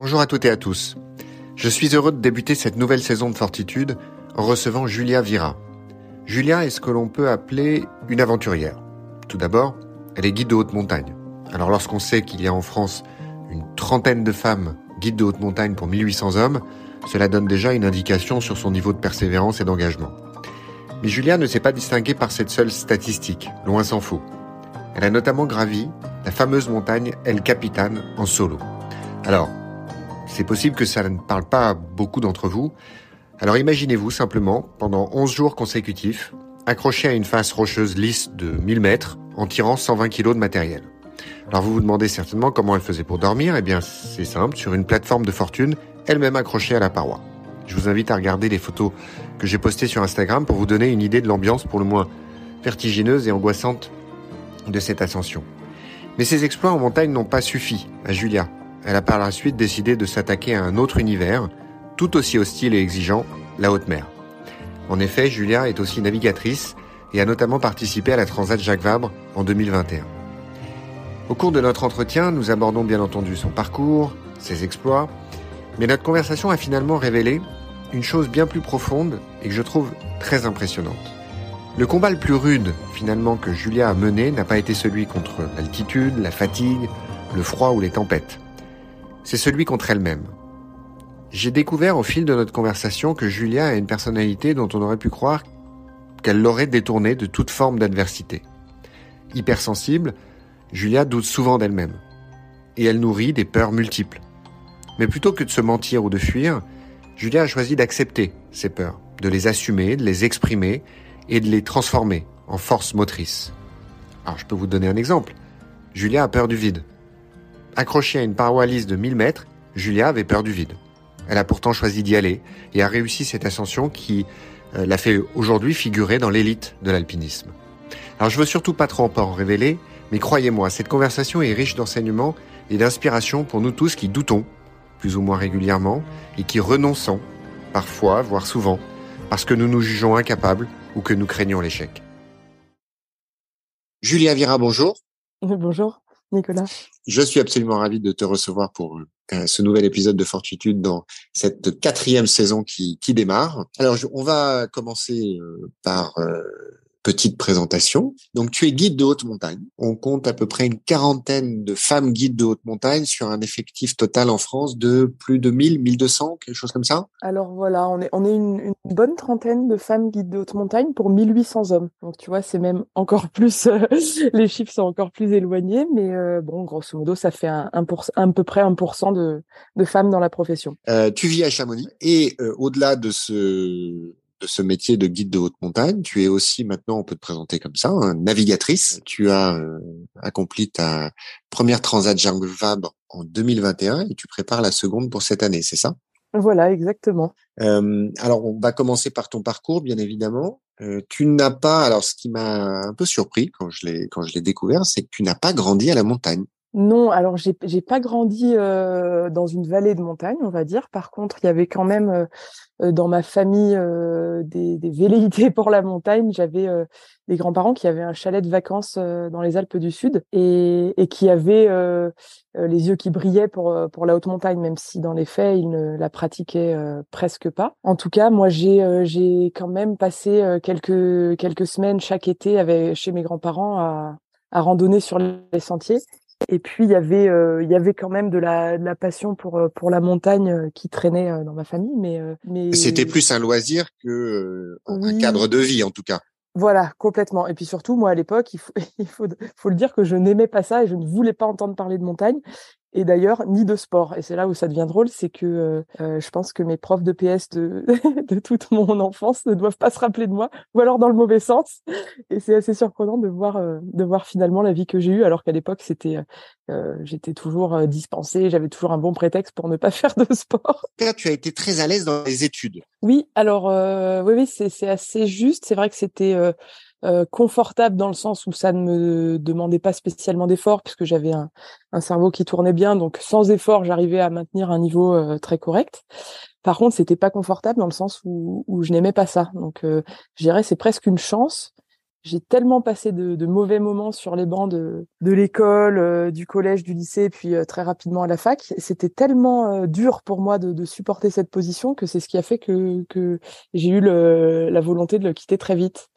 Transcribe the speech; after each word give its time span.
Bonjour 0.00 0.20
à 0.20 0.26
toutes 0.26 0.44
et 0.44 0.50
à 0.50 0.56
tous. 0.56 0.94
Je 1.56 1.68
suis 1.68 1.88
heureux 1.96 2.12
de 2.12 2.20
débuter 2.20 2.54
cette 2.54 2.76
nouvelle 2.76 3.02
saison 3.02 3.30
de 3.30 3.36
Fortitude 3.36 3.98
en 4.36 4.44
recevant 4.44 4.86
Julia 4.86 5.20
Vira. 5.22 5.56
Julia 6.24 6.64
est 6.64 6.70
ce 6.70 6.80
que 6.80 6.92
l'on 6.92 7.08
peut 7.08 7.28
appeler 7.28 7.82
une 8.08 8.20
aventurière. 8.20 8.80
Tout 9.26 9.38
d'abord, 9.38 9.74
elle 10.14 10.24
est 10.24 10.30
guide 10.30 10.46
de 10.46 10.54
haute 10.54 10.72
montagne. 10.72 11.16
Alors 11.52 11.68
lorsqu'on 11.68 11.98
sait 11.98 12.22
qu'il 12.22 12.40
y 12.40 12.46
a 12.46 12.54
en 12.54 12.62
France 12.62 13.02
une 13.50 13.64
trentaine 13.74 14.22
de 14.22 14.30
femmes 14.30 14.76
guides 15.00 15.16
de 15.16 15.24
haute 15.24 15.40
montagne 15.40 15.74
pour 15.74 15.88
1800 15.88 16.36
hommes, 16.36 16.60
cela 17.08 17.26
donne 17.26 17.48
déjà 17.48 17.72
une 17.72 17.84
indication 17.84 18.40
sur 18.40 18.56
son 18.56 18.70
niveau 18.70 18.92
de 18.92 18.98
persévérance 18.98 19.60
et 19.60 19.64
d'engagement. 19.64 20.12
Mais 21.02 21.08
Julia 21.08 21.38
ne 21.38 21.46
s'est 21.46 21.58
pas 21.58 21.72
distinguée 21.72 22.14
par 22.14 22.30
cette 22.30 22.50
seule 22.50 22.70
statistique, 22.70 23.50
loin 23.66 23.82
s'en 23.82 24.00
faut. 24.00 24.22
Elle 24.94 25.02
a 25.02 25.10
notamment 25.10 25.46
gravi 25.46 25.88
la 26.24 26.30
fameuse 26.30 26.68
montagne 26.68 27.14
El 27.24 27.42
Capitan 27.42 27.94
en 28.16 28.26
solo. 28.26 28.58
Alors, 29.24 29.48
c'est 30.28 30.44
possible 30.44 30.76
que 30.76 30.84
ça 30.84 31.08
ne 31.08 31.18
parle 31.18 31.44
pas 31.44 31.70
à 31.70 31.74
beaucoup 31.74 32.20
d'entre 32.20 32.48
vous. 32.48 32.72
Alors 33.40 33.56
imaginez-vous 33.56 34.10
simplement, 34.10 34.62
pendant 34.78 35.08
11 35.12 35.32
jours 35.32 35.56
consécutifs, 35.56 36.32
accroché 36.66 37.08
à 37.08 37.12
une 37.12 37.24
face 37.24 37.50
rocheuse 37.52 37.96
lisse 37.96 38.30
de 38.34 38.50
1000 38.50 38.80
mètres, 38.80 39.18
en 39.36 39.46
tirant 39.46 39.76
120 39.76 40.08
kg 40.08 40.34
de 40.34 40.38
matériel. 40.38 40.82
Alors 41.48 41.62
vous 41.62 41.72
vous 41.72 41.80
demandez 41.80 42.08
certainement 42.08 42.50
comment 42.50 42.74
elle 42.74 42.82
faisait 42.82 43.04
pour 43.04 43.18
dormir. 43.18 43.56
Eh 43.56 43.62
bien 43.62 43.80
c'est 43.80 44.24
simple, 44.24 44.56
sur 44.56 44.74
une 44.74 44.84
plateforme 44.84 45.24
de 45.24 45.32
fortune, 45.32 45.76
elle-même 46.06 46.36
accrochée 46.36 46.76
à 46.76 46.80
la 46.80 46.90
paroi. 46.90 47.20
Je 47.66 47.74
vous 47.74 47.88
invite 47.88 48.10
à 48.10 48.16
regarder 48.16 48.48
les 48.48 48.58
photos 48.58 48.92
que 49.38 49.46
j'ai 49.46 49.58
postées 49.58 49.86
sur 49.86 50.02
Instagram 50.02 50.46
pour 50.46 50.56
vous 50.56 50.66
donner 50.66 50.88
une 50.88 51.02
idée 51.02 51.20
de 51.20 51.28
l'ambiance 51.28 51.64
pour 51.64 51.78
le 51.78 51.84
moins 51.84 52.08
vertigineuse 52.62 53.28
et 53.28 53.32
angoissante 53.32 53.90
de 54.66 54.80
cette 54.80 55.00
ascension. 55.00 55.42
Mais 56.18 56.24
ces 56.24 56.44
exploits 56.44 56.72
en 56.72 56.78
montagne 56.78 57.12
n'ont 57.12 57.24
pas 57.24 57.40
suffi 57.40 57.86
à 58.04 58.12
Julia 58.12 58.48
elle 58.88 58.96
a 58.96 59.02
par 59.02 59.18
la 59.18 59.30
suite 59.30 59.54
décidé 59.54 59.96
de 59.96 60.06
s'attaquer 60.06 60.54
à 60.54 60.64
un 60.64 60.78
autre 60.78 60.96
univers, 60.96 61.50
tout 61.98 62.16
aussi 62.16 62.38
hostile 62.38 62.72
et 62.72 62.80
exigeant, 62.80 63.26
la 63.58 63.70
haute 63.70 63.86
mer. 63.86 64.06
En 64.88 64.98
effet, 64.98 65.28
Julia 65.28 65.68
est 65.68 65.78
aussi 65.78 66.00
navigatrice 66.00 66.74
et 67.12 67.20
a 67.20 67.26
notamment 67.26 67.60
participé 67.60 68.14
à 68.14 68.16
la 68.16 68.24
Transat 68.24 68.58
Jacques 68.58 68.80
Vabre 68.80 69.12
en 69.34 69.44
2021. 69.44 70.04
Au 71.28 71.34
cours 71.34 71.52
de 71.52 71.60
notre 71.60 71.84
entretien, 71.84 72.30
nous 72.30 72.50
abordons 72.50 72.82
bien 72.82 73.02
entendu 73.02 73.36
son 73.36 73.50
parcours, 73.50 74.14
ses 74.38 74.64
exploits, 74.64 75.10
mais 75.78 75.86
notre 75.86 76.02
conversation 76.02 76.48
a 76.48 76.56
finalement 76.56 76.96
révélé 76.96 77.42
une 77.92 78.02
chose 78.02 78.30
bien 78.30 78.46
plus 78.46 78.60
profonde 78.60 79.20
et 79.42 79.48
que 79.48 79.54
je 79.54 79.60
trouve 79.60 79.90
très 80.18 80.46
impressionnante. 80.46 80.96
Le 81.76 81.86
combat 81.86 82.08
le 82.08 82.18
plus 82.18 82.32
rude, 82.32 82.72
finalement, 82.94 83.36
que 83.36 83.52
Julia 83.52 83.90
a 83.90 83.94
mené 83.94 84.30
n'a 84.30 84.44
pas 84.44 84.56
été 84.56 84.72
celui 84.72 85.04
contre 85.04 85.42
l'altitude, 85.58 86.16
la 86.16 86.30
fatigue, 86.30 86.88
le 87.36 87.42
froid 87.42 87.72
ou 87.72 87.80
les 87.80 87.90
tempêtes 87.90 88.40
c'est 89.24 89.36
celui 89.36 89.64
contre 89.64 89.90
elle-même. 89.90 90.24
J'ai 91.30 91.50
découvert 91.50 91.98
au 91.98 92.02
fil 92.02 92.24
de 92.24 92.34
notre 92.34 92.52
conversation 92.52 93.14
que 93.14 93.28
Julia 93.28 93.68
a 93.68 93.74
une 93.74 93.86
personnalité 93.86 94.54
dont 94.54 94.68
on 94.72 94.82
aurait 94.82 94.96
pu 94.96 95.10
croire 95.10 95.42
qu'elle 96.22 96.40
l'aurait 96.40 96.66
détournée 96.66 97.14
de 97.14 97.26
toute 97.26 97.50
forme 97.50 97.78
d'adversité. 97.78 98.42
Hypersensible, 99.34 100.14
Julia 100.72 101.04
doute 101.04 101.24
souvent 101.24 101.58
d'elle-même. 101.58 101.94
Et 102.76 102.84
elle 102.84 103.00
nourrit 103.00 103.32
des 103.32 103.44
peurs 103.44 103.72
multiples. 103.72 104.20
Mais 104.98 105.06
plutôt 105.06 105.32
que 105.32 105.44
de 105.44 105.50
se 105.50 105.60
mentir 105.60 106.04
ou 106.04 106.10
de 106.10 106.18
fuir, 106.18 106.62
Julia 107.16 107.42
a 107.42 107.46
choisi 107.46 107.76
d'accepter 107.76 108.32
ces 108.50 108.68
peurs, 108.68 109.00
de 109.20 109.28
les 109.28 109.46
assumer, 109.46 109.96
de 109.96 110.04
les 110.04 110.24
exprimer 110.24 110.82
et 111.28 111.40
de 111.40 111.48
les 111.48 111.62
transformer 111.62 112.26
en 112.46 112.58
force 112.58 112.94
motrice. 112.94 113.52
Alors 114.24 114.38
je 114.38 114.46
peux 114.46 114.54
vous 114.54 114.66
donner 114.66 114.88
un 114.88 114.96
exemple. 114.96 115.34
Julia 115.94 116.22
a 116.22 116.28
peur 116.28 116.48
du 116.48 116.56
vide. 116.56 116.82
Accrochée 117.78 118.18
à 118.18 118.24
une 118.24 118.34
paroi 118.34 118.66
lisse 118.66 118.88
de 118.88 118.96
1000 118.96 119.14
mètres, 119.14 119.46
Julia 119.76 120.08
avait 120.08 120.24
peur 120.24 120.42
du 120.42 120.50
vide. 120.50 120.72
Elle 121.28 121.38
a 121.38 121.44
pourtant 121.44 121.72
choisi 121.72 122.02
d'y 122.02 122.16
aller 122.16 122.40
et 122.74 122.82
a 122.82 122.88
réussi 122.88 123.24
cette 123.24 123.46
ascension 123.46 123.88
qui 123.88 124.26
euh, 124.74 124.84
l'a 124.84 124.98
fait 124.98 125.20
aujourd'hui 125.36 125.74
figurer 125.74 126.18
dans 126.18 126.28
l'élite 126.28 126.74
de 126.82 126.90
l'alpinisme. 126.90 127.52
Alors 128.18 128.30
je 128.30 128.38
veux 128.40 128.46
surtout 128.46 128.72
pas 128.72 128.88
trop 128.88 129.08
en 129.14 129.32
révéler, 129.32 129.78
mais 130.10 130.18
croyez-moi, 130.18 130.70
cette 130.70 130.88
conversation 130.88 131.40
est 131.40 131.52
riche 131.52 131.76
d'enseignements 131.76 132.34
et 132.68 132.78
d'inspiration 132.78 133.44
pour 133.44 133.60
nous 133.60 133.70
tous 133.70 133.94
qui 133.94 134.08
doutons, 134.08 134.44
plus 134.98 135.16
ou 135.16 135.22
moins 135.22 135.36
régulièrement, 135.36 136.02
et 136.36 136.42
qui 136.42 136.58
renonçons, 136.58 137.20
parfois, 137.72 138.22
voire 138.22 138.48
souvent, 138.48 138.80
parce 139.30 139.44
que 139.44 139.54
nous 139.54 139.68
nous 139.68 139.82
jugeons 139.82 140.16
incapables 140.16 140.66
ou 140.96 141.00
que 141.00 141.14
nous 141.14 141.26
craignons 141.26 141.60
l'échec. 141.60 142.02
Julia 144.02 144.34
Vira, 144.34 144.58
bonjour. 144.58 144.98
Bonjour. 145.40 146.00
Nicolas. 146.32 146.66
Je 147.06 147.22
suis 147.22 147.40
absolument 147.40 147.78
ravi 147.78 148.00
de 148.00 148.12
te 148.12 148.24
recevoir 148.24 148.72
pour 148.72 149.00
euh, 149.32 149.46
ce 149.46 149.62
nouvel 149.62 149.84
épisode 149.84 150.16
de 150.16 150.24
Fortitude 150.24 150.80
dans 150.80 151.06
cette 151.32 151.80
quatrième 151.80 152.26
saison 152.26 152.62
qui, 152.64 152.98
qui 153.00 153.14
démarre. 153.14 153.66
Alors, 153.78 153.96
on 154.12 154.22
va 154.22 154.66
commencer 154.66 155.38
euh, 155.40 155.70
par 155.82 156.16
euh, 156.18 156.42
petite 157.08 157.38
présentation. 157.38 158.14
Donc, 158.34 158.50
tu 158.50 158.66
es 158.66 158.72
guide 158.72 158.94
de 158.94 159.02
haute 159.02 159.24
montagne. 159.24 159.60
On 159.78 159.96
compte 159.96 160.26
à 160.26 160.34
peu 160.34 160.44
près 160.44 160.66
une 160.66 160.78
quarantaine 160.78 161.64
de 161.64 161.74
femmes 161.74 162.12
guides 162.12 162.36
de 162.36 162.44
haute 162.44 162.62
montagne 162.66 163.06
sur 163.06 163.30
un 163.30 163.40
effectif 163.40 163.96
total 163.96 164.28
en 164.28 164.36
France 164.36 164.76
de 164.76 165.06
plus 165.18 165.38
de 165.38 165.50
1000, 165.50 165.80
1200, 165.80 166.36
quelque 166.44 166.54
chose 166.54 166.70
comme 166.70 166.84
ça 166.84 167.06
Alors 167.22 167.54
voilà, 167.54 167.88
on 167.88 168.02
est, 168.02 168.10
on 168.12 168.26
est 168.26 168.34
une, 168.34 168.74
bonne 168.84 169.16
trentaine 169.16 169.68
de 169.68 169.78
femmes 169.78 170.10
guides 170.10 170.28
de 170.28 170.36
haute 170.36 170.52
montagne 170.52 170.92
pour 170.92 171.08
1800 171.08 171.70
hommes. 171.70 171.88
Donc 172.02 172.18
tu 172.18 172.28
vois, 172.28 172.42
c'est 172.42 172.58
même 172.58 172.84
encore 172.94 173.28
plus, 173.32 173.68
euh, 173.68 173.86
les 174.34 174.46
chiffres 174.46 174.72
sont 174.72 174.82
encore 174.82 175.10
plus 175.10 175.32
éloignés, 175.32 175.86
mais 175.94 176.14
euh, 176.14 176.42
bon, 176.42 176.64
grosso 176.64 176.98
modo, 176.98 177.14
ça 177.14 177.30
fait 177.30 177.48
un, 177.48 177.70
un, 177.72 177.84
pour, 177.84 178.04
un 178.16 178.32
peu 178.32 178.44
près 178.44 178.60
1% 178.60 179.14
de, 179.14 179.42
de 179.76 179.84
femmes 179.86 180.10
dans 180.10 180.20
la 180.20 180.28
profession. 180.28 180.76
Euh, 180.90 181.10
tu 181.10 181.26
vis 181.26 181.42
à 181.44 181.48
Chamonix 181.48 181.88
et 182.02 182.36
au-delà 182.58 182.96
de 182.96 183.10
ce 183.10 184.12
de 184.40 184.46
ce 184.46 184.62
métier 184.62 184.96
de 184.96 185.06
guide 185.06 185.30
de 185.30 185.38
haute 185.38 185.54
montagne. 185.62 186.02
Tu 186.02 186.22
es 186.22 186.28
aussi 186.28 186.64
maintenant, 186.64 186.98
on 186.98 187.04
peut 187.04 187.14
te 187.14 187.20
présenter 187.20 187.58
comme 187.58 187.76
ça, 187.76 187.92
navigatrice. 188.16 189.00
Tu 189.04 189.30
as 189.30 189.56
euh, 189.56 189.78
accompli 190.22 190.70
ta 190.70 191.10
première 191.50 191.80
transat 191.80 192.16
Jacques 192.16 192.42
Vabre 192.42 192.94
en 193.08 193.24
2021 193.24 194.08
et 194.08 194.14
tu 194.14 194.26
prépares 194.26 194.62
la 194.62 194.70
seconde 194.70 195.10
pour 195.10 195.22
cette 195.22 195.42
année, 195.42 195.62
c'est 195.62 195.76
ça? 195.76 195.96
Voilà, 196.34 196.70
exactement. 196.72 197.34
Euh, 197.60 198.10
alors, 198.18 198.44
on 198.44 198.58
va 198.60 198.72
commencer 198.72 199.10
par 199.10 199.28
ton 199.28 199.42
parcours, 199.42 199.80
bien 199.80 199.96
évidemment. 199.96 200.60
Euh, 200.80 201.00
tu 201.08 201.26
n'as 201.26 201.50
pas, 201.50 201.84
alors 201.84 202.04
ce 202.04 202.14
qui 202.14 202.28
m'a 202.28 202.82
un 202.82 202.94
peu 202.94 203.04
surpris 203.04 203.50
quand 203.50 203.68
je 203.70 203.86
l'ai 203.86 204.08
quand 204.08 204.22
je 204.22 204.32
l'ai 204.34 204.40
découvert, 204.40 204.86
c'est 204.86 205.02
que 205.02 205.08
tu 205.10 205.22
n'as 205.24 205.34
pas 205.34 205.52
grandi 205.52 205.90
à 205.90 205.94
la 205.94 206.04
montagne. 206.04 206.44
Non, 206.78 207.10
alors 207.10 207.36
j'ai 207.36 207.56
j'ai 207.64 207.80
pas 207.80 207.98
grandi 207.98 208.52
euh, 208.54 209.30
dans 209.30 209.48
une 209.48 209.66
vallée 209.66 209.96
de 209.96 210.00
montagne, 210.00 210.36
on 210.42 210.48
va 210.48 210.62
dire. 210.62 210.88
Par 210.90 211.10
contre, 211.10 211.38
il 211.42 211.46
y 211.46 211.48
avait 211.48 211.66
quand 211.66 211.82
même 211.82 212.08
euh, 212.08 212.26
euh, 212.82 212.92
dans 212.92 213.08
ma 213.08 213.24
famille 213.24 213.76
des, 214.44 214.78
velléités 214.88 215.50
pour 215.50 215.70
la 215.70 215.82
montagne. 215.82 216.30
J'avais 216.32 216.68
des 217.26 217.36
grands-parents 217.36 217.74
qui 217.74 217.88
avaient 217.88 218.02
un 218.02 218.12
chalet 218.12 218.44
de 218.44 218.48
vacances 218.48 218.96
dans 218.96 219.42
les 219.42 219.56
Alpes 219.56 219.76
du 219.76 219.90
Sud 219.90 220.22
et, 220.30 220.94
qui 221.10 221.28
avaient 221.28 221.68
les 222.54 222.88
yeux 222.88 222.94
qui 222.94 223.10
brillaient 223.10 223.48
pour 223.48 224.06
la 224.06 224.14
haute 224.14 224.26
montagne, 224.26 224.60
même 224.60 224.76
si 224.76 225.00
dans 225.00 225.14
les 225.14 225.24
faits 225.24 225.58
ils 225.58 225.68
ne 225.68 225.96
la 225.96 226.10
pratiquaient 226.10 226.76
presque 227.10 227.50
pas. 227.50 227.74
En 227.82 227.96
tout 227.96 228.10
cas, 228.10 228.30
moi 228.30 228.48
j'ai 228.48 229.52
quand 229.56 229.68
même 229.68 229.96
passé 229.96 230.58
quelques 230.62 231.66
semaines 231.66 231.98
chaque 231.98 232.28
été 232.28 232.60
avec 232.60 232.94
chez 232.94 233.10
mes 233.10 233.22
grands-parents 233.22 233.80
à 234.52 234.60
randonner 234.60 235.00
sur 235.00 235.18
les 235.18 235.60
sentiers 235.60 235.98
et 236.48 236.58
puis 236.58 236.84
il 236.84 236.90
y 236.90 236.94
avait 236.94 237.28
euh, 237.28 237.62
il 237.62 237.70
y 237.70 237.74
avait 237.74 237.94
quand 237.94 238.08
même 238.08 238.30
de 238.30 238.38
la, 238.38 238.78
de 238.78 238.84
la 238.84 238.94
passion 238.94 239.34
pour 239.34 239.58
euh, 239.58 239.68
pour 239.68 239.90
la 239.90 240.00
montagne 240.00 240.50
euh, 240.50 240.70
qui 240.74 240.88
traînait 240.88 241.44
dans 241.44 241.52
ma 241.52 241.64
famille, 241.64 241.96
mais 241.96 242.20
mais 242.44 242.72
c'était 242.72 243.06
plus 243.06 243.30
un 243.32 243.38
loisir 243.38 243.88
que 244.02 244.78
un 244.86 245.18
cadre 245.18 245.48
de 245.48 245.58
vie 245.58 245.82
en 245.82 245.90
tout 245.90 246.02
cas. 246.02 246.20
Voilà, 246.54 246.92
complètement. 246.98 247.46
Et 247.46 247.54
puis 247.54 247.66
surtout, 247.66 247.96
moi 247.96 248.10
à 248.10 248.14
l'époque, 248.14 248.52
il 248.52 248.58
faut, 248.58 248.72
il 248.98 249.06
faut, 249.06 249.26
faut 249.56 249.68
le 249.68 249.76
dire 249.76 249.92
que 249.94 250.04
je 250.04 250.16
n'aimais 250.16 250.48
pas 250.48 250.62
ça 250.62 250.84
et 250.84 250.86
je 250.86 250.94
ne 250.94 251.06
voulais 251.06 251.32
pas 251.32 251.46
entendre 251.46 251.74
parler 251.74 251.98
de 251.98 252.04
montagne 252.04 252.40
et 252.92 253.04
d'ailleurs 253.04 253.46
ni 253.46 253.64
de 253.64 253.76
sport. 253.76 254.16
Et 254.16 254.22
c'est 254.22 254.36
là 254.36 254.48
où 254.48 254.54
ça 254.54 254.68
devient 254.68 254.86
drôle, 254.88 255.08
c'est 255.08 255.28
que 255.28 255.46
euh, 255.46 255.82
euh, 256.00 256.20
je 256.20 256.30
pense 256.30 256.52
que 256.52 256.62
mes 256.62 256.76
profs 256.76 257.02
de 257.02 257.12
PS 257.12 257.48
de, 257.50 257.84
de 258.28 258.38
toute 258.38 258.70
mon 258.70 259.00
enfance 259.00 259.44
ne 259.46 259.54
doivent 259.54 259.76
pas 259.76 259.90
se 259.90 259.98
rappeler 259.98 260.26
de 260.26 260.32
moi, 260.32 260.50
ou 260.74 260.80
alors 260.80 260.98
dans 260.98 261.08
le 261.08 261.14
mauvais 261.14 261.40
sens. 261.40 261.82
Et 262.30 262.40
c'est 262.40 262.54
assez 262.54 262.74
surprenant 262.74 263.18
de 263.18 263.28
voir 263.28 263.56
euh, 263.56 263.78
de 263.82 264.04
voir 264.04 264.26
finalement 264.26 264.62
la 264.62 264.72
vie 264.72 264.86
que 264.86 264.98
j'ai 264.98 265.12
eue, 265.12 265.24
alors 265.24 265.44
qu'à 265.44 265.52
l'époque 265.52 265.82
c'était 265.82 266.18
j'étais 267.02 267.32
toujours 267.32 267.86
dispensée, 267.86 268.50
j'avais 268.50 268.68
toujours 268.68 268.92
un 268.92 268.98
bon 268.98 269.14
prétexte 269.14 269.54
pour 269.54 269.68
ne 269.68 269.76
pas 269.76 269.90
faire 269.90 270.14
de 270.16 270.34
sport. 270.34 270.86
Tu 271.16 271.28
as 271.28 271.30
été 271.30 271.52
très 271.52 271.80
à 271.80 271.86
l'aise 271.86 272.04
dans 272.04 272.22
les 272.24 272.44
études. 272.44 272.82
Oui, 273.00 273.26
alors 273.34 273.64
oui, 274.24 274.34
oui, 274.34 274.46
c'est 274.46 274.88
assez 274.88 275.26
juste. 275.26 275.64
C'est 275.66 275.74
vrai 275.74 275.88
que 275.88 275.96
c'était 275.96 276.36
euh, 277.04 277.24
confortable 277.30 277.96
dans 277.96 278.08
le 278.08 278.14
sens 278.14 278.46
où 278.46 278.52
ça 278.52 278.72
ne 278.72 278.82
me 278.82 279.38
demandait 279.38 279.78
pas 279.78 279.92
spécialement 279.92 280.46
d'effort 280.46 280.82
puisque 280.82 281.04
j'avais 281.04 281.32
un, 281.32 281.50
un, 281.92 282.00
cerveau 282.00 282.30
qui 282.30 282.44
tournait 282.44 282.72
bien, 282.72 282.96
donc 282.96 283.18
sans 283.20 283.50
effort 283.50 283.84
j'arrivais 283.84 284.20
à 284.20 284.30
maintenir 284.30 284.70
un 284.70 284.78
niveau 284.78 285.14
euh, 285.14 285.38
très 285.38 285.58
correct. 285.58 286.04
Par 286.62 286.76
contre, 286.76 286.96
c'était 286.96 287.16
pas 287.16 287.30
confortable 287.30 287.78
dans 287.78 287.86
le 287.86 287.92
sens 287.92 288.20
où, 288.24 288.64
où 288.66 288.82
je 288.82 288.92
n'aimais 288.92 289.12
pas 289.12 289.26
ça. 289.26 289.50
Donc, 289.54 289.84
euh, 289.84 290.02
je 290.34 290.44
dirais 290.44 290.62
c'est 290.62 290.76
presque 290.76 291.06
une 291.06 291.16
chance. 291.18 291.72
j'ai 292.24 292.40
tellement 292.40 292.82
passé 292.82 293.12
de, 293.12 293.36
de, 293.36 293.46
mauvais 293.46 293.78
moments 293.78 294.12
sur 294.12 294.36
les 294.36 294.44
bancs 294.44 294.70
de, 294.70 295.06
de 295.22 295.32
l'école, 295.32 295.98
euh, 295.98 296.30
du 296.30 296.46
collège, 296.46 296.82
du 296.82 296.92
lycée, 296.94 297.30
puis 297.30 297.54
euh, 297.54 297.64
très 297.64 297.82
rapidement 297.82 298.22
à 298.22 298.26
la 298.26 298.36
fac. 298.36 298.60
C'était 298.76 299.08
tellement 299.08 299.86
dur 299.86 300.22
pour 300.22 300.40
moi 300.40 300.58
de, 300.58 300.72
de, 300.72 300.84
supporter 300.84 301.30
cette 301.30 301.50
position 301.50 301.94
que 301.94 302.06
c'est 302.06 302.20
ce 302.20 302.28
qui 302.28 302.36
a 302.36 302.42
fait 302.42 302.58
que, 302.58 303.04
que 303.08 303.38
j'ai 303.72 303.88
eu 303.88 304.00
le, 304.00 304.68
la 304.68 304.80
volonté 304.80 305.18
de 305.18 305.24
le 305.24 305.32
quitter 305.32 305.58
très 305.58 305.76
vite. 305.76 306.08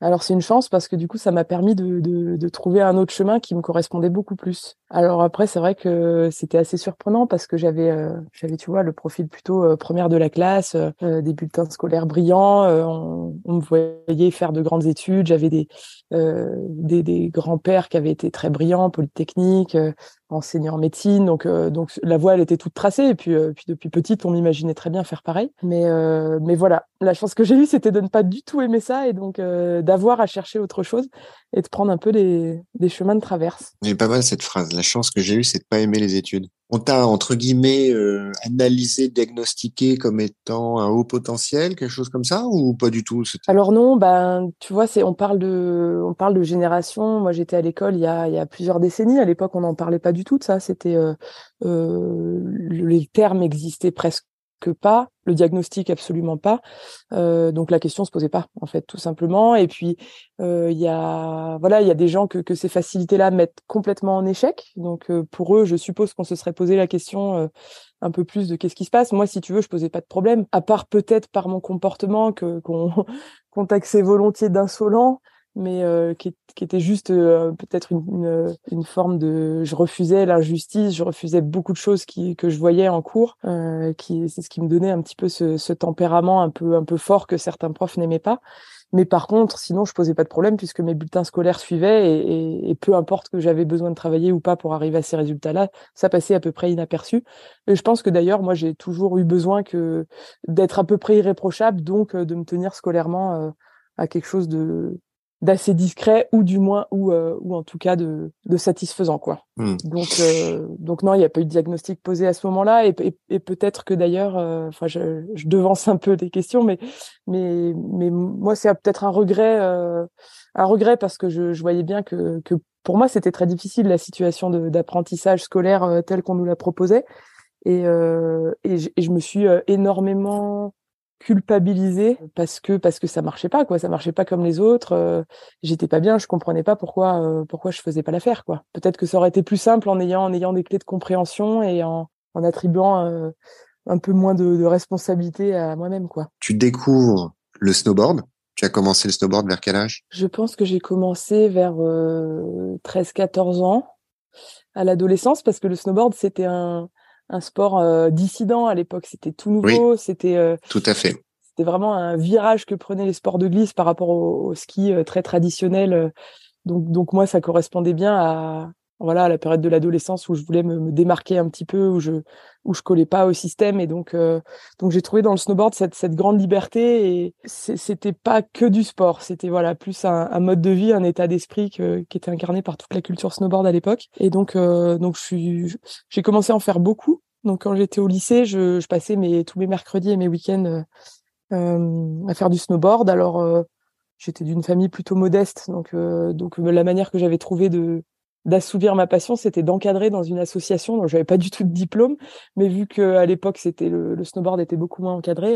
Alors 0.00 0.22
c'est 0.22 0.32
une 0.32 0.40
chance 0.40 0.68
parce 0.68 0.86
que 0.86 0.94
du 0.94 1.08
coup 1.08 1.18
ça 1.18 1.32
m'a 1.32 1.44
permis 1.44 1.74
de, 1.74 1.98
de, 1.98 2.36
de, 2.36 2.48
trouver 2.48 2.80
un 2.80 2.96
autre 2.96 3.12
chemin 3.12 3.40
qui 3.40 3.56
me 3.56 3.62
correspondait 3.62 4.10
beaucoup 4.10 4.36
plus. 4.36 4.76
Alors 4.90 5.22
après 5.22 5.48
c'est 5.48 5.58
vrai 5.58 5.74
que 5.74 6.28
c'était 6.30 6.58
assez 6.58 6.76
surprenant 6.76 7.26
parce 7.26 7.48
que 7.48 7.56
j'avais 7.56 7.90
euh, 7.90 8.12
j'avais 8.32 8.56
tu 8.56 8.70
vois 8.70 8.84
le 8.84 8.92
profil 8.92 9.26
plutôt 9.26 9.64
euh, 9.64 9.76
première 9.76 10.08
de 10.08 10.16
la 10.16 10.30
classe, 10.30 10.76
euh, 10.76 11.20
des 11.20 11.32
bulletins 11.32 11.68
scolaires 11.68 12.06
brillants, 12.06 12.64
on, 12.68 13.34
on, 13.44 13.54
me 13.54 13.60
voyait 13.60 14.30
faire 14.30 14.52
de 14.52 14.62
grandes 14.62 14.86
études, 14.86 15.26
j'avais 15.26 15.50
des, 15.50 15.66
des, 16.12 17.02
des 17.02 17.28
grands-pères 17.28 17.88
qui 17.88 17.96
avaient 17.96 18.12
été 18.12 18.30
très 18.30 18.50
brillants, 18.50 18.90
polytechniques, 18.90 19.76
enseignant 20.30 20.74
en 20.74 20.78
médecine, 20.78 21.24
donc 21.24 21.46
euh, 21.46 21.70
donc 21.70 21.98
la 22.02 22.16
voie 22.16 22.34
elle 22.34 22.40
était 22.40 22.56
toute 22.56 22.74
tracée 22.74 23.04
et 23.04 23.14
puis 23.14 23.34
euh, 23.34 23.52
puis 23.54 23.64
depuis 23.68 23.88
petite 23.88 24.24
on 24.24 24.30
m'imaginait 24.30 24.74
très 24.74 24.90
bien 24.90 25.04
faire 25.04 25.22
pareil. 25.22 25.50
Mais 25.62 25.84
euh, 25.84 26.38
mais 26.42 26.54
voilà, 26.54 26.86
la 27.00 27.14
chance 27.14 27.34
que 27.34 27.44
j'ai 27.44 27.54
eue 27.54 27.66
c'était 27.66 27.92
de 27.92 28.00
ne 28.00 28.08
pas 28.08 28.22
du 28.22 28.42
tout 28.42 28.60
aimer 28.60 28.80
ça 28.80 29.08
et 29.08 29.12
donc 29.12 29.40
d'avoir 29.40 30.20
à 30.20 30.26
chercher 30.26 30.58
autre 30.58 30.82
chose 30.82 31.08
et 31.56 31.62
de 31.62 31.68
prendre 31.68 31.90
un 31.90 31.98
peu 31.98 32.12
des 32.12 32.62
des 32.74 32.88
chemins 32.88 33.14
de 33.14 33.20
traverse. 33.20 33.74
C'est 33.82 33.94
pas 33.94 34.08
mal 34.08 34.22
cette 34.22 34.42
phrase. 34.42 34.72
La 34.72 34.82
chance 34.82 35.10
que 35.10 35.20
j'ai 35.20 35.36
eue 35.36 35.44
c'est 35.44 35.58
de 35.58 35.66
pas 35.68 35.78
aimer 35.78 35.98
les 35.98 36.16
études 36.16 36.48
on 36.70 36.78
t'a 36.78 37.06
entre 37.06 37.34
guillemets 37.34 37.90
euh, 37.90 38.30
analysé, 38.44 39.08
diagnostiqué 39.08 39.96
comme 39.96 40.20
étant 40.20 40.78
un 40.78 40.88
haut 40.88 41.04
potentiel, 41.04 41.74
quelque 41.76 41.90
chose 41.90 42.10
comme 42.10 42.24
ça 42.24 42.44
ou 42.44 42.74
pas 42.74 42.90
du 42.90 43.04
tout 43.04 43.22
Alors 43.46 43.72
non, 43.72 43.96
ben 43.96 44.50
tu 44.58 44.74
vois, 44.74 44.86
c'est 44.86 45.02
on 45.02 45.14
parle 45.14 45.38
de 45.38 46.02
on 46.04 46.12
parle 46.12 46.34
de 46.34 46.42
génération. 46.42 47.20
Moi, 47.20 47.32
j'étais 47.32 47.56
à 47.56 47.62
l'école 47.62 47.94
il 47.94 48.00
y 48.00 48.06
a 48.06 48.28
il 48.28 48.34
y 48.34 48.38
a 48.38 48.46
plusieurs 48.46 48.80
décennies. 48.80 49.18
À 49.18 49.24
l'époque, 49.24 49.54
on 49.54 49.60
n'en 49.60 49.74
parlait 49.74 49.98
pas 49.98 50.12
du 50.12 50.24
tout 50.24 50.38
de 50.38 50.44
ça. 50.44 50.60
C'était 50.60 50.94
euh, 50.94 51.14
euh, 51.64 52.40
les 52.70 53.06
termes 53.06 53.42
existaient 53.42 53.90
presque 53.90 54.24
que 54.60 54.70
pas, 54.70 55.08
le 55.24 55.34
diagnostic 55.34 55.90
absolument 55.90 56.36
pas. 56.36 56.60
Euh, 57.12 57.52
donc 57.52 57.70
la 57.70 57.78
question 57.78 58.04
se 58.04 58.10
posait 58.10 58.28
pas 58.28 58.46
en 58.60 58.66
fait 58.66 58.82
tout 58.82 58.96
simplement. 58.96 59.54
Et 59.54 59.68
puis 59.68 59.96
euh, 60.40 60.70
il 60.70 60.78
y 60.78 60.88
a 60.88 61.58
voilà 61.60 61.80
il 61.80 61.88
y 61.88 61.90
a 61.90 61.94
des 61.94 62.08
gens 62.08 62.26
que, 62.26 62.38
que 62.38 62.54
ces 62.54 62.68
facilités-là 62.68 63.30
mettent 63.30 63.60
complètement 63.66 64.16
en 64.16 64.26
échec. 64.26 64.72
Donc 64.76 65.10
euh, 65.10 65.24
pour 65.30 65.56
eux, 65.56 65.64
je 65.64 65.76
suppose 65.76 66.14
qu'on 66.14 66.24
se 66.24 66.34
serait 66.34 66.52
posé 66.52 66.76
la 66.76 66.86
question 66.86 67.50
un 68.00 68.10
peu 68.10 68.24
plus 68.24 68.48
de 68.48 68.56
qu'est-ce 68.56 68.74
qui 68.74 68.84
se 68.84 68.90
passe. 68.90 69.12
Moi, 69.12 69.26
si 69.26 69.40
tu 69.40 69.52
veux, 69.52 69.60
je 69.60 69.68
posais 69.68 69.88
pas 69.88 70.00
de 70.00 70.06
problème, 70.06 70.46
à 70.52 70.60
part 70.60 70.86
peut-être 70.86 71.28
par 71.28 71.48
mon 71.48 71.60
comportement 71.60 72.32
que 72.32 72.60
qu'on 72.60 72.92
qu'on 73.50 73.66
taxait 73.66 74.02
volontiers 74.02 74.50
d'insolent 74.50 75.20
mais 75.54 75.82
euh, 75.82 76.14
qui, 76.14 76.34
qui, 76.54 76.64
était 76.64 76.80
juste 76.80 77.10
euh, 77.10 77.52
peut-être 77.52 77.90
une, 77.92 78.04
une, 78.08 78.56
une, 78.70 78.84
forme 78.84 79.18
de 79.18 79.64
je 79.64 79.74
refusais 79.74 80.24
l'injustice 80.24 80.94
je 80.94 81.02
refusais 81.02 81.40
beaucoup 81.40 81.72
de 81.72 81.78
choses 81.78 82.04
qui, 82.04 82.36
que 82.36 82.48
je 82.48 82.58
voyais 82.58 82.88
en 82.88 83.02
cours 83.02 83.36
euh, 83.44 83.92
qui 83.94 84.28
c'est 84.28 84.42
ce 84.42 84.48
qui 84.48 84.60
me 84.60 84.68
donnait 84.68 84.90
un 84.90 85.02
petit 85.02 85.16
peu 85.16 85.28
ce, 85.28 85.56
ce, 85.56 85.72
tempérament 85.72 86.42
un 86.42 86.50
peu 86.50 86.76
un 86.76 86.84
peu 86.84 86.96
fort 86.96 87.26
que 87.26 87.36
certains 87.36 87.72
profs 87.72 87.96
n'aimaient 87.96 88.18
pas. 88.18 88.40
Mais 88.92 89.04
par 89.04 89.26
contre 89.26 89.58
sinon 89.58 89.84
je 89.84 89.92
posais 89.92 90.14
pas 90.14 90.24
de 90.24 90.28
problème 90.28 90.56
puisque 90.56 90.80
mes 90.80 90.94
bulletins 90.94 91.24
scolaires 91.24 91.58
suivaient 91.58 92.10
et, 92.10 92.66
et, 92.66 92.70
et 92.70 92.74
peu 92.74 92.94
importe 92.94 93.28
que 93.28 93.38
j'avais 93.38 93.64
besoin 93.64 93.90
de 93.90 93.94
travailler 93.94 94.32
ou 94.32 94.40
pas 94.40 94.56
pour 94.56 94.74
arriver 94.74 94.98
à 94.98 95.02
ces 95.02 95.16
résultats 95.16 95.52
là 95.52 95.68
ça 95.94 96.08
passait 96.08 96.34
à 96.34 96.40
peu 96.40 96.52
près 96.52 96.70
inaperçu. 96.70 97.24
Et 97.66 97.74
je 97.74 97.82
pense 97.82 98.02
que 98.02 98.10
d'ailleurs 98.10 98.42
moi 98.42 98.54
j'ai 98.54 98.74
toujours 98.74 99.18
eu 99.18 99.24
besoin 99.24 99.62
que 99.62 100.06
d'être 100.46 100.78
à 100.78 100.84
peu 100.84 100.98
près 100.98 101.18
irréprochable 101.18 101.82
donc 101.82 102.14
de 102.16 102.34
me 102.34 102.44
tenir 102.44 102.74
scolairement 102.74 103.52
à 103.98 104.06
quelque 104.06 104.26
chose 104.26 104.48
de 104.48 104.98
d'assez 105.40 105.72
discret 105.72 106.28
ou 106.32 106.42
du 106.42 106.58
moins 106.58 106.86
ou 106.90 107.12
euh, 107.12 107.36
ou 107.40 107.54
en 107.54 107.62
tout 107.62 107.78
cas 107.78 107.94
de, 107.94 108.32
de 108.46 108.56
satisfaisant 108.56 109.18
quoi. 109.18 109.44
Hmm. 109.56 109.76
Donc 109.84 110.08
euh, 110.20 110.66
donc 110.78 111.04
non, 111.04 111.14
il 111.14 111.18
n'y 111.18 111.24
a 111.24 111.28
pas 111.28 111.40
eu 111.40 111.44
de 111.44 111.50
diagnostic 111.50 112.02
posé 112.02 112.26
à 112.26 112.32
ce 112.32 112.44
moment-là 112.48 112.86
et, 112.86 112.94
et, 113.28 113.38
peut-être 113.38 113.84
que 113.84 113.94
d'ailleurs 113.94 114.36
euh, 114.36 114.66
enfin 114.68 114.88
je, 114.88 115.24
je, 115.34 115.46
devance 115.46 115.86
un 115.86 115.96
peu 115.96 116.16
des 116.16 116.30
questions 116.30 116.64
mais 116.64 116.78
mais 117.28 117.72
mais 117.92 118.10
moi 118.10 118.56
c'est 118.56 118.68
peut-être 118.74 119.04
un 119.04 119.10
regret 119.10 119.58
un 119.58 120.64
regret 120.64 120.96
parce 120.96 121.18
que 121.18 121.28
je, 121.28 121.52
je 121.52 121.62
voyais 121.62 121.84
bien 121.84 122.02
que 122.02 122.40
que 122.40 122.56
pour 122.82 122.96
moi 122.96 123.06
c'était 123.06 123.32
très 123.32 123.46
difficile 123.46 123.86
la 123.86 123.98
situation 123.98 124.50
d'apprentissage 124.50 125.44
scolaire 125.44 126.02
telle 126.04 126.22
qu'on 126.22 126.34
nous 126.34 126.44
la 126.44 126.56
proposait 126.56 127.04
et 127.64 127.84
et 128.64 128.76
et 128.96 129.02
je 129.02 129.10
me 129.10 129.20
suis 129.20 129.46
énormément 129.68 130.74
culpabilisée 131.18 132.18
parce 132.34 132.60
que 132.60 132.76
parce 132.76 132.98
que 132.98 133.06
ça 133.06 133.22
marchait 133.22 133.48
pas 133.48 133.64
quoi. 133.64 133.78
Ça 133.78 133.88
marchait 133.88 134.12
pas 134.12 134.24
comme 134.24 134.44
les 134.44 134.60
autres 134.60 134.92
euh, 134.92 135.22
j'étais 135.62 135.88
pas 135.88 136.00
bien 136.00 136.18
je 136.18 136.26
comprenais 136.26 136.62
pas 136.62 136.76
pourquoi 136.76 137.20
euh, 137.20 137.44
pourquoi 137.44 137.70
je 137.70 137.80
faisais 137.80 138.02
pas 138.02 138.12
l'affaire 138.12 138.44
quoi. 138.44 138.64
Peut-être 138.72 138.96
que 138.96 139.06
ça 139.06 139.16
aurait 139.18 139.30
été 139.30 139.42
plus 139.42 139.56
simple 139.56 139.88
en 139.88 139.98
ayant 140.00 140.22
en 140.22 140.32
ayant 140.32 140.52
des 140.52 140.64
clés 140.64 140.78
de 140.78 140.84
compréhension 140.84 141.62
et 141.62 141.82
en, 141.82 142.08
en 142.34 142.44
attribuant 142.44 143.04
euh, 143.04 143.30
un 143.86 143.98
peu 143.98 144.12
moins 144.12 144.34
de, 144.34 144.56
de 144.56 144.64
responsabilité 144.64 145.54
à 145.54 145.74
moi-même 145.76 146.08
quoi. 146.08 146.28
Tu 146.40 146.54
découvres 146.54 147.34
le 147.58 147.72
snowboard? 147.72 148.22
Tu 148.54 148.64
as 148.64 148.68
commencé 148.68 149.08
le 149.08 149.12
snowboard 149.12 149.48
vers 149.48 149.60
quel 149.60 149.76
âge? 149.76 150.04
Je 150.10 150.26
pense 150.26 150.56
que 150.56 150.64
j'ai 150.64 150.80
commencé 150.80 151.48
vers 151.48 151.76
13 152.82 153.12
14 153.12 153.62
ans 153.62 153.86
à 154.74 154.84
l'adolescence 154.84 155.42
parce 155.42 155.58
que 155.58 155.68
le 155.68 155.76
snowboard 155.76 156.14
c'était 156.14 156.44
un 156.44 156.88
un 157.28 157.40
sport 157.40 157.78
euh, 157.78 158.10
dissident 158.10 158.66
à 158.66 158.74
l'époque. 158.74 159.06
C'était 159.06 159.32
tout 159.32 159.50
nouveau. 159.50 159.96
C'était 159.96 160.36
euh, 160.36 160.56
tout 160.68 160.82
à 160.86 160.94
fait. 160.94 161.24
C'était 161.42 161.64
vraiment 161.64 161.94
un 161.94 162.16
virage 162.16 162.66
que 162.66 162.74
prenaient 162.74 163.06
les 163.06 163.12
sports 163.12 163.38
de 163.38 163.48
glisse 163.48 163.72
par 163.72 163.86
rapport 163.86 164.10
au, 164.10 164.54
ski 164.54 164.92
euh, 164.92 165.04
très 165.04 165.22
traditionnel. 165.22 166.12
Donc, 166.64 166.90
donc 166.90 167.12
moi, 167.12 167.26
ça 167.26 167.40
correspondait 167.40 167.94
bien 167.94 168.14
à 168.16 168.70
voilà 169.00 169.28
la 169.28 169.38
période 169.38 169.60
de 169.60 169.68
l'adolescence 169.68 170.28
où 170.28 170.34
je 170.34 170.44
voulais 170.44 170.62
me, 170.62 170.92
démarquer 170.92 171.38
un 171.38 171.48
petit 171.48 171.64
peu, 171.64 171.88
où 171.88 172.00
je 172.00 172.22
où 172.64 172.74
je 172.74 172.82
collais 172.82 173.06
pas 173.06 173.24
au 173.26 173.32
système 173.32 173.80
et 173.80 173.86
donc 173.86 174.14
donc 174.78 174.90
j'ai 174.90 175.00
trouvé 175.00 175.22
dans 175.22 175.30
le 175.30 175.38
snowboard 175.38 175.74
cette 175.74 175.94
cette 175.94 176.14
grande 176.14 176.38
liberté 176.38 177.22
et 177.24 177.34
c'était 177.44 178.12
pas 178.12 178.42
que 178.42 178.66
du 178.66 178.82
sport, 178.82 179.22
c'était 179.22 179.48
voilà 179.48 179.74
plus 179.74 180.04
un, 180.04 180.28
un, 180.30 180.40
mode 180.40 180.60
de 180.60 180.70
vie, 180.70 180.92
un 180.92 181.04
état 181.04 181.28
d'esprit 181.28 181.70
qui 181.70 181.82
était 181.82 182.30
incarné 182.30 182.60
par 182.60 182.76
toute 182.76 182.92
la 182.92 183.00
culture 183.00 183.32
snowboard 183.32 183.66
à 183.66 183.72
l'époque. 183.72 184.08
Et 184.18 184.28
donc 184.28 184.54
donc 184.56 185.16
je 185.16 185.22
suis 185.22 185.76
j'ai 186.10 186.22
commencé 186.22 186.52
à 186.52 186.56
en 186.56 186.60
faire 186.60 186.80
beaucoup. 186.80 187.22
Donc 187.44 187.62
quand 187.62 187.74
j'étais 187.74 188.00
au 188.00 188.08
lycée, 188.08 188.44
je, 188.44 188.80
je, 188.80 188.86
passais 188.86 189.16
mes, 189.16 189.44
tous 189.44 189.58
mes 189.58 189.66
mercredis 189.66 190.10
et 190.10 190.16
mes 190.16 190.28
week-ends 190.28 190.64
euh, 190.64 190.82
euh 191.52 192.28
à 192.28 192.34
faire 192.34 192.50
du 192.50 192.58
snowboard. 192.58 193.08
Alors 193.10 193.40
euh, 193.40 193.62
j'étais 194.18 194.44
d'une 194.44 194.62
famille 194.62 194.88
plutôt 194.88 195.14
modeste, 195.14 195.66
donc 195.68 195.94
euh, 195.94 196.32
donc 196.32 196.58
la 196.58 196.84
manière 196.84 197.10
que 197.10 197.18
j'avais 197.18 197.38
trouvé 197.38 197.68
de 197.68 198.02
d'assouvir 198.48 198.94
ma 198.94 199.06
passion, 199.06 199.36
c'était 199.36 199.62
d'encadrer 199.62 200.10
dans 200.10 200.22
une 200.22 200.38
association. 200.38 200.96
Donc 200.96 201.08
j'avais 201.08 201.24
pas 201.24 201.36
du 201.36 201.50
tout 201.50 201.64
de 201.64 201.72
diplôme, 201.72 202.16
mais 202.56 202.68
vu 202.68 202.86
que 202.86 203.16
à 203.16 203.26
l'époque 203.26 203.58
c'était 203.58 203.88
le, 203.88 204.22
snowboard 204.24 204.60
était 204.60 204.76
beaucoup 204.76 205.02
moins 205.02 205.14
encadré, 205.14 205.54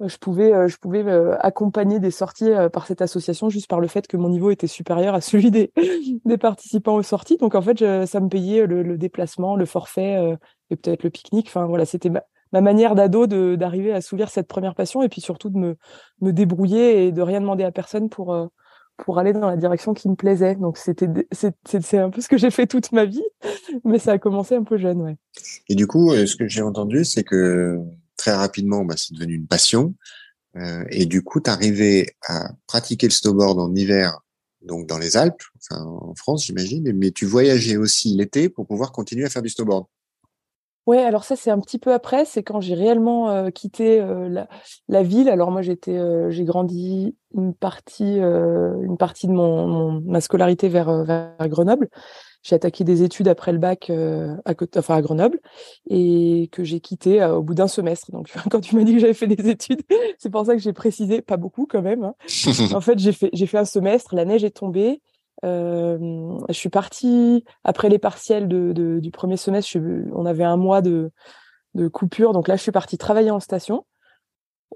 je 0.00 0.16
pouvais, 0.16 0.68
je 0.68 0.76
pouvais 0.76 1.04
accompagner 1.40 2.00
des 2.00 2.10
sorties 2.10 2.50
par 2.72 2.86
cette 2.86 3.02
association 3.02 3.48
juste 3.48 3.68
par 3.68 3.80
le 3.80 3.86
fait 3.86 4.06
que 4.06 4.16
mon 4.16 4.28
niveau 4.28 4.50
était 4.50 4.66
supérieur 4.66 5.14
à 5.14 5.20
celui 5.20 5.50
des, 5.50 5.72
des 6.24 6.38
participants 6.38 6.94
aux 6.94 7.02
sorties. 7.02 7.36
Donc 7.36 7.54
en 7.54 7.62
fait, 7.62 8.06
ça 8.06 8.20
me 8.20 8.28
payait 8.28 8.66
le, 8.66 8.96
déplacement, 8.98 9.56
le 9.56 9.66
forfait 9.66 10.36
et 10.70 10.76
peut-être 10.76 11.02
le 11.02 11.10
pique-nique. 11.10 11.46
Enfin 11.48 11.66
voilà, 11.66 11.84
c'était 11.84 12.10
ma, 12.10 12.22
ma, 12.52 12.60
manière 12.60 12.94
d'ado 12.94 13.26
d'arriver 13.56 13.92
à 13.92 13.96
assouvir 13.96 14.30
cette 14.30 14.48
première 14.48 14.74
passion 14.74 15.02
et 15.02 15.08
puis 15.08 15.20
surtout 15.20 15.50
de 15.50 15.58
me, 15.58 15.76
me 16.20 16.32
débrouiller 16.32 17.06
et 17.06 17.12
de 17.12 17.22
rien 17.22 17.40
demander 17.40 17.64
à 17.64 17.70
personne 17.70 18.08
pour 18.08 18.34
pour 18.96 19.18
aller 19.18 19.32
dans 19.32 19.48
la 19.48 19.56
direction 19.56 19.94
qui 19.94 20.08
me 20.08 20.14
plaisait. 20.14 20.54
Donc 20.54 20.78
c'était 20.78 21.08
c'est 21.32 21.98
un 21.98 22.10
peu 22.10 22.20
ce 22.20 22.28
que 22.28 22.38
j'ai 22.38 22.50
fait 22.50 22.66
toute 22.66 22.92
ma 22.92 23.04
vie, 23.04 23.24
mais 23.84 23.98
ça 23.98 24.12
a 24.12 24.18
commencé 24.18 24.54
un 24.54 24.64
peu 24.64 24.76
jeune, 24.76 25.02
ouais. 25.02 25.16
Et 25.68 25.74
du 25.74 25.86
coup, 25.86 26.14
ce 26.14 26.36
que 26.36 26.48
j'ai 26.48 26.62
entendu, 26.62 27.04
c'est 27.04 27.24
que 27.24 27.78
très 28.16 28.32
rapidement, 28.32 28.84
bah, 28.84 28.94
c'est 28.96 29.14
devenu 29.14 29.34
une 29.34 29.46
passion. 29.46 29.94
Euh, 30.56 30.84
et 30.90 31.06
du 31.06 31.22
coup, 31.22 31.40
tu 31.40 31.50
arrivais 31.50 32.14
à 32.26 32.52
pratiquer 32.66 33.06
le 33.06 33.12
snowboard 33.12 33.58
en 33.58 33.74
hiver, 33.74 34.20
donc 34.62 34.86
dans 34.86 34.98
les 34.98 35.16
Alpes, 35.16 35.42
en 35.70 36.14
France, 36.14 36.46
j'imagine, 36.46 36.92
mais 36.94 37.10
tu 37.10 37.26
voyageais 37.26 37.76
aussi 37.76 38.14
l'été 38.16 38.48
pour 38.48 38.66
pouvoir 38.66 38.92
continuer 38.92 39.24
à 39.24 39.30
faire 39.30 39.42
du 39.42 39.48
snowboard. 39.48 39.86
Ouais, 40.86 41.02
alors 41.02 41.24
ça 41.24 41.34
c'est 41.34 41.50
un 41.50 41.60
petit 41.60 41.78
peu 41.78 41.94
après, 41.94 42.26
c'est 42.26 42.42
quand 42.42 42.60
j'ai 42.60 42.74
réellement 42.74 43.30
euh, 43.30 43.48
quitté 43.48 44.00
euh, 44.00 44.28
la, 44.28 44.48
la, 44.88 45.02
ville. 45.02 45.30
Alors 45.30 45.50
moi 45.50 45.62
j'étais, 45.62 45.96
euh, 45.96 46.30
j'ai 46.30 46.44
grandi 46.44 47.16
une 47.34 47.54
partie, 47.54 48.18
une 48.18 48.96
partie 48.98 49.26
de 49.26 49.32
mon, 49.32 49.66
mon, 49.66 50.02
ma 50.04 50.20
scolarité 50.20 50.68
vers, 50.68 51.04
vers 51.04 51.34
Grenoble. 51.48 51.88
J'ai 52.42 52.54
attaqué 52.54 52.84
des 52.84 53.02
études 53.02 53.28
après 53.28 53.52
le 53.52 53.58
bac 53.58 53.90
à, 53.90 54.52
enfin 54.76 54.96
à 54.96 55.02
Grenoble 55.02 55.40
et 55.88 56.48
que 56.52 56.62
j'ai 56.62 56.80
quitté 56.80 57.24
au 57.24 57.42
bout 57.42 57.54
d'un 57.54 57.66
semestre. 57.66 58.12
Donc 58.12 58.30
quand 58.50 58.60
tu 58.60 58.76
m'as 58.76 58.84
dit 58.84 58.92
que 58.92 59.00
j'avais 59.00 59.14
fait 59.14 59.26
des 59.26 59.48
études, 59.48 59.80
c'est 60.18 60.30
pour 60.30 60.44
ça 60.44 60.52
que 60.52 60.60
j'ai 60.60 60.74
précisé, 60.74 61.22
pas 61.22 61.38
beaucoup 61.38 61.66
quand 61.66 61.82
même. 61.82 62.04
Hein. 62.04 62.14
en 62.74 62.80
fait 62.82 62.98
j'ai 62.98 63.12
fait 63.12 63.30
j'ai 63.32 63.46
fait 63.46 63.58
un 63.58 63.64
semestre, 63.64 64.14
la 64.14 64.26
neige 64.26 64.44
est 64.44 64.56
tombée 64.58 65.00
je 65.42 66.52
suis 66.52 66.68
partie 66.68 67.44
après 67.64 67.88
les 67.88 67.98
partiels 67.98 68.48
de, 68.48 68.72
de, 68.72 69.00
du 69.00 69.10
premier 69.10 69.36
semestre. 69.36 69.76
On 70.12 70.26
avait 70.26 70.44
un 70.44 70.56
mois 70.56 70.82
de, 70.82 71.10
de, 71.74 71.88
coupure, 71.88 72.32
donc 72.32 72.48
là 72.48 72.56
je 72.56 72.62
suis 72.62 72.72
partie 72.72 72.98
travailler 72.98 73.30
en 73.30 73.40
station. 73.40 73.84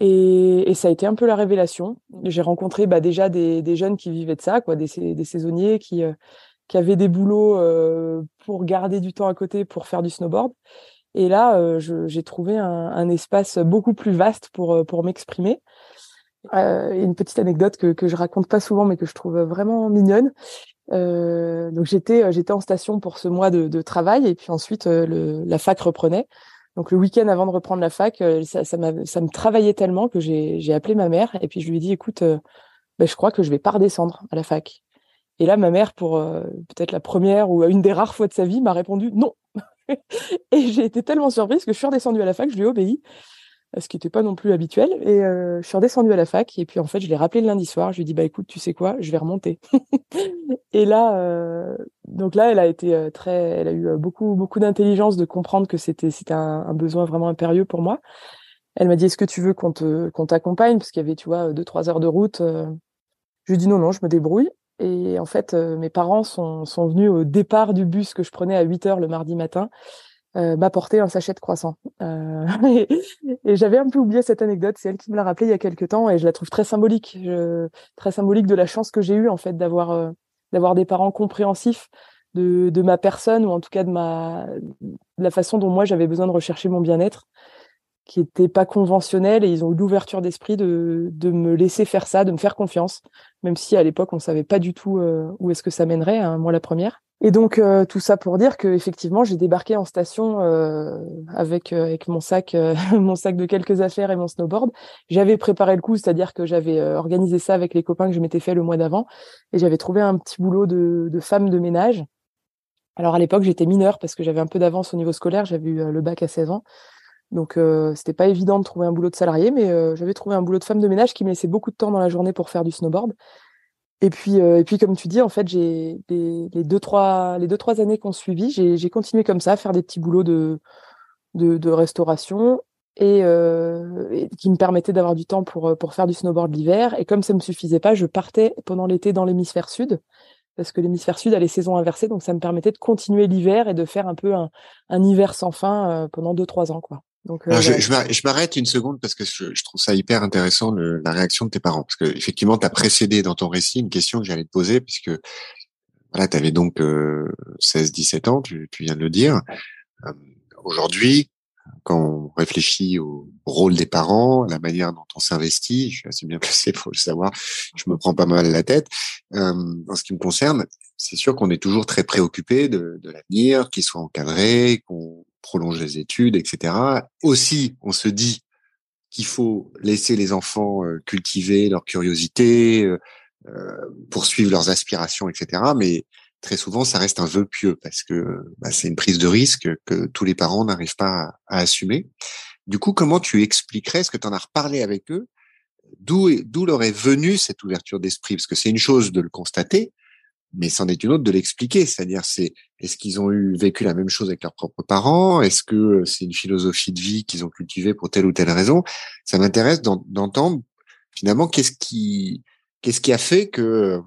Et, 0.01 0.73
ça 0.75 0.89
a 0.89 0.91
été 0.91 1.07
un 1.07 1.15
peu 1.15 1.27
la 1.27 1.35
révélation. 1.35 1.97
J'ai 2.25 2.43
rencontré 2.43 2.87
bah, 2.87 3.01
déjà 3.01 3.29
des, 3.29 3.77
jeunes 3.77 3.97
qui 3.97 4.11
vivaient 4.11 4.37
de 4.37 4.43
ça, 4.43 4.61
quoi, 4.61 4.77
des, 4.77 4.87
saisonniers 5.25 5.79
qui, 5.79 6.03
qui 6.69 6.77
avaient 6.77 6.97
des 6.97 7.09
boulots 7.09 7.59
pour 8.45 8.65
garder 8.65 9.01
du 9.01 9.13
temps 9.13 9.27
à 9.27 9.35
côté 9.35 9.65
pour 9.65 9.87
faire 9.87 10.03
du 10.03 10.11
snowboard. 10.11 10.53
Et 11.15 11.29
là, 11.29 11.79
j'ai 11.79 12.23
trouvé 12.23 12.59
un, 12.59 13.09
espace 13.09 13.59
beaucoup 13.59 13.95
plus 13.95 14.13
vaste 14.13 14.51
pour, 14.53 14.85
pour 14.87 15.03
m'exprimer. 15.03 15.61
Une 16.53 17.15
petite 17.15 17.39
anecdote 17.39 17.77
que, 17.77 17.93
que 17.93 18.09
je 18.09 18.17
raconte 18.17 18.49
pas 18.49 18.61
souvent, 18.61 18.85
mais 18.85 18.97
que 18.97 19.07
je 19.07 19.15
trouve 19.15 19.39
vraiment 19.41 19.89
mignonne. 19.89 20.33
Euh, 20.93 21.71
donc 21.71 21.85
j'étais 21.85 22.33
j'étais 22.33 22.53
en 22.53 22.61
station 22.61 22.99
pour 22.99 23.19
ce 23.19 23.29
mois 23.29 23.51
de, 23.51 23.69
de 23.69 23.83
travail 23.83 24.27
et 24.27 24.35
puis 24.35 24.51
ensuite 24.51 24.87
le, 24.87 25.45
la 25.45 25.59
fac 25.59 25.79
reprenait. 25.81 26.27
Donc 26.77 26.91
le 26.91 26.99
week-end 26.99 27.29
avant 27.29 27.45
de 27.47 27.51
reprendre 27.51 27.81
la 27.81 27.91
fac, 27.91 28.23
ça, 28.45 28.65
ça, 28.65 28.77
ça 29.05 29.21
me 29.21 29.29
travaillait 29.29 29.75
tellement 29.75 30.09
que 30.09 30.21
j'ai 30.21 30.73
appelé 30.73 30.95
ma 30.95 31.09
mère 31.09 31.37
et 31.41 31.49
puis 31.49 31.61
je 31.61 31.69
lui 31.69 31.79
ai 31.79 31.81
dit 31.81 31.93
écoute, 31.93 32.23
ben, 32.23 33.09
je 33.09 33.17
crois 33.17 33.33
que 33.33 33.43
je 33.43 33.51
vais 33.51 33.59
pas 33.59 33.73
redescendre 33.73 34.23
à 34.31 34.37
la 34.37 34.43
fac. 34.43 34.83
Et 35.41 35.47
là 35.47 35.57
ma 35.57 35.71
mère 35.71 35.93
pour 35.93 36.21
peut-être 36.69 36.93
la 36.93 37.01
première 37.01 37.51
ou 37.51 37.65
une 37.65 37.83
des 37.83 37.93
rares 37.93 38.15
fois 38.15 38.29
de 38.29 38.33
sa 38.33 38.45
vie 38.45 38.61
m'a 38.61 38.73
répondu 38.73 39.11
non. 39.13 39.35
et 39.89 40.69
j'ai 40.69 40.85
été 40.85 41.03
tellement 41.03 41.31
surprise 41.31 41.65
que 41.65 41.73
je 41.73 41.79
suis 41.79 41.87
redescendue 41.87 42.23
à 42.23 42.27
la 42.27 42.35
fac, 42.35 42.49
je 42.51 42.57
lui 42.57 42.63
ai 42.63 42.67
obéi 42.67 43.03
ce 43.77 43.89
qui 43.89 43.97
n'était 43.97 44.11
pas 44.11 44.23
non 44.23 44.35
plus 44.35 44.53
habituel. 44.53 44.89
Et 45.03 45.23
euh, 45.23 45.61
je 45.61 45.67
suis 45.67 45.77
redescendue 45.77 46.13
à 46.13 46.17
la 46.17 46.25
fac. 46.25 46.59
Et 46.59 46.65
puis, 46.65 46.81
en 46.81 46.87
fait, 46.87 47.01
je 47.01 47.09
l'ai 47.09 47.17
rappelé 47.17 47.41
le 47.41 47.47
lundi 47.47 47.67
soir. 47.67 47.93
Je 47.93 47.99
lui 47.99 48.03
ai 48.03 48.05
dit, 48.05 48.15
bah, 48.15 48.23
écoute, 48.23 48.47
tu 48.47 48.59
sais 48.59 48.75
quoi, 48.75 48.97
je 49.01 49.11
vais 49.11 49.19
remonter. 49.19 49.61
et 50.73 50.85
là, 50.87 51.19
euh, 51.19 51.77
donc 52.07 52.35
là, 52.35 52.51
elle 52.51 52.59
a 52.59 52.67
été 52.67 52.95
euh, 52.95 53.11
très, 53.11 53.33
elle 53.33 53.69
a 53.69 53.73
eu 53.73 53.97
beaucoup, 53.97 54.35
beaucoup 54.35 54.59
d'intelligence 54.59 55.17
de 55.17 55.25
comprendre 55.25 55.67
que 55.67 55.77
c'était, 55.77 56.11
c'était 56.11 56.35
un, 56.35 56.73
besoin 56.75 57.05
vraiment 57.05 57.29
impérieux 57.29 57.65
pour 57.65 57.83
moi. 57.83 58.01
Elle 58.75 58.89
m'a 58.89 58.97
dit, 58.97 59.07
est-ce 59.07 59.17
que 59.17 59.25
tu 59.25 59.43
veux 59.43 59.55
qu'on 59.55 59.73
te, 59.73 60.09
qu'on 60.11 60.27
t'accompagne? 60.27 60.79
Parce 60.79 60.91
qu'il 60.91 61.03
y 61.03 61.05
avait, 61.05 61.17
tu 61.17 61.29
vois, 61.29 61.53
deux, 61.53 61.65
trois 61.65 61.91
heures 61.91 62.01
de 62.01 62.07
route. 62.07 62.39
Je 62.41 63.53
lui 63.53 63.55
ai 63.55 63.59
dit, 63.59 63.69
non, 63.69 63.79
non, 63.79 63.93
je 63.93 64.01
me 64.03 64.09
débrouille. 64.09 64.51
Et 64.79 65.19
en 65.19 65.25
fait, 65.25 65.55
mes 65.55 65.91
parents 65.91 66.23
sont, 66.23 66.65
sont 66.65 66.87
venus 66.87 67.11
au 67.11 67.25
départ 67.25 67.75
du 67.75 67.85
bus 67.85 68.15
que 68.15 68.23
je 68.23 68.31
prenais 68.31 68.57
à 68.57 68.63
8 68.63 68.87
heures 68.87 69.01
le 69.01 69.09
mardi 69.09 69.35
matin 69.35 69.69
euh, 70.37 70.59
m'apporter 70.59 71.01
un 71.01 71.09
sachet 71.09 71.33
de 71.33 71.41
croissant. 71.41 71.77
Euh, 72.03 72.47
et, 73.45 73.57
j'avais 73.57 73.79
un 73.79 73.89
peu 73.89 73.99
oublié 73.99 74.21
cette 74.21 74.43
anecdote. 74.43 74.77
C'est 74.79 74.91
elle 74.91 74.99
qui 74.99 75.11
me 75.11 75.17
l'a 75.17 75.25
rappelé 75.25 75.47
il 75.47 75.51
y 75.51 75.55
a 75.55 75.59
quelques 75.59 75.89
temps 75.89 76.11
et 76.11 76.19
je 76.19 76.27
la 76.27 76.33
trouve 76.33 76.51
très 76.51 76.65
symbolique, 76.65 77.19
très 77.97 78.13
symbolique 78.13 78.47
de 78.47 78.55
la 78.55 78.67
chance 78.67 78.91
que 78.91 79.01
j'ai 79.01 79.15
eue 79.15 79.31
en 79.31 79.39
fait 79.39 79.57
d'avoir 79.57 79.91
euh, 79.91 80.11
d'avoir 80.53 80.75
des 80.75 80.85
parents 80.85 81.11
compréhensifs 81.13 81.89
de, 82.35 82.69
de 82.69 82.83
ma 82.83 82.99
personne 82.99 83.47
ou 83.47 83.51
en 83.51 83.61
tout 83.61 83.71
cas 83.71 83.85
de 83.85 83.91
ma 83.91 84.47
la 85.17 85.31
façon 85.31 85.57
dont 85.57 85.71
moi 85.71 85.87
j'avais 85.87 86.07
besoin 86.07 86.27
de 86.27 86.33
rechercher 86.33 86.69
mon 86.69 86.83
bien-être 86.83 87.27
qui 88.05 88.21
était 88.21 88.49
pas 88.49 88.67
conventionnel 88.67 89.45
et 89.45 89.49
ils 89.49 89.65
ont 89.65 89.73
eu 89.73 89.77
l'ouverture 89.77 90.21
d'esprit 90.21 90.57
de, 90.59 91.09
de 91.11 91.31
me 91.31 91.55
laisser 91.55 91.87
faire 91.87 92.07
ça, 92.07 92.25
de 92.25 92.33
me 92.33 92.39
faire 92.39 92.55
confiance, 92.55 93.03
même 93.43 93.57
si 93.57 93.77
à 93.77 93.83
l'époque 93.83 94.13
on 94.13 94.19
savait 94.19 94.45
pas 94.45 94.59
du 94.59 94.73
tout 94.73 94.99
où 95.39 95.51
est-ce 95.51 95.63
que 95.63 95.71
ça 95.71 95.85
mènerait, 95.85 96.19
hein, 96.19 96.39
moi 96.39 96.53
la 96.53 96.61
première. 96.61 97.03
Et 97.21 97.33
donc 97.33 97.59
euh, 97.59 97.85
tout 97.85 97.99
ça 97.99 98.17
pour 98.17 98.39
dire 98.39 98.57
que 98.57 98.69
effectivement 98.69 99.25
j'ai 99.25 99.37
débarqué 99.37 99.77
en 99.77 99.85
station 99.85 100.41
euh, 100.41 100.99
avec 101.35 101.73
euh, 101.73 101.83
avec 101.83 102.07
mon 102.07 102.21
sac 102.21 102.57
mon 102.93 103.17
sac 103.17 103.37
de 103.37 103.45
quelques 103.45 103.81
affaires 103.81 104.13
et 104.13 104.17
mon 104.17 104.29
snowboard. 104.29 104.71
J'avais 105.11 105.37
préparé 105.37 105.75
le 105.75 105.83
coup, 105.83 105.97
c'est-à-dire 105.97 106.33
que 106.33 106.47
j'avais 106.47 106.81
organisé 106.81 107.41
ça 107.41 107.55
avec 107.55 107.75
les 107.75 107.83
copains 107.83 108.07
que 108.07 108.15
je 108.15 108.21
m'étais 108.21 108.39
fait 108.39 108.55
le 108.55 108.63
mois 108.63 108.77
d'avant 108.77 109.07
et 109.53 109.59
j'avais 109.59 109.79
trouvé 109.79 110.01
un 110.01 110.17
petit 110.17 110.41
boulot 110.41 110.67
de, 110.67 111.09
de 111.11 111.21
femme 111.21 111.51
de 111.51 111.59
ménage. 111.59 112.05
Alors 112.95 113.17
à 113.17 113.19
l'époque 113.19 113.43
j'étais 113.43 113.67
mineure 113.67 113.99
parce 113.99 114.15
que 114.15 114.23
j'avais 114.23 114.41
un 114.41 114.47
peu 114.47 114.61
d'avance 114.61 114.95
au 114.95 114.97
niveau 114.97 115.13
scolaire, 115.13 115.45
j'avais 115.45 115.71
eu 115.71 115.91
le 115.91 116.01
bac 116.01 116.23
à 116.23 116.29
16 116.29 116.51
ans. 116.51 116.63
Donc 117.33 117.59
c'était 117.95 118.13
pas 118.13 118.29
évident 118.29 118.61
de 118.61 118.65
trouver 118.65 118.87
un 118.87 118.93
boulot 118.93 119.11
de 119.11 119.17
salarié, 119.17 119.51
mais 119.51 119.97
j'avais 119.97 120.15
trouvé 120.15 120.37
un 120.37 120.43
boulot 120.43 120.61
de 120.61 120.65
femme 120.65 120.81
de 120.81 120.89
ménage 120.89 121.15
qui 121.15 121.25
me 121.25 121.31
laissait 121.31 121.49
beaucoup 121.49 121.71
de 121.71 121.77
temps 121.77 121.91
dans 121.91 121.99
la 121.99 122.09
journée 122.09 122.33
pour 122.33 122.49
faire 122.49 122.65
du 122.65 122.71
snowboard. 122.71 123.13
Et 124.01 124.11
puis, 124.11 124.41
euh, 124.41 124.59
et 124.59 124.65
puis 124.65 124.79
comme 124.79 124.97
tu 124.97 125.09
dis, 125.09 125.21
en 125.21 125.29
fait, 125.29 125.49
j'ai 125.49 126.01
les, 126.09 126.49
deux 126.65 126.81
trois 126.81 127.39
les 127.39 127.49
deux 127.49 127.59
trois 127.59 127.81
années 127.81 127.99
qu'on 127.99 128.13
suivi, 128.13 128.51
j'ai 128.51 128.91
continué 128.91 129.25
comme 129.25 129.41
ça 129.41 129.53
à 129.53 129.57
faire 129.57 129.73
des 129.73 129.83
petits 129.83 130.01
boulots 130.01 130.23
de 130.25 130.61
de, 131.35 131.59
de 131.59 131.71
restauration 131.71 132.61
et, 132.97 133.23
euh, 133.25 134.09
et, 134.13 134.29
qui 134.39 134.51
me 134.51 134.57
permettaient 134.57 134.93
d'avoir 134.93 135.15
du 135.15 135.27
temps 135.27 135.45
pour 135.45 135.77
pour 135.79 135.95
faire 135.95 136.07
du 136.07 136.15
snowboard 136.15 136.55
l'hiver. 136.55 136.99
Et 136.99 137.05
comme 137.05 137.23
ça 137.23 137.35
me 137.35 137.41
suffisait 137.41 137.81
pas, 137.81 137.95
je 137.95 138.07
partais 138.07 138.55
pendant 138.65 138.87
l'été 138.87 139.13
dans 139.13 139.25
l'hémisphère 139.25 139.69
sud 139.69 140.01
parce 140.59 140.73
que 140.73 140.81
l'hémisphère 140.81 141.19
sud 141.19 141.35
a 141.35 141.39
les 141.39 141.49
saisons 141.49 141.77
inversées, 141.77 142.09
donc 142.09 142.23
ça 142.23 142.35
me 142.35 142.41
permettait 142.41 142.73
de 142.73 142.79
continuer 142.79 143.29
l'hiver 143.29 143.69
et 143.69 143.75
de 143.75 143.85
faire 143.85 144.09
un 144.09 144.17
peu 144.17 144.35
un, 144.35 144.51
un 144.89 145.03
hiver 145.05 145.35
sans 145.35 145.53
fin 145.53 146.05
euh, 146.05 146.09
pendant 146.09 146.35
deux 146.35 146.47
trois 146.47 146.73
ans, 146.73 146.81
quoi. 146.81 147.03
Donc, 147.25 147.47
euh, 147.47 147.61
je, 147.61 148.23
m'arrête 148.25 148.57
une 148.57 148.67
seconde 148.67 149.01
parce 149.01 149.15
que 149.15 149.25
je, 149.25 149.63
trouve 149.63 149.81
ça 149.81 149.95
hyper 149.95 150.23
intéressant 150.23 150.73
la 150.73 151.13
réaction 151.13 151.45
de 151.45 151.51
tes 151.51 151.61
parents. 151.61 151.83
Parce 151.83 151.97
que 151.97 152.17
effectivement 152.17 152.57
tu 152.57 152.67
as 152.67 152.71
précédé 152.71 153.23
dans 153.23 153.35
ton 153.35 153.49
récit 153.49 153.81
une 153.81 153.91
question 153.91 154.21
que 154.21 154.25
j'allais 154.25 154.45
te 154.45 154.51
poser 154.51 154.81
puisque 154.81 155.11
voilà 156.13 156.27
tu 156.29 156.37
avais 156.37 156.53
donc 156.53 156.79
16 157.59 157.93
17 157.93 158.29
ans 158.29 158.41
tu, 158.41 158.69
viens 158.81 158.95
de 158.95 159.01
le 159.01 159.11
dire. 159.11 159.41
Euh, 160.07 160.13
aujourd'hui 160.65 161.31
quand 161.83 162.01
on 162.01 162.33
réfléchit 162.37 162.99
au 162.99 163.29
rôle 163.45 163.75
des 163.75 163.87
parents, 163.87 164.45
la 164.45 164.59
manière 164.59 164.93
dont 164.93 165.07
on 165.15 165.21
s'investit, 165.21 165.91
je 165.91 165.99
suis 165.99 166.09
assez 166.09 166.27
bien 166.27 166.39
placé 166.39 166.73
pour 166.73 166.93
le 166.93 166.99
savoir, 166.99 167.31
je 167.77 167.85
me 167.87 167.97
prends 167.97 168.15
pas 168.15 168.27
mal 168.27 168.51
la 168.51 168.63
tête. 168.63 168.89
Euh, 169.35 169.75
en 169.89 169.95
ce 169.95 170.03
qui 170.03 170.13
me 170.13 170.19
concerne, 170.19 170.67
c'est 170.97 171.17
sûr 171.17 171.35
qu'on 171.35 171.51
est 171.51 171.63
toujours 171.63 171.87
très 171.87 172.05
préoccupé 172.05 172.69
de, 172.69 172.99
de 173.03 173.11
l'avenir, 173.11 173.71
qu'il 173.71 173.83
soit 173.83 174.01
encadré, 174.01 174.83
qu'on 174.87 175.25
prolonge 175.43 175.81
les 175.81 175.99
études, 175.99 176.37
etc. 176.37 176.75
Aussi, 177.23 177.77
on 177.83 177.93
se 177.93 178.09
dit 178.09 178.43
qu'il 179.11 179.27
faut 179.27 179.73
laisser 179.81 180.17
les 180.17 180.33
enfants 180.33 180.85
euh, 180.85 181.03
cultiver 181.07 181.69
leur 181.69 181.85
curiosité, 181.85 182.85
euh, 182.85 182.99
euh, 183.49 183.73
poursuivre 184.11 184.51
leurs 184.51 184.71
aspirations, 184.71 185.29
etc. 185.29 185.63
Mais 185.77 186.05
très 186.41 186.57
souvent, 186.57 186.85
ça 186.85 186.99
reste 186.99 187.21
un 187.21 187.27
vœu 187.27 187.47
pieux 187.47 187.77
parce 187.77 188.03
que 188.03 188.45
bah, 188.59 188.71
c'est 188.71 188.89
une 188.89 188.97
prise 188.97 189.19
de 189.19 189.27
risque 189.27 189.69
que 189.87 190.07
tous 190.07 190.25
les 190.25 190.35
parents 190.35 190.65
n'arrivent 190.65 190.97
pas 190.97 191.33
à, 191.47 191.59
assumer. 191.59 192.07
Du 192.67 192.79
coup, 192.79 192.93
comment 192.93 193.21
tu 193.21 193.43
expliquerais, 193.43 194.01
est-ce 194.01 194.11
que 194.11 194.19
tu 194.19 194.27
en 194.27 194.33
as 194.33 194.39
reparlé 194.39 194.83
avec 194.83 195.11
eux, 195.11 195.27
d'où 196.01 196.67
leur 196.67 196.83
est 196.83 196.93
venue 196.93 197.39
cette 197.39 197.63
ouverture 197.63 197.99
d'esprit? 197.99 198.37
Parce 198.37 198.47
que 198.47 198.55
c'est 198.55 198.69
une 198.69 198.79
chose 198.79 199.11
de 199.11 199.23
le 199.23 199.31
constater, 199.31 199.93
mais 200.55 200.69
c'en 200.69 200.89
est 200.89 201.03
une 201.03 201.11
autre 201.11 201.25
de 201.25 201.31
l'expliquer. 201.31 201.87
C'est-à-dire, 201.87 202.25
c'est 202.25 202.53
est-ce 202.79 202.97
qu'ils 202.97 203.21
ont 203.21 203.31
eu 203.31 203.57
vécu 203.57 203.85
la 203.85 203.95
même 203.95 204.09
chose 204.09 204.29
avec 204.29 204.43
leurs 204.43 204.55
propres 204.55 204.83
parents? 204.83 205.43
Est-ce 205.43 205.63
que 205.63 205.77
euh, 205.77 206.05
c'est 206.05 206.25
une 206.25 206.33
philosophie 206.33 206.93
de 206.93 207.01
vie 207.01 207.25
qu'ils 207.25 207.45
ont 207.45 207.51
cultivée 207.51 207.95
pour 207.95 208.11
telle 208.11 208.27
ou 208.27 208.33
telle 208.33 208.51
raison? 208.51 208.83
Ça 209.25 209.39
m'intéresse 209.39 209.83
d'entendre 209.83 210.63
finalement 211.15 211.49
qu'est-ce 211.49 211.73
qui 211.73 212.43
qu'est-ce 212.83 213.01
qui 213.01 213.13
a 213.13 213.19
fait 213.19 213.49
que 213.49 214.01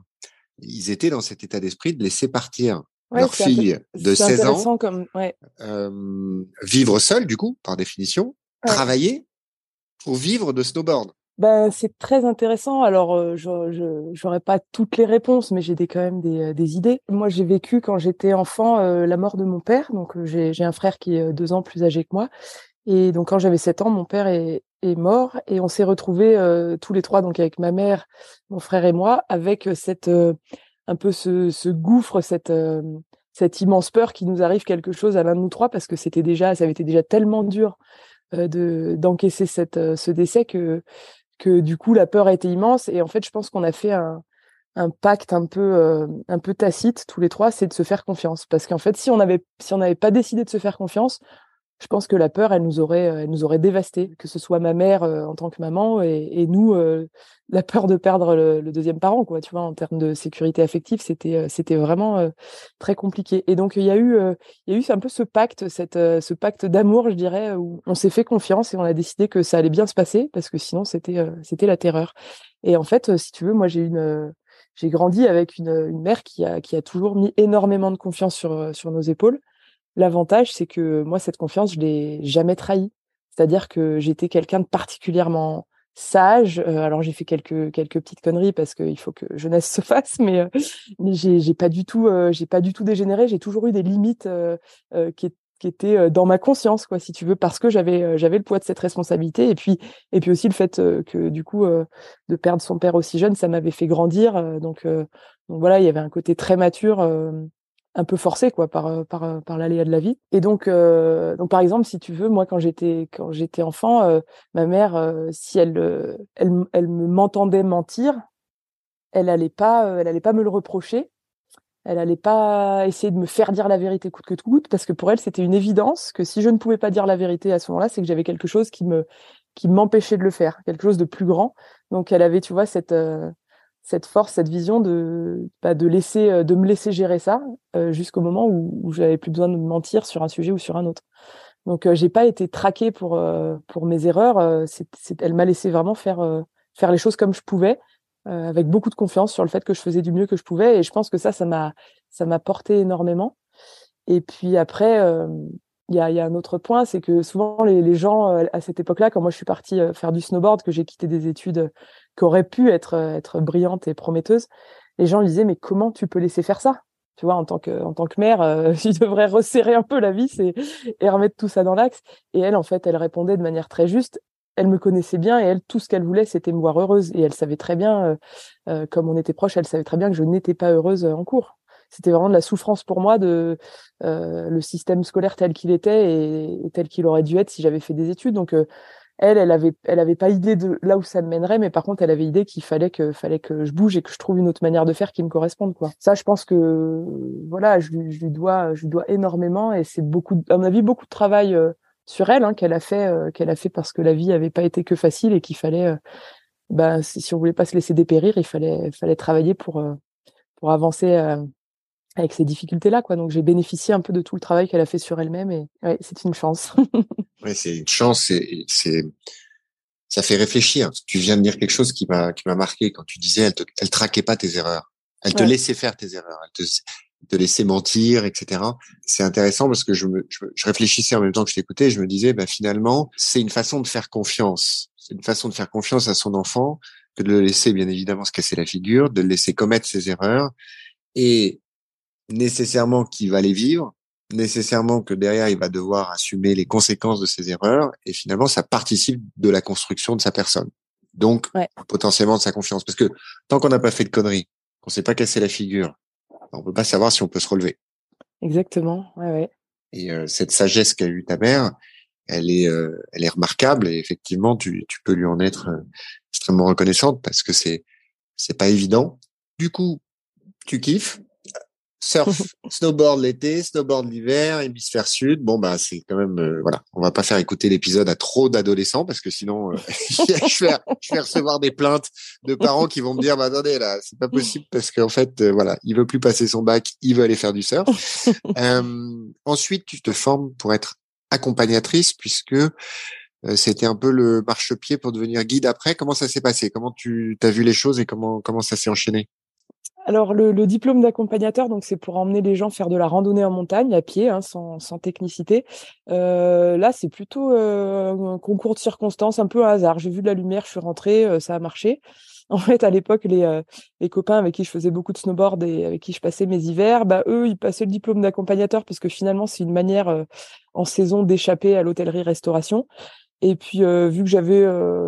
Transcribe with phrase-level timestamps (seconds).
[0.59, 5.05] ils étaient dans cet état d'esprit de laisser partir leur fille de 16 ans comme,
[5.15, 5.35] ouais.
[5.59, 9.25] euh, vivre seule du coup par définition, travailler
[10.03, 11.11] pour vivre de snowboard.
[11.41, 12.83] Ben, c'est très intéressant.
[12.83, 13.49] Alors, euh, je
[14.23, 17.01] n'aurais pas toutes les réponses, mais j'ai des, quand même des, euh, des idées.
[17.09, 19.91] Moi, j'ai vécu quand j'étais enfant euh, la mort de mon père.
[19.91, 22.29] Donc, j'ai un frère qui est deux ans plus âgé que moi.
[22.85, 26.37] Et donc, quand j'avais sept ans, mon père est, est mort et on s'est retrouvés
[26.79, 28.05] tous les trois, donc avec ma mère,
[28.51, 30.09] mon frère et moi, avec cette
[30.87, 32.53] un peu ce, ce gouffre, cette
[33.33, 35.95] cette immense peur qui nous arrive quelque chose à l'un de nous trois, parce que
[35.95, 37.77] c'était déjà, ça avait été déjà tellement dur
[38.33, 40.83] de d'encaisser cette ce décès que
[41.41, 42.87] que du coup la peur a été immense.
[42.87, 44.23] Et en fait je pense qu'on a fait un,
[45.01, 48.45] pacte un peu euh, un peu tacite tous les trois c'est de se faire confiance.
[48.45, 49.19] Parce qu'en fait si on
[49.59, 51.19] si on n'avait pas décidé de se faire confiance
[51.81, 54.37] je pense que la peur, elle nous aurait, euh, elle nous aurait dévasté, que ce
[54.37, 57.09] soit ma mère euh, en tant que maman et, et nous, euh,
[57.49, 59.41] la peur de perdre le, le, deuxième parent, quoi.
[59.41, 62.31] Tu vois, en termes de sécurité affective, c'était, c'était vraiment
[62.79, 63.43] très compliqué.
[63.47, 64.17] Et donc il y a eu,
[64.67, 67.81] il y a eu un peu ce pacte, cette, ce pacte d'amour, je dirais, où
[67.85, 70.49] on s'est fait confiance et on a décidé que ça allait bien se passer parce
[70.49, 72.13] que sinon c'était, c'était la terreur.
[72.63, 74.33] Et en fait, si tu veux, moi j'ai une
[74.75, 78.33] j'ai grandi avec une, une, mère qui a, qui a toujours mis énormément de confiance
[78.33, 79.41] sur, sur nos épaules.
[79.95, 82.91] L'avantage, c'est que moi, cette confiance, je l'ai jamais trahie.
[83.35, 86.59] C'est-à-dire que j'étais quelqu'un de particulièrement sage.
[86.59, 90.49] alors j'ai fait quelques quelques petites conneries parce qu'il faut que jeunesse se fasse, mais
[90.99, 93.27] mais j'ai pas du tout j'ai pas du tout dégénéré.
[93.27, 94.27] J'ai toujours eu des limites
[95.15, 98.43] qui qui était dans ma conscience quoi si tu veux parce que j'avais j'avais le
[98.43, 99.77] poids de cette responsabilité et puis
[100.11, 103.47] et puis aussi le fait que du coup de perdre son père aussi jeune ça
[103.47, 104.87] m'avait fait grandir donc
[105.51, 106.99] donc voilà il y avait un côté très mature
[107.93, 111.59] un peu forcé quoi par par par l'aléa de la vie et donc donc par
[111.59, 114.21] exemple si tu veux moi quand j'étais quand j'étais enfant
[114.53, 118.21] ma mère si elle elle elle me m'entendait mentir
[119.11, 121.11] elle allait pas elle allait pas me le reprocher
[121.83, 124.93] elle allait pas essayer de me faire dire la vérité coûte que coûte, parce que
[124.93, 127.59] pour elle, c'était une évidence que si je ne pouvais pas dire la vérité à
[127.59, 129.07] ce moment-là, c'est que j'avais quelque chose qui me
[129.55, 131.55] qui m'empêchait de le faire, quelque chose de plus grand.
[131.89, 133.29] Donc elle avait, tu vois, cette euh,
[133.83, 137.41] cette force, cette vision de bah, de laisser euh, de me laisser gérer ça
[137.75, 140.77] euh, jusqu'au moment où, où j'avais plus besoin de mentir sur un sujet ou sur
[140.77, 141.03] un autre.
[141.65, 143.21] Donc j'ai pas été traquée pour
[143.67, 144.67] pour mes erreurs.
[144.67, 147.79] c'est, elle m'a laissé vraiment faire faire les choses comme je pouvais
[148.27, 150.43] euh, avec beaucoup de confiance sur le fait que je faisais du mieux que je
[150.43, 150.77] pouvais.
[150.77, 151.73] Et je pense que ça, ça m'a,
[152.09, 153.35] ça m'a porté énormément.
[154.05, 155.27] Et puis après, euh,
[155.89, 158.45] il y, a, y, a, un autre point, c'est que souvent les, les gens euh,
[158.53, 161.27] à cette époque-là, quand moi je suis partie faire du snowboard, que j'ai quitté des
[161.27, 161.71] études
[162.17, 164.47] qui auraient pu être, être brillantes et prometteuses,
[164.97, 166.81] les gens me disaient mais comment tu peux laisser faire ça?
[167.17, 170.11] Tu vois, en tant que, tant que mère, euh, tu devrais resserrer un peu la
[170.11, 170.53] vis et,
[170.99, 172.01] et remettre tout ça dans l'axe.
[172.33, 174.19] Et elle, en fait, elle répondait de manière très juste
[174.55, 177.11] elle me connaissait bien et elle, tout ce qu'elle voulait, c'était me voir heureuse.
[177.15, 178.15] Et elle savait très bien, euh,
[178.69, 181.13] euh, comme on était proches, elle savait très bien que je n'étais pas heureuse euh,
[181.13, 181.57] en cours.
[181.89, 183.57] C'était vraiment de la souffrance pour moi de
[183.99, 187.93] le système scolaire tel qu'il était et, tel qu'il aurait dû être si j'avais fait
[187.93, 188.33] des études.
[188.33, 188.55] Donc
[189.21, 189.51] elle, elle
[189.99, 192.43] avait, pas idée de là où ça me mènerait, mais par contre, elle avait idée
[192.43, 194.93] qu'il fallait que, fallait que je bouge et que je trouve une autre manière de
[194.93, 195.91] faire qui me corresponde, quoi.
[195.99, 197.05] Ça, je pense que,
[197.47, 201.09] voilà, je, lui dois, je dois énormément et c'est beaucoup, à mon avis, beaucoup de
[201.09, 201.55] travail
[202.05, 204.49] sur elle hein, qu'elle a fait euh, qu'elle a fait parce que la vie avait
[204.49, 205.95] pas été que facile et qu'il fallait euh,
[206.69, 209.95] bah, si, on voulait pas se laisser dépérir il fallait fallait travailler euh,
[210.55, 211.35] pour avancer
[212.15, 213.15] avec ces difficultés là quoi.
[213.15, 215.67] Donc j'ai bénéficié un peu de tout le travail qu'elle a fait sur elle-même et
[215.83, 216.73] ouais, c'est une chance.
[217.43, 219.03] Ouais c'est une chance et c'est
[220.07, 220.91] ça fait réfléchir.
[221.07, 223.55] Tu viens de dire quelque chose qui m'a qui m'a marqué quand tu disais elle
[223.55, 224.91] te, elle traquait pas tes erreurs.
[225.23, 226.37] Elle te laissait faire tes erreurs.
[226.43, 226.69] Elle te
[227.29, 228.61] te laisser mentir, etc.
[229.05, 231.91] C'est intéressant parce que je, me, je, réfléchissais en même temps que je t'écoutais et
[231.91, 234.89] je me disais, bah, finalement, c'est une façon de faire confiance.
[234.97, 236.79] C'est une façon de faire confiance à son enfant
[237.15, 240.09] que de le laisser, bien évidemment, se casser la figure, de le laisser commettre ses
[240.09, 240.51] erreurs.
[241.15, 241.59] Et
[242.31, 243.93] nécessairement qu'il va les vivre,
[244.33, 248.63] nécessairement que derrière, il va devoir assumer les conséquences de ses erreurs et finalement, ça
[248.63, 250.69] participe de la construction de sa personne.
[251.13, 251.47] Donc,
[251.87, 252.83] potentiellement de sa confiance.
[252.83, 253.09] Parce que
[253.47, 254.47] tant qu'on n'a pas fait de conneries,
[254.79, 255.93] qu'on s'est pas cassé la figure,
[256.53, 257.77] on peut pas savoir si on peut se relever.
[258.41, 259.49] Exactement, ouais, ouais.
[259.93, 261.73] Et euh, cette sagesse qu'a eu ta mère,
[262.27, 265.81] elle est, euh, elle est remarquable et effectivement, tu, tu peux lui en être euh,
[266.31, 267.83] extrêmement reconnaissante parce que c'est,
[268.37, 269.19] c'est pas évident.
[269.59, 269.99] Du coup,
[270.65, 271.19] tu kiffes,
[272.03, 275.41] surf, snowboard l'été, snowboard l'hiver, hémisphère sud.
[275.41, 278.49] Bon bah c'est quand même euh, voilà, on va pas faire écouter l'épisode à trop
[278.49, 279.77] d'adolescents parce que sinon euh,
[280.09, 282.09] je, vais, je vais recevoir des plaintes
[282.43, 285.39] de parents qui vont me dire bah attendez là, c'est pas possible parce qu'en fait
[285.41, 287.87] euh, voilà, il veut plus passer son bac, il veut aller faire du surf.
[289.45, 290.95] ensuite, tu te formes pour être
[291.29, 292.55] accompagnatrice puisque
[293.55, 295.95] c'était un peu le marchepied pour devenir guide après.
[295.95, 296.69] Comment ça s'est passé?
[296.69, 299.29] Comment tu as vu les choses et comment comment ça s'est enchaîné?
[300.05, 303.45] Alors le, le diplôme d'accompagnateur, donc c'est pour emmener les gens faire de la randonnée
[303.45, 305.65] en montagne à pied, hein, sans, sans, technicité.
[306.09, 309.99] Euh, là, c'est plutôt euh, un concours de circonstances, un peu un hasard.
[309.99, 312.01] J'ai vu de la lumière, je suis rentrée, euh, ça a marché.
[312.51, 313.61] En fait, à l'époque, les, euh,
[314.01, 316.57] les copains avec qui je faisais beaucoup de snowboard et avec qui je passais mes
[316.57, 320.25] hivers, bah eux, ils passaient le diplôme d'accompagnateur parce que finalement, c'est une manière
[320.73, 322.87] en saison d'échapper à l'hôtellerie-restauration.
[323.41, 323.77] Et puis,
[324.09, 324.67] vu que j'avais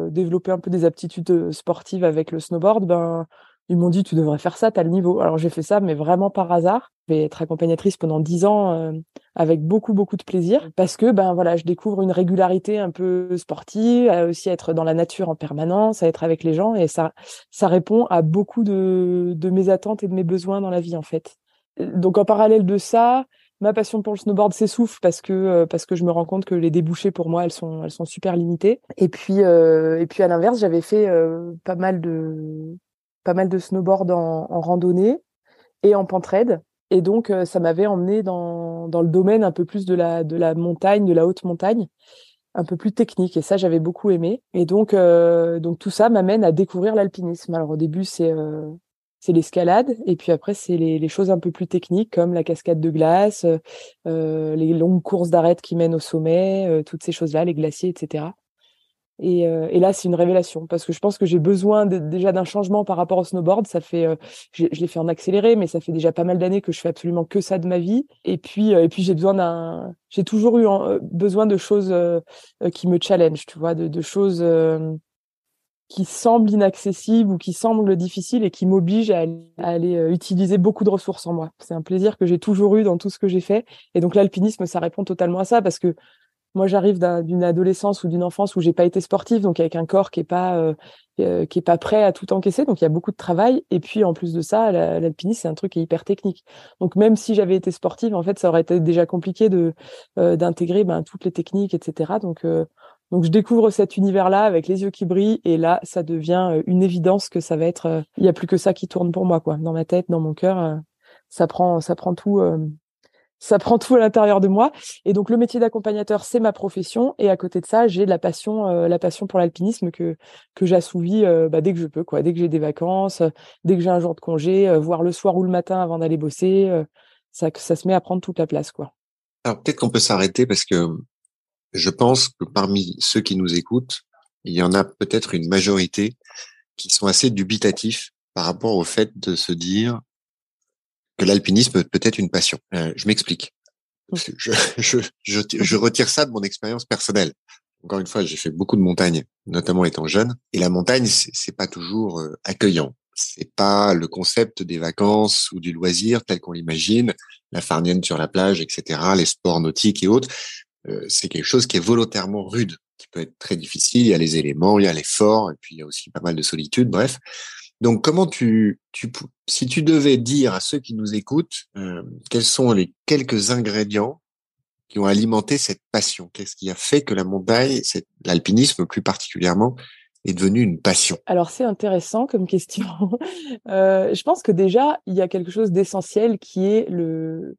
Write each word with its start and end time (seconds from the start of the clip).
développé 0.10 0.52
un 0.52 0.58
peu 0.58 0.70
des 0.70 0.86
aptitudes 0.86 1.52
sportives 1.52 2.06
avec 2.06 2.32
le 2.32 2.40
snowboard, 2.40 2.86
ben 2.86 3.28
ils 3.70 3.78
m'ont 3.78 3.90
dit 3.90 4.04
tu 4.04 4.16
devrais 4.16 4.38
faire 4.38 4.58
ça, 4.58 4.72
tu 4.72 4.80
as 4.80 4.84
le 4.84 4.90
niveau. 4.90 5.22
Alors 5.22 5.38
j'ai 5.38 5.50
fait 5.50 5.62
ça, 5.62 5.80
mais 5.80 5.94
vraiment 5.94 6.30
par 6.30 6.52
hasard. 6.52 6.92
Je 7.08 7.14
vais 7.14 7.24
être 7.24 7.42
accompagnatrice 7.42 7.98
pendant 7.98 8.20
dix 8.20 8.46
ans 8.46 8.72
euh, 8.72 8.92
avec 9.36 9.62
beaucoup 9.62 9.94
beaucoup 9.94 10.18
de 10.18 10.24
plaisir 10.24 10.70
parce 10.76 10.98
que 10.98 11.12
ben 11.12 11.34
voilà, 11.34 11.56
je 11.56 11.64
découvre 11.64 12.02
une 12.02 12.12
régularité 12.12 12.80
un 12.80 12.92
peu 12.92 13.38
sportive, 13.38 14.10
à 14.10 14.26
aussi 14.26 14.50
être 14.50 14.74
dans 14.74 14.84
la 14.84 14.94
nature 14.94 15.30
en 15.30 15.36
permanence, 15.36 16.04
à 16.04 16.08
être 16.08 16.24
avec 16.24 16.44
les 16.44 16.54
gens 16.54 16.76
et 16.76 16.88
ça 16.88 17.14
ça 17.52 17.68
répond 17.68 18.06
à 18.06 18.22
beaucoup 18.22 18.64
de 18.64 19.34
de 19.36 19.50
mes 19.50 19.70
attentes 19.70 20.04
et 20.04 20.08
de 20.08 20.14
mes 20.14 20.24
besoins 20.24 20.62
dans 20.62 20.70
la 20.70 20.82
vie 20.82 20.96
en 20.96 21.02
fait. 21.02 21.38
Donc 21.80 22.18
en 22.18 22.26
parallèle 22.26 22.66
de 22.66 22.78
ça, 22.78 23.26
ma 23.60 23.74
passion 23.74 24.02
pour 24.02 24.14
le 24.14 24.20
snowboard 24.20 24.54
s'essouffle 24.54 25.00
parce 25.02 25.22
que 25.22 25.34
euh, 25.34 25.66
parce 25.66 25.86
que 25.86 25.96
je 25.96 26.04
me 26.04 26.12
rends 26.12 26.26
compte 26.26 26.46
que 26.46 26.56
les 26.56 26.70
débouchés 26.70 27.12
pour 27.12 27.30
moi 27.30 27.46
elles 27.46 27.52
sont 27.52 27.84
elles 27.84 27.92
sont 27.92 28.06
super 28.06 28.36
limitées 28.36 28.82
et 28.98 29.08
puis 29.08 29.42
euh, 29.42 30.00
et 30.00 30.06
puis 30.06 30.22
à 30.22 30.28
l'inverse 30.28 30.60
j'avais 30.60 30.82
fait 30.82 31.10
pas 31.64 31.76
mal 31.76 32.02
de 32.02 32.78
pas 33.24 33.34
mal 33.34 33.50
de 33.50 33.58
snowboard 33.58 34.12
en, 34.12 34.60
randonnée 34.62 35.20
et 35.84 35.96
en 35.96 36.06
pentraide. 36.06 36.62
Et 36.90 37.02
donc, 37.02 37.30
euh, 37.30 37.46
ça 37.46 37.60
m'avait 37.60 37.88
emmené 37.88 38.24
dans, 38.24 38.88
dans 38.88 39.02
le 39.02 39.08
domaine 39.08 39.44
un 39.44 39.52
peu 39.52 39.66
plus 39.66 39.86
de 39.86 39.96
la, 39.96 40.24
de 40.24 40.36
la 40.36 40.54
montagne, 40.54 41.06
de 41.06 41.14
la 41.14 41.26
haute 41.26 41.44
montagne, 41.44 41.88
un 42.54 42.64
peu 42.64 42.78
plus 42.78 42.92
technique. 42.92 43.36
Et 43.36 43.42
ça, 43.42 43.58
j'avais 43.58 43.80
beaucoup 43.80 44.12
aimé. 44.12 44.44
Et 44.54 44.66
donc, 44.66 44.94
euh, 44.94 45.60
donc 45.60 45.80
tout 45.80 45.90
ça 45.90 46.10
m'amène 46.10 46.44
à 46.44 46.52
découvrir 46.52 46.96
l'alpinisme. 46.96 47.54
Alors, 47.56 47.72
au 47.72 47.78
début, 47.78 48.06
c'est 48.06 48.32
euh, 48.32 48.70
c'est 49.20 49.34
l'escalade. 49.34 49.96
Et 50.06 50.18
puis 50.18 50.32
après, 50.32 50.54
c'est 50.54 50.78
les, 50.78 51.08
choses 51.08 51.32
un 51.32 51.40
peu 51.40 51.50
plus 51.50 51.66
techniques, 51.66 52.12
comme 52.12 52.34
la 52.34 52.44
cascade 52.44 52.82
de 52.82 52.90
glace, 52.90 53.46
les 54.06 54.74
longues 54.74 55.02
courses 55.02 55.30
d'arête 55.30 55.62
qui 55.62 55.78
mènent 55.78 55.96
au 55.96 56.00
sommet, 56.00 56.84
toutes 56.86 57.04
ces 57.04 57.14
choses-là, 57.14 57.46
les 57.46 57.54
glaciers, 57.54 57.88
etc. 57.88 58.26
Et, 59.20 59.48
euh, 59.48 59.68
et, 59.70 59.80
là, 59.80 59.94
c'est 59.94 60.08
une 60.08 60.16
révélation 60.16 60.66
parce 60.66 60.86
que 60.86 60.94
je 60.94 61.00
pense 61.00 61.18
que 61.18 61.26
j'ai 61.26 61.40
besoin 61.40 61.86
déjà 61.86 62.32
d'un 62.32 62.46
changement 62.46 62.84
par 62.84 62.98
rapport 62.98 63.20
au 63.20 63.24
snowboard. 63.24 63.68
Ça 63.68 63.80
fait, 63.80 64.06
euh, 64.06 64.16
je 64.54 64.66
l'ai 64.66 64.88
fait 64.88 65.00
en 65.00 65.08
accéléré, 65.08 65.56
mais 65.56 65.68
ça 65.68 65.80
fait 65.80 65.92
déjà 65.92 66.12
pas 66.12 66.24
mal 66.24 66.40
d'années 66.40 66.62
que 66.62 66.72
je 66.72 66.80
fais 66.80 66.90
absolument 66.90 67.24
que 67.24 67.40
ça 67.40 67.60
de 67.60 67.68
ma 67.68 67.78
vie. 67.78 68.08
Et 68.26 68.38
puis, 68.38 68.74
euh, 68.74 68.84
et 68.84 68.90
puis 68.90 69.04
j'ai 69.04 69.14
besoin 69.14 69.36
d'un, 69.36 69.94
j'ai 70.10 70.24
toujours 70.24 70.58
eu 70.58 70.66
besoin 71.02 71.46
de 71.46 71.58
choses 71.58 71.94
qui 72.74 72.88
me 72.88 72.98
challenge, 73.02 73.46
tu 73.46 73.60
vois, 73.60 73.76
de, 73.76 74.02
choses 74.02 74.44
qui 75.90 76.06
semblent 76.06 76.50
inaccessibles 76.50 77.32
ou 77.32 77.38
qui 77.38 77.54
semblent 77.54 77.96
difficiles 77.96 78.44
et 78.44 78.52
qui 78.52 78.66
m'obligent 78.66 79.12
à, 79.12 79.26
aller 79.58 79.96
utiliser 80.12 80.58
beaucoup 80.58 80.84
de 80.84 80.90
ressources 80.90 81.28
en 81.28 81.34
moi. 81.34 81.52
C'est 81.60 81.74
un 81.74 81.82
plaisir 81.82 82.18
que 82.18 82.26
j'ai 82.26 82.40
toujours 82.40 82.78
eu 82.78 82.84
dans 82.84 82.98
tout 82.98 83.10
ce 83.10 83.20
que 83.20 83.28
j'ai 83.28 83.42
fait. 83.42 83.66
Et 83.94 84.00
donc 84.00 84.16
l'alpinisme, 84.16 84.66
ça 84.66 84.80
répond 84.80 85.04
totalement 85.04 85.40
à 85.40 85.46
ça 85.46 85.62
parce 85.62 85.78
que 85.78 85.96
moi, 86.56 86.68
j'arrive 86.68 87.00
d'une 87.24 87.44
adolescence 87.44 88.04
ou 88.04 88.08
d'une 88.08 88.24
enfance 88.24 88.56
où 88.56 88.62
j'ai 88.62 88.74
pas 88.74 88.86
été 88.86 89.02
sportive, 89.02 89.42
donc 89.42 89.60
avec 89.60 89.76
un 89.76 89.86
corps 89.86 90.12
qui 90.12 90.20
est 90.20 90.24
pas 90.24 90.56
euh, 90.58 90.74
euh, 91.20 91.46
qui 91.46 91.60
est 91.60 91.64
pas 91.64 91.78
prêt 91.78 92.04
à 92.04 92.12
tout 92.12 92.32
encaisser, 92.32 92.66
donc 92.66 92.82
il 92.82 92.84
y 92.84 92.86
a 92.86 92.90
beaucoup 92.90 93.12
de 93.12 93.18
travail. 93.18 93.64
Et 93.72 93.80
puis 93.80 94.04
en 94.04 94.14
plus 94.14 94.34
de 94.34 94.42
ça, 94.42 94.72
l'alpinisme 94.72 95.42
c'est 95.42 95.48
un 95.48 95.56
truc 95.56 95.74
qui 95.74 95.80
est 95.80 95.84
hyper 95.84 96.04
technique. 96.04 96.46
Donc 96.80 96.96
même 96.96 97.16
si 97.16 97.34
j'avais 97.34 97.56
été 97.56 97.72
sportive, 97.72 98.14
en 98.16 98.22
fait, 98.22 98.38
ça 98.38 98.50
aurait 98.50 98.62
été 98.62 98.80
déjà 98.80 99.06
compliqué 99.06 99.50
de 99.50 99.74
euh, 100.20 100.36
d'intégrer 100.36 100.84
ben, 100.84 101.04
toutes 101.04 101.26
les 101.26 101.32
techniques, 101.32 101.74
etc. 101.74 102.14
Donc 102.22 102.46
donc 103.12 103.24
je 103.24 103.30
découvre 103.30 103.70
cet 103.70 103.98
univers-là 103.98 104.44
avec 104.44 104.68
les 104.68 104.84
yeux 104.84 104.90
qui 104.92 105.06
brillent 105.06 105.42
et 105.44 105.58
là, 105.58 105.80
ça 105.84 106.04
devient 106.04 106.62
une 106.68 106.84
évidence 106.84 107.30
que 107.30 107.40
ça 107.40 107.56
va 107.58 107.66
être. 107.66 108.04
Il 108.18 108.26
y 108.26 108.28
a 108.28 108.34
plus 108.34 108.48
que 108.48 108.58
ça 108.58 108.74
qui 108.74 108.88
tourne 108.88 109.12
pour 109.12 109.26
moi, 109.26 109.40
quoi, 109.40 109.58
dans 109.58 109.74
ma 109.74 109.86
tête, 109.86 110.06
dans 110.10 110.20
mon 110.20 110.34
cœur. 110.34 110.80
ça 111.30 111.48
prend 111.48 111.80
ça 111.82 111.96
prend 111.96 112.16
tout 112.16 112.42
ça 113.44 113.60
prend 113.60 113.78
tout 113.78 113.96
à 113.96 114.00
l'intérieur 114.00 114.40
de 114.40 114.48
moi. 114.48 114.72
Et 115.04 115.12
donc 115.12 115.30
le 115.30 115.36
métier 115.36 115.60
d'accompagnateur, 115.60 116.24
c'est 116.24 116.40
ma 116.40 116.54
profession. 116.54 117.14
Et 117.20 117.30
à 117.30 117.36
côté 117.36 117.60
de 117.60 117.66
ça, 117.66 117.90
j'ai 117.90 118.06
la 118.06 118.18
passion, 118.18 118.70
euh, 118.70 118.88
la 118.88 119.00
passion 119.00 119.28
pour 119.28 119.38
l'alpinisme 119.38 119.92
que 119.92 120.16
que 120.56 120.66
j'assouvis 120.66 121.26
euh, 121.26 121.50
bah, 121.50 121.60
dès 121.60 121.74
que 121.74 121.80
je 121.80 121.88
peux, 121.88 122.06
quoi. 122.06 122.22
Dès 122.22 122.32
que 122.32 122.40
j'ai 122.40 122.48
des 122.48 122.60
vacances, 122.60 123.20
euh, 123.20 123.30
dès 123.66 123.76
que 123.76 123.82
j'ai 123.82 123.90
un 123.90 124.00
jour 124.00 124.16
de 124.16 124.22
congé, 124.22 124.74
voir 124.78 125.04
le 125.04 125.12
soir 125.12 125.36
ou 125.36 125.44
le 125.44 125.50
matin 125.50 125.82
avant 125.82 126.00
d'aller 126.00 126.16
bosser, 126.16 126.72
ça 127.34 127.50
ça 127.54 127.76
se 127.76 127.86
met 127.86 127.94
à 127.94 128.00
prendre 128.00 128.22
toute 128.22 128.40
la 128.40 128.48
place, 128.48 128.72
quoi. 128.72 128.94
Alors 129.44 129.62
peut-être 129.62 129.78
qu'on 129.78 129.90
peut, 129.90 130.00
s'arrêter 130.00 130.46
parce 130.46 130.64
que 130.64 130.88
je 131.74 131.90
pense 131.90 132.30
que 132.30 132.46
parmi 132.46 132.96
ceux 133.00 133.20
qui 133.20 133.36
nous 133.36 133.56
écoutent, 133.56 134.04
il 134.46 134.54
y 134.54 134.62
en 134.62 134.72
a 134.72 134.86
peut-être 134.86 135.36
une 135.36 135.50
majorité 135.50 136.16
qui 136.78 136.90
sont 136.90 137.08
assez 137.08 137.30
dubitatifs 137.30 138.12
par 138.34 138.46
rapport 138.46 138.78
au 138.78 138.86
fait 138.86 139.12
de 139.18 139.36
se 139.36 139.52
dire 139.52 140.00
que 141.18 141.26
l'alpinisme 141.26 141.84
peut 141.84 142.00
être 142.02 142.18
une 142.18 142.30
passion. 142.30 142.60
Euh, 142.74 142.94
je 142.96 143.08
m'explique. 143.08 143.54
Je, 144.38 144.52
je, 144.78 145.00
je, 145.24 145.40
je, 145.60 145.76
retire 145.76 146.08
ça 146.08 146.26
de 146.26 146.32
mon 146.32 146.42
expérience 146.42 146.86
personnelle. 146.86 147.34
Encore 147.84 148.00
une 148.00 148.06
fois, 148.06 148.24
j'ai 148.24 148.36
fait 148.36 148.52
beaucoup 148.52 148.76
de 148.76 148.82
montagnes, 148.82 149.24
notamment 149.48 149.86
étant 149.86 150.06
jeune, 150.08 150.36
et 150.52 150.60
la 150.60 150.70
montagne, 150.70 151.06
c'est 151.08 151.56
pas 151.56 151.68
toujours 151.68 152.20
euh, 152.20 152.36
accueillant. 152.44 152.96
C'est 153.16 153.52
pas 153.56 153.94
le 153.94 154.08
concept 154.08 154.62
des 154.62 154.78
vacances 154.78 155.52
ou 155.52 155.60
du 155.60 155.72
loisir 155.72 156.24
tel 156.26 156.40
qu'on 156.40 156.52
l'imagine, 156.52 157.14
la 157.52 157.62
farnienne 157.62 158.04
sur 158.04 158.18
la 158.18 158.28
plage, 158.28 158.62
etc., 158.62 159.00
les 159.16 159.26
sports 159.26 159.60
nautiques 159.62 160.04
et 160.04 160.08
autres. 160.08 160.30
Euh, 160.88 161.06
c'est 161.10 161.30
quelque 161.30 161.46
chose 161.46 161.68
qui 161.68 161.78
est 161.78 161.82
volontairement 161.82 162.48
rude, 162.48 162.76
qui 162.98 163.08
peut 163.12 163.22
être 163.22 163.38
très 163.40 163.56
difficile. 163.56 164.02
Il 164.02 164.08
y 164.08 164.14
a 164.14 164.18
les 164.18 164.38
éléments, 164.38 164.80
il 164.80 164.86
y 164.86 164.88
a 164.88 164.94
l'effort, 164.94 165.52
et 165.52 165.56
puis 165.60 165.76
il 165.76 165.80
y 165.80 165.82
a 165.82 165.86
aussi 165.86 166.10
pas 166.10 166.22
mal 166.22 166.36
de 166.36 166.42
solitude. 166.42 166.90
Bref, 166.90 167.20
donc, 167.84 168.02
comment 168.02 168.26
tu, 168.26 168.80
tu, 168.94 169.12
si 169.46 169.66
tu 169.66 169.84
devais 169.84 170.16
dire 170.16 170.54
à 170.54 170.62
ceux 170.62 170.80
qui 170.80 170.94
nous 170.94 171.16
écoutent, 171.16 171.66
euh, 171.76 172.02
quels 172.30 172.46
sont 172.46 172.72
les 172.72 172.94
quelques 173.06 173.52
ingrédients 173.52 174.22
qui 174.88 175.00
ont 175.00 175.06
alimenté 175.06 175.58
cette 175.58 175.82
passion? 175.92 176.30
Qu'est-ce 176.32 176.56
qui 176.56 176.72
a 176.72 176.76
fait 176.76 177.02
que 177.02 177.14
la 177.14 177.26
montagne, 177.26 177.82
l'alpinisme 178.26 178.86
plus 178.86 179.02
particulièrement, 179.02 179.76
est 180.24 180.32
devenu 180.32 180.62
une 180.62 180.80
passion? 180.80 181.18
Alors 181.26 181.50
c'est 181.50 181.66
intéressant 181.66 182.26
comme 182.26 182.48
question. 182.48 182.86
euh, 183.68 184.14
je 184.14 184.24
pense 184.24 184.44
que 184.44 184.54
déjà 184.54 185.02
il 185.06 185.16
y 185.16 185.22
a 185.22 185.28
quelque 185.28 185.52
chose 185.52 185.74
d'essentiel 185.74 186.40
qui 186.40 186.66
est 186.66 186.88
le 186.90 187.58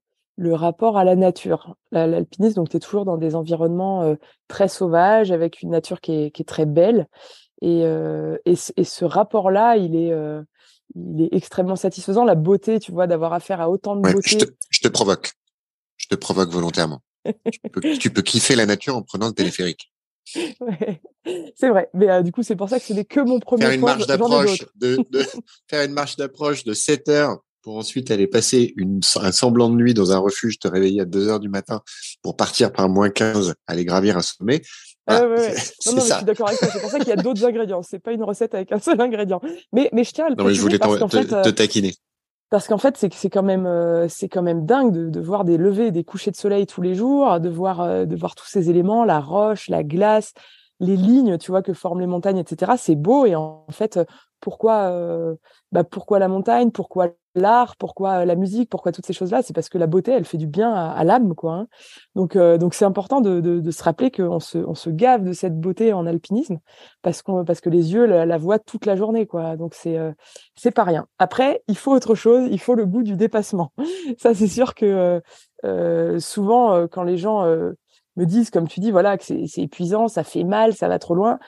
rapport 0.55 0.97
à 0.97 1.05
la 1.05 1.17
nature. 1.17 1.77
L'alpinisme, 1.93 2.55
donc 2.55 2.71
tu 2.71 2.79
es 2.79 2.81
toujours 2.81 3.05
dans 3.05 3.19
des 3.19 3.35
environnements 3.35 4.05
euh, 4.05 4.15
très 4.49 4.69
sauvages 4.69 5.33
avec 5.33 5.61
une 5.61 5.69
nature 5.69 6.01
qui 6.01 6.33
est 6.35 6.49
très 6.49 6.65
belle 6.65 7.09
et, 7.63 7.83
euh, 7.85 8.37
et, 8.45 8.55
et, 8.77 8.85
ce 8.85 9.05
rapport-là, 9.05 9.77
il 9.77 9.97
est, 9.97 10.13
euh, 10.13 10.43
il 10.95 11.23
est 11.23 11.35
extrêmement 11.35 11.77
satisfaisant. 11.77 12.25
La 12.25 12.35
beauté, 12.35 12.81
tu 12.81 12.93
vois, 12.93 13.07
d'avoir 13.07 13.33
affaire 13.33 13.61
à 13.61 13.71
autant 13.71 13.97
de 13.97 14.03
beauté. 14.03 14.31
Je 14.31 14.39
te, 14.39 14.45
je 14.71 14.81
te, 14.81 14.89
provoque. 14.89 15.33
Je 15.97 16.09
te 16.09 16.15
provoque 16.15 16.51
volontairement. 16.51 17.01
tu, 17.25 17.61
peux, 17.71 17.81
tu, 17.99 18.11
peux, 18.11 18.23
kiffer 18.23 18.57
la 18.57 18.67
nature 18.67 18.97
en 18.97 19.03
prenant 19.03 19.29
le 19.29 19.35
téléphérique. 19.35 19.91
Ouais, 20.61 21.03
c'est 21.55 21.69
vrai. 21.69 21.91
Mais 21.93 22.11
euh, 22.11 22.23
du 22.23 22.33
coup, 22.33 22.43
c'est 22.43 22.57
pour 22.57 22.69
ça 22.71 22.81
que 22.81 22.87
ce 22.87 22.95
n'est 22.95 23.05
que 23.05 23.21
mon 23.21 23.41
premier 23.41 23.65
faire 23.67 23.75
une 23.75 23.81
marche 23.81 24.07
d'approche 24.07 24.65
de, 24.75 24.99
de, 25.11 25.25
faire 25.69 25.85
une 25.85 25.93
marche 25.93 26.17
d'approche 26.17 26.65
de 26.65 26.73
7 26.73 27.09
heures 27.09 27.39
pour 27.63 27.79
ensuite 27.79 28.11
aller 28.11 28.27
passer 28.27 28.75
une, 28.77 29.01
un 29.17 29.33
semblant 29.33 29.71
de 29.71 29.77
nuit 29.77 29.95
dans 29.95 30.13
un 30.13 30.19
refuge, 30.19 30.59
te 30.59 30.69
réveiller 30.69 31.01
à 31.01 31.05
2 31.07 31.29
heures 31.29 31.41
du 31.41 31.49
matin 31.49 31.83
pour 32.23 32.37
partir 32.37 32.73
par 32.73 32.89
moins 32.89 33.11
15, 33.11 33.55
aller 33.67 33.85
gravir 33.85 34.19
un 34.19 34.23
sommet. 34.23 34.63
Ah, 35.07 35.21
ouais, 35.21 35.27
ouais. 35.27 35.55
Non, 35.87 35.93
non, 35.93 35.95
mais 35.97 36.09
je 36.09 36.15
suis 36.15 36.25
d'accord 36.25 36.49
avec 36.49 36.59
toi. 36.59 36.69
C'est 36.73 36.81
pour 36.81 36.91
ça 36.91 36.99
qu'il 36.99 37.09
y 37.09 37.13
a 37.13 37.17
d'autres 37.17 37.45
ingrédients. 37.47 37.83
C'est 37.83 37.99
pas 37.99 38.13
une 38.13 38.23
recette 38.23 38.55
avec 38.55 38.73
un 38.73 38.79
seul 38.79 39.01
ingrédient. 39.01 39.41
Mais, 39.73 39.91
mais 39.93 40.05
je 40.05 40.13
tiens 40.13 40.27
à 40.27 40.29
le 40.31 40.35
Non, 40.37 40.45
mais 40.45 40.55
je 40.55 40.61
voulais 40.61 40.79
parce 40.79 40.99
te, 40.99 41.09
fait, 41.09 41.43
te, 41.43 41.51
taquiner. 41.51 41.95
Parce 42.51 42.69
qu'en 42.69 42.79
fait, 42.79 42.97
c'est 42.97 43.13
c'est 43.13 43.31
quand 43.31 43.43
même 43.43 43.67
euh, 43.67 44.07
c'est 44.09 44.29
quand 44.29 44.43
même 44.43 44.65
dingue 44.65 44.93
de, 44.93 45.11
de, 45.11 45.21
voir 45.21 45.45
des 45.45 45.57
levées, 45.57 45.91
des 45.91 46.05
couchers 46.05 46.31
de 46.31 46.37
soleil 46.37 46.67
tous 46.67 46.83
les 46.83 46.95
jours, 46.95 47.41
de 47.41 47.49
voir 47.49 47.81
euh, 47.81 48.05
de 48.07 48.17
voir 48.17 48.35
tous 48.35 48.47
ces 48.47 48.71
éléments, 48.71 49.05
la 49.05 49.21
roche, 49.21 49.69
la 49.69 49.83
glace, 49.83 50.33
les 50.81 50.97
lignes, 50.97 51.39
tu 51.39 51.51
vois, 51.51 51.63
que 51.63 51.73
forment 51.73 52.01
les 52.01 52.07
montagnes, 52.07 52.39
etc. 52.39 52.73
C'est 52.79 52.97
beau 52.97 53.27
et 53.27 53.35
en, 53.35 53.67
fait, 53.71 53.99
pourquoi 54.41 54.91
euh, 54.91 55.35
bah 55.75 55.83
pourquoi 55.83 56.21
la 56.21 56.29
montagne, 56.29 56.71
pourquoi 56.71 57.09
l'art, 57.35 57.75
pourquoi 57.77 58.25
la 58.25 58.37
musique, 58.37 58.71
pourquoi 58.71 58.93
toutes 58.93 59.07
ces 59.07 59.13
choses-là, 59.13 59.43
c'est 59.43 59.53
parce 59.53 59.69
que 59.69 59.77
la 59.77 59.89
beauté, 59.89 60.13
elle 60.13 60.25
fait 60.25 60.39
du 60.39 60.47
bien 60.47 60.73
à, 60.73 61.03
l'âme, 61.03 61.35
quoi. 61.35 61.55
Hein. 61.55 61.67
Donc, 62.15 62.37
euh, 62.37 62.59
donc 62.59 62.75
c'est 62.75 62.85
important 62.85 63.21
de, 63.21 63.41
de, 63.41 63.59
de, 63.59 63.71
se 63.73 63.83
rappeler 63.83 64.13
qu'on 64.13 64.39
se, 64.39 64.59
on 64.59 64.77
se 64.77 64.89
gave 64.89 65.25
de 65.25 65.33
cette 65.33 65.59
beauté 65.59 65.93
en 65.93 66.07
alpinisme 66.07 66.61
parce 67.03 67.23
qu'on, 67.23 67.45
parce 67.45 67.61
que 67.61 67.71
les 67.71 67.93
yeux 67.93 68.07
la, 68.07 68.39
voient 68.39 68.61
toute 68.61 68.87
la 68.87 68.95
journée, 68.95 69.27
quoi. 69.27 69.57
Donc 69.57 69.75
c'est, 69.75 69.99
euh, 69.99 70.13
c'est 70.55 70.71
pas 70.71 70.85
rien. 70.85 71.09
Après, 71.19 71.65
il 71.67 71.77
faut 71.77 71.93
autre 71.93 72.15
chose, 72.15 72.49
il 72.53 72.61
faut 72.61 72.77
le 72.77 72.87
goût 72.87 73.03
du 73.03 73.17
dépassement. 73.17 73.73
Ça, 74.19 74.33
c'est 74.33 74.47
sûr 74.47 74.77
que 74.77 75.21
euh, 75.65 76.21
souvent, 76.21 76.87
quand 76.87 77.03
les 77.03 77.17
gens 77.17 77.45
me 77.45 78.27
disent, 78.27 78.51
comme 78.51 78.69
tu 78.69 78.79
dis, 78.79 78.93
voilà, 78.93 79.19
que 79.19 79.25
c'est 79.25 79.63
épuisant, 79.63 80.07
ça 80.07 80.23
fait 80.23 80.45
mal, 80.45 80.73
ça 80.75 80.87
va 80.87 81.01
trop 81.01 81.17
loin. 81.17 81.41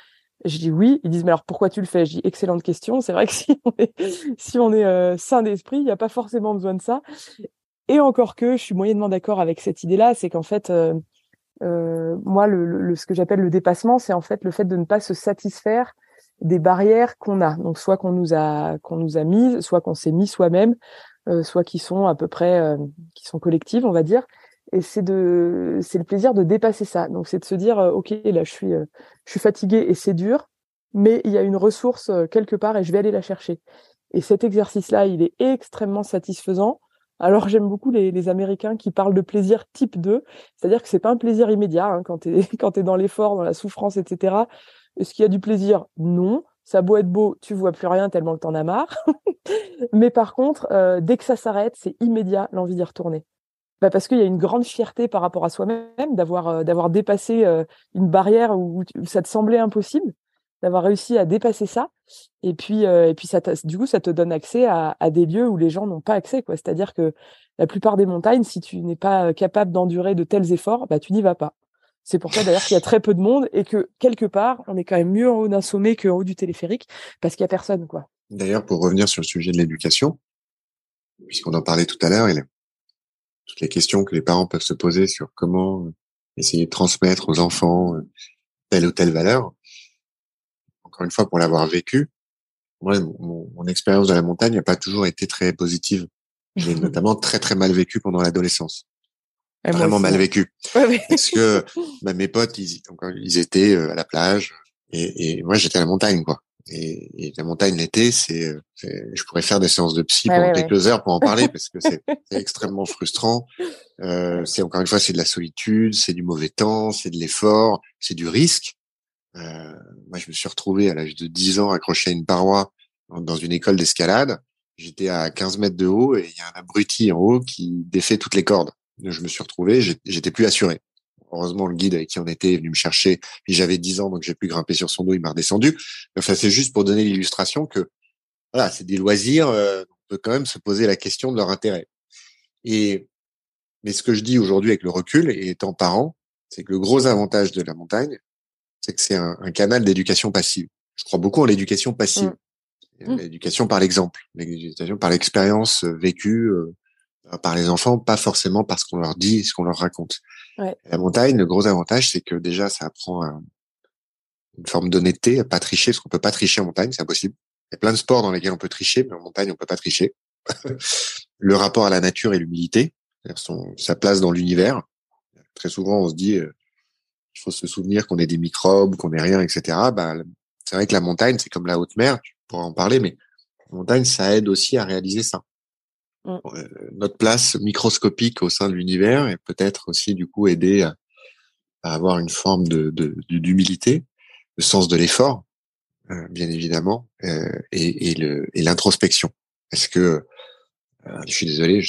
Je 0.44 0.58
dis 0.58 0.70
oui. 0.70 1.00
Ils 1.04 1.10
disent 1.10 1.24
mais 1.24 1.30
alors 1.30 1.44
pourquoi 1.44 1.70
tu 1.70 1.80
le 1.80 1.86
fais? 1.86 2.04
Je 2.04 2.14
dis 2.14 2.20
excellente 2.24 2.62
question. 2.62 3.00
C'est 3.00 3.12
vrai 3.12 3.26
que 3.26 3.32
si 3.32 3.58
on 3.64 3.72
est, 3.78 3.92
si 4.38 4.58
on 4.58 4.72
est 4.72 4.84
euh, 4.84 5.16
sain 5.16 5.42
d'esprit, 5.42 5.78
il 5.78 5.84
n'y 5.84 5.90
a 5.90 5.96
pas 5.96 6.08
forcément 6.08 6.54
besoin 6.54 6.74
de 6.74 6.82
ça. 6.82 7.02
Et 7.88 8.00
encore 8.00 8.34
que 8.34 8.56
je 8.56 8.62
suis 8.62 8.74
moyennement 8.74 9.08
d'accord 9.08 9.40
avec 9.40 9.60
cette 9.60 9.82
idée-là, 9.84 10.14
c'est 10.14 10.28
qu'en 10.28 10.42
fait, 10.42 10.70
euh, 10.70 10.94
euh, 11.62 12.16
moi, 12.24 12.46
le, 12.46 12.64
le, 12.64 12.96
ce 12.96 13.06
que 13.06 13.14
j'appelle 13.14 13.40
le 13.40 13.50
dépassement, 13.50 13.98
c'est 13.98 14.12
en 14.12 14.20
fait 14.20 14.44
le 14.44 14.50
fait 14.50 14.64
de 14.64 14.76
ne 14.76 14.84
pas 14.84 15.00
se 15.00 15.14
satisfaire 15.14 15.94
des 16.40 16.58
barrières 16.58 17.16
qu'on 17.18 17.40
a. 17.40 17.56
Donc 17.56 17.78
soit 17.78 17.96
qu'on 17.96 18.12
nous 18.12 18.34
a 18.34 18.78
qu'on 18.82 18.96
nous 18.96 19.16
a 19.16 19.24
mises, 19.24 19.60
soit 19.60 19.80
qu'on 19.80 19.94
s'est 19.94 20.12
mis 20.12 20.26
soi-même, 20.26 20.74
euh, 21.28 21.42
soit 21.42 21.64
qui 21.64 21.78
sont 21.78 22.06
à 22.06 22.14
peu 22.14 22.28
près 22.28 22.60
euh, 22.60 22.76
qui 23.14 23.24
sont 23.24 23.38
collectives, 23.38 23.86
on 23.86 23.92
va 23.92 24.02
dire 24.02 24.26
et 24.72 24.80
c'est 24.80 25.02
de 25.02 25.78
c'est 25.82 25.98
le 25.98 26.04
plaisir 26.04 26.34
de 26.34 26.42
dépasser 26.42 26.84
ça 26.84 27.08
donc 27.08 27.28
c'est 27.28 27.38
de 27.38 27.44
se 27.44 27.54
dire 27.54 27.78
euh, 27.78 27.90
ok 27.90 28.14
là 28.24 28.44
je 28.44 28.50
suis 28.50 28.72
euh, 28.72 28.84
je 29.24 29.32
suis 29.32 29.40
fatigué 29.40 29.86
et 29.88 29.94
c'est 29.94 30.14
dur 30.14 30.48
mais 30.92 31.20
il 31.24 31.32
y 31.32 31.38
a 31.38 31.42
une 31.42 31.56
ressource 31.56 32.10
euh, 32.10 32.26
quelque 32.26 32.56
part 32.56 32.76
et 32.76 32.84
je 32.84 32.92
vais 32.92 32.98
aller 32.98 33.10
la 33.10 33.22
chercher 33.22 33.60
et 34.12 34.20
cet 34.20 34.44
exercice 34.44 34.90
là 34.90 35.06
il 35.06 35.22
est 35.22 35.34
extrêmement 35.38 36.02
satisfaisant 36.02 36.80
alors 37.18 37.48
j'aime 37.48 37.68
beaucoup 37.68 37.90
les, 37.90 38.28
Américains 38.28 38.76
qui 38.76 38.90
parlent 38.90 39.14
de 39.14 39.22
plaisir 39.22 39.64
type 39.72 39.98
2, 39.98 40.22
c'est-à-dire 40.54 40.82
que 40.82 40.88
c'est 40.88 40.98
pas 40.98 41.08
un 41.08 41.16
plaisir 41.16 41.48
immédiat 41.48 41.86
hein, 41.86 42.02
quand 42.02 42.18
tu 42.18 42.38
es 42.38 42.42
quand 42.58 42.78
dans 42.78 42.94
l'effort, 42.94 43.36
dans 43.36 43.42
la 43.42 43.54
souffrance, 43.54 43.96
etc. 43.96 44.36
Est-ce 44.98 45.14
qu'il 45.14 45.22
y 45.22 45.24
a 45.24 45.28
du 45.28 45.40
plaisir? 45.40 45.86
Non. 45.96 46.44
Ça 46.64 46.82
beau 46.82 46.98
être 46.98 47.10
beau, 47.10 47.38
tu 47.40 47.54
vois 47.54 47.72
plus 47.72 47.86
rien 47.86 48.10
tellement 48.10 48.34
que 48.34 48.40
t'en 48.40 48.54
as 48.54 48.64
marre. 48.64 48.94
Mais 49.94 50.10
par 50.10 50.34
contre, 50.34 50.68
dès 51.00 51.16
que 51.16 51.24
ça 51.24 51.36
s'arrête, 51.36 51.74
c'est 51.78 51.96
immédiat 52.00 52.50
l'envie 52.52 52.74
d'y 52.74 52.84
retourner 52.84 53.24
bah 53.80 53.90
parce 53.90 54.08
qu'il 54.08 54.18
y 54.18 54.22
a 54.22 54.24
une 54.24 54.38
grande 54.38 54.64
fierté 54.64 55.08
par 55.08 55.20
rapport 55.20 55.44
à 55.44 55.50
soi-même 55.50 55.88
d'avoir 56.12 56.64
d'avoir 56.64 56.90
dépassé 56.90 57.44
une 57.94 58.08
barrière 58.08 58.58
où, 58.58 58.84
ça 59.04 59.22
te 59.22 59.28
semblait 59.28 59.58
impossible, 59.58 60.14
d'avoir 60.62 60.82
réussi 60.82 61.18
à 61.18 61.24
dépasser 61.24 61.66
ça. 61.66 61.88
Et 62.42 62.54
puis 62.54 62.84
et 62.84 63.14
puis 63.14 63.26
ça 63.26 63.40
du 63.64 63.76
coup 63.76 63.86
ça 63.86 64.00
te 64.00 64.10
donne 64.10 64.32
accès 64.32 64.66
à, 64.66 64.96
des 65.10 65.26
lieux 65.26 65.48
où 65.48 65.56
les 65.56 65.70
gens 65.70 65.86
n'ont 65.86 66.00
pas 66.00 66.14
accès 66.14 66.42
quoi. 66.42 66.56
C'est-à-dire 66.56 66.94
que 66.94 67.14
la 67.58 67.66
plupart 67.66 67.96
des 67.96 68.06
montagnes, 68.06 68.44
si 68.44 68.60
tu 68.60 68.80
n'es 68.82 68.96
pas 68.96 69.32
capable 69.34 69.72
d'endurer 69.72 70.14
de 70.14 70.24
tels 70.24 70.52
efforts, 70.52 70.86
bah 70.86 70.98
tu 70.98 71.12
n'y 71.12 71.22
vas 71.22 71.34
pas. 71.34 71.54
C'est 72.04 72.18
pour 72.18 72.32
ça 72.32 72.44
d'ailleurs 72.44 72.62
qu'il 72.62 72.74
y 72.74 72.78
a 72.78 72.80
très 72.80 73.00
peu 73.00 73.14
de 73.14 73.20
monde 73.20 73.48
et 73.52 73.64
que 73.64 73.90
quelque 73.98 74.26
part 74.26 74.62
on 74.68 74.76
est 74.76 74.84
quand 74.84 74.96
même 74.96 75.10
mieux 75.10 75.30
en 75.30 75.38
haut 75.38 75.48
d'un 75.48 75.60
sommet 75.60 75.96
qu'en 75.96 76.10
haut 76.10 76.24
du 76.24 76.36
téléphérique 76.36 76.88
parce 77.20 77.34
qu'il 77.34 77.42
y 77.42 77.44
a 77.44 77.48
personne 77.48 77.86
quoi. 77.86 78.08
D'ailleurs 78.30 78.64
pour 78.64 78.80
revenir 78.80 79.08
sur 79.08 79.22
le 79.22 79.26
sujet 79.26 79.52
de 79.52 79.56
l'éducation, 79.56 80.18
puisqu'on 81.26 81.54
en 81.54 81.62
parlait 81.62 81.86
tout 81.86 81.98
à 82.02 82.08
l'heure, 82.08 82.28
toutes 83.46 83.60
les 83.60 83.68
questions 83.68 84.04
que 84.04 84.14
les 84.14 84.22
parents 84.22 84.46
peuvent 84.46 84.62
se 84.62 84.74
poser 84.74 85.06
sur 85.06 85.30
comment 85.34 85.86
euh, 85.86 85.94
essayer 86.36 86.66
de 86.66 86.70
transmettre 86.70 87.28
aux 87.28 87.38
enfants 87.38 87.94
euh, 87.94 88.02
telle 88.70 88.86
ou 88.86 88.92
telle 88.92 89.12
valeur. 89.12 89.52
encore 90.84 91.04
une 91.04 91.10
fois 91.10 91.28
pour 91.28 91.38
l'avoir 91.38 91.66
vécu, 91.66 92.10
moi, 92.80 92.98
mon, 93.00 93.50
mon 93.54 93.66
expérience 93.66 94.08
de 94.08 94.14
la 94.14 94.22
montagne 94.22 94.54
n'a 94.54 94.62
pas 94.62 94.76
toujours 94.76 95.06
été 95.06 95.26
très 95.26 95.52
positive. 95.52 96.06
J'ai 96.56 96.74
notamment 96.74 97.14
très 97.14 97.38
très 97.38 97.54
mal 97.54 97.72
vécu 97.72 98.00
pendant 98.00 98.22
l'adolescence. 98.22 98.86
Vraiment 99.64 99.98
mal 99.98 100.16
vécu. 100.16 100.52
Parce 100.72 101.30
que 101.30 101.64
bah, 102.02 102.14
mes 102.14 102.28
potes, 102.28 102.56
ils, 102.58 102.82
ils 103.16 103.38
étaient 103.38 103.74
euh, 103.74 103.90
à 103.90 103.94
la 103.94 104.04
plage 104.04 104.54
et, 104.90 105.38
et 105.38 105.42
moi 105.42 105.56
j'étais 105.56 105.78
à 105.78 105.80
la 105.80 105.86
montagne, 105.86 106.22
quoi. 106.22 106.40
Et, 106.68 107.26
et 107.26 107.32
la 107.36 107.44
montagne 107.44 107.76
l'été, 107.76 108.10
c'est, 108.10 108.56
je 108.74 109.24
pourrais 109.24 109.42
faire 109.42 109.60
des 109.60 109.68
séances 109.68 109.94
de 109.94 110.02
psy 110.02 110.28
pendant 110.28 110.52
quelques 110.52 110.86
heures 110.88 111.02
pour 111.04 111.12
en 111.12 111.20
parler 111.20 111.48
parce 111.48 111.68
que 111.68 111.78
c'est 111.80 112.02
extrêmement 112.32 112.86
frustrant. 112.86 113.46
Euh, 114.00 114.44
c'est 114.44 114.62
encore 114.62 114.80
une 114.80 114.86
fois, 114.86 114.98
c'est 114.98 115.12
de 115.12 115.18
la 115.18 115.24
solitude, 115.24 115.94
c'est 115.94 116.12
du 116.12 116.22
mauvais 116.22 116.48
temps, 116.48 116.90
c'est 116.90 117.10
de 117.10 117.16
l'effort, 117.16 117.80
c'est 118.00 118.14
du 118.14 118.26
risque. 118.26 118.74
Euh, 119.36 119.74
moi, 120.08 120.18
je 120.18 120.28
me 120.28 120.32
suis 120.32 120.48
retrouvé 120.48 120.90
à 120.90 120.94
l'âge 120.94 121.14
de 121.14 121.26
10 121.26 121.60
ans 121.60 121.70
accroché 121.70 122.10
à 122.10 122.12
une 122.12 122.26
paroi 122.26 122.72
dans 123.08 123.36
une 123.36 123.52
école 123.52 123.76
d'escalade. 123.76 124.40
J'étais 124.76 125.08
à 125.08 125.30
15 125.30 125.58
mètres 125.58 125.76
de 125.76 125.86
haut 125.86 126.16
et 126.16 126.28
il 126.28 126.38
y 126.38 126.40
a 126.40 126.48
un 126.48 126.60
abruti 126.60 127.12
en 127.12 127.18
haut 127.18 127.40
qui 127.40 127.84
défait 127.86 128.18
toutes 128.18 128.34
les 128.34 128.44
cordes. 128.44 128.72
Je 129.02 129.20
me 129.20 129.28
suis 129.28 129.42
retrouvé, 129.42 129.80
j'étais 130.04 130.30
plus 130.30 130.46
assuré. 130.46 130.80
Heureusement, 131.32 131.66
le 131.66 131.74
guide 131.74 131.94
avec 131.94 132.08
qui 132.08 132.18
on 132.18 132.26
était 132.26 132.54
est 132.54 132.56
venu 132.56 132.70
me 132.70 132.74
chercher. 132.74 133.20
Et 133.46 133.52
j'avais 133.52 133.78
10 133.78 134.00
ans, 134.00 134.10
donc 134.10 134.22
j'ai 134.22 134.34
pu 134.34 134.46
grimper 134.46 134.74
sur 134.74 134.90
son 134.90 135.04
dos. 135.04 135.14
Il 135.14 135.20
m'a 135.20 135.30
redescendu. 135.30 135.76
Enfin, 136.16 136.34
c'est 136.34 136.50
juste 136.50 136.72
pour 136.72 136.84
donner 136.84 137.04
l'illustration 137.04 137.66
que 137.66 137.90
voilà, 138.52 138.70
c'est 138.70 138.84
des 138.84 138.96
loisirs. 138.96 139.48
Euh, 139.48 139.84
on 139.90 140.08
peut 140.08 140.18
quand 140.18 140.30
même 140.30 140.46
se 140.46 140.58
poser 140.58 140.86
la 140.86 140.96
question 140.96 141.32
de 141.32 141.36
leur 141.36 141.50
intérêt. 141.50 141.88
Et 142.64 143.08
mais 143.82 143.92
ce 143.92 144.02
que 144.02 144.14
je 144.14 144.22
dis 144.22 144.38
aujourd'hui 144.38 144.70
avec 144.70 144.82
le 144.82 144.90
recul 144.90 145.30
et 145.30 145.50
étant 145.50 145.72
parent, 145.72 146.16
c'est 146.48 146.64
que 146.64 146.72
le 146.72 146.80
gros 146.80 147.06
avantage 147.06 147.52
de 147.52 147.62
la 147.62 147.74
montagne, 147.74 148.18
c'est 148.80 148.94
que 148.94 149.00
c'est 149.00 149.14
un, 149.14 149.36
un, 149.40 149.52
canal 149.52 149.84
d'éducation 149.84 150.32
passive. 150.32 150.66
Je 150.96 151.04
crois 151.04 151.18
beaucoup 151.18 151.42
en 151.42 151.44
l'éducation 151.44 151.92
passive, 151.92 152.32
mmh. 153.00 153.12
Mmh. 153.12 153.16
l'éducation 153.16 153.66
par 153.68 153.78
l'exemple, 153.78 154.22
l'éducation 154.34 154.96
par 154.96 155.10
l'expérience 155.10 155.84
euh, 155.84 155.96
vécue 155.96 156.50
euh, 156.50 156.74
par 157.42 157.54
les 157.54 157.68
enfants, 157.68 157.98
pas 157.98 158.16
forcément 158.16 158.64
parce 158.64 158.84
qu'on 158.84 158.98
leur 158.98 159.14
dit 159.16 159.44
ce 159.44 159.52
qu'on 159.52 159.64
leur 159.64 159.78
raconte. 159.78 160.20
Ouais. 160.58 160.76
La 160.86 160.98
montagne, 160.98 161.36
le 161.36 161.46
gros 161.46 161.66
avantage, 161.66 162.10
c'est 162.10 162.20
que 162.20 162.34
déjà, 162.34 162.68
ça 162.68 162.86
apprend 162.86 163.22
une 164.56 164.66
forme 164.66 164.88
d'honnêteté, 164.88 165.40
à 165.40 165.44
pas 165.44 165.60
tricher, 165.60 165.90
parce 165.90 166.00
qu'on 166.00 166.08
peut 166.08 166.18
pas 166.18 166.30
tricher 166.30 166.60
en 166.60 166.66
montagne, 166.66 166.92
c'est 166.92 167.02
impossible. 167.02 167.34
Il 167.70 167.74
y 167.74 167.76
a 167.76 167.78
plein 167.78 167.92
de 167.92 167.96
sports 167.96 168.22
dans 168.22 168.30
lesquels 168.30 168.52
on 168.52 168.58
peut 168.58 168.68
tricher, 168.68 169.04
mais 169.04 169.16
en 169.16 169.20
montagne, 169.20 169.50
on 169.50 169.56
peut 169.56 169.66
pas 169.66 169.76
tricher. 169.76 170.14
le 171.38 171.56
rapport 171.56 171.86
à 171.86 171.90
la 171.90 172.00
nature 172.00 172.32
et 172.32 172.38
l'humilité, 172.38 172.92
son, 173.34 173.74
sa 173.76 173.96
place 173.96 174.20
dans 174.20 174.30
l'univers. 174.30 174.82
Très 175.54 175.68
souvent, 175.68 176.00
on 176.00 176.08
se 176.08 176.14
dit, 176.14 176.36
euh, 176.36 176.54
il 177.34 177.40
faut 177.40 177.50
se 177.50 177.66
souvenir 177.66 178.06
qu'on 178.06 178.18
est 178.18 178.26
des 178.26 178.38
microbes, 178.38 178.96
qu'on 178.96 179.12
est 179.12 179.20
rien, 179.20 179.40
etc. 179.40 179.76
Bah, 179.92 180.14
c'est 180.64 180.76
vrai 180.76 180.86
que 180.86 180.92
la 180.92 181.00
montagne, 181.00 181.38
c'est 181.38 181.50
comme 181.50 181.66
la 181.66 181.78
haute 181.78 181.96
mer, 181.96 182.20
tu 182.22 182.34
pourras 182.46 182.62
en 182.62 182.72
parler, 182.72 183.00
mais 183.00 183.16
la 183.70 183.78
montagne, 183.78 184.04
ça 184.04 184.36
aide 184.36 184.48
aussi 184.48 184.76
à 184.76 184.84
réaliser 184.84 185.22
ça. 185.22 185.42
Mmh. 186.26 186.40
Euh, 186.54 186.68
notre 186.96 187.16
place 187.16 187.54
microscopique 187.60 188.42
au 188.42 188.50
sein 188.50 188.68
de 188.68 188.74
l'univers 188.74 189.28
et 189.28 189.36
peut-être 189.36 189.88
aussi 189.88 190.14
du 190.14 190.26
coup 190.26 190.48
aider 190.48 190.82
à, 190.82 190.96
avoir 191.82 192.18
une 192.18 192.28
forme 192.28 192.66
de 192.66 192.92
d'humilité, 193.28 194.02
le 194.56 194.64
sens 194.64 194.88
de 194.88 194.96
l'effort, 194.96 195.44
euh, 196.10 196.26
bien 196.30 196.50
évidemment, 196.50 197.08
euh, 197.22 197.48
et, 197.70 198.10
et 198.10 198.62
l'introspection. 198.62 199.30
Parce 199.70 199.86
que 199.86 200.26
je 201.28 201.32
suis 201.32 201.46
désolé, 201.46 201.86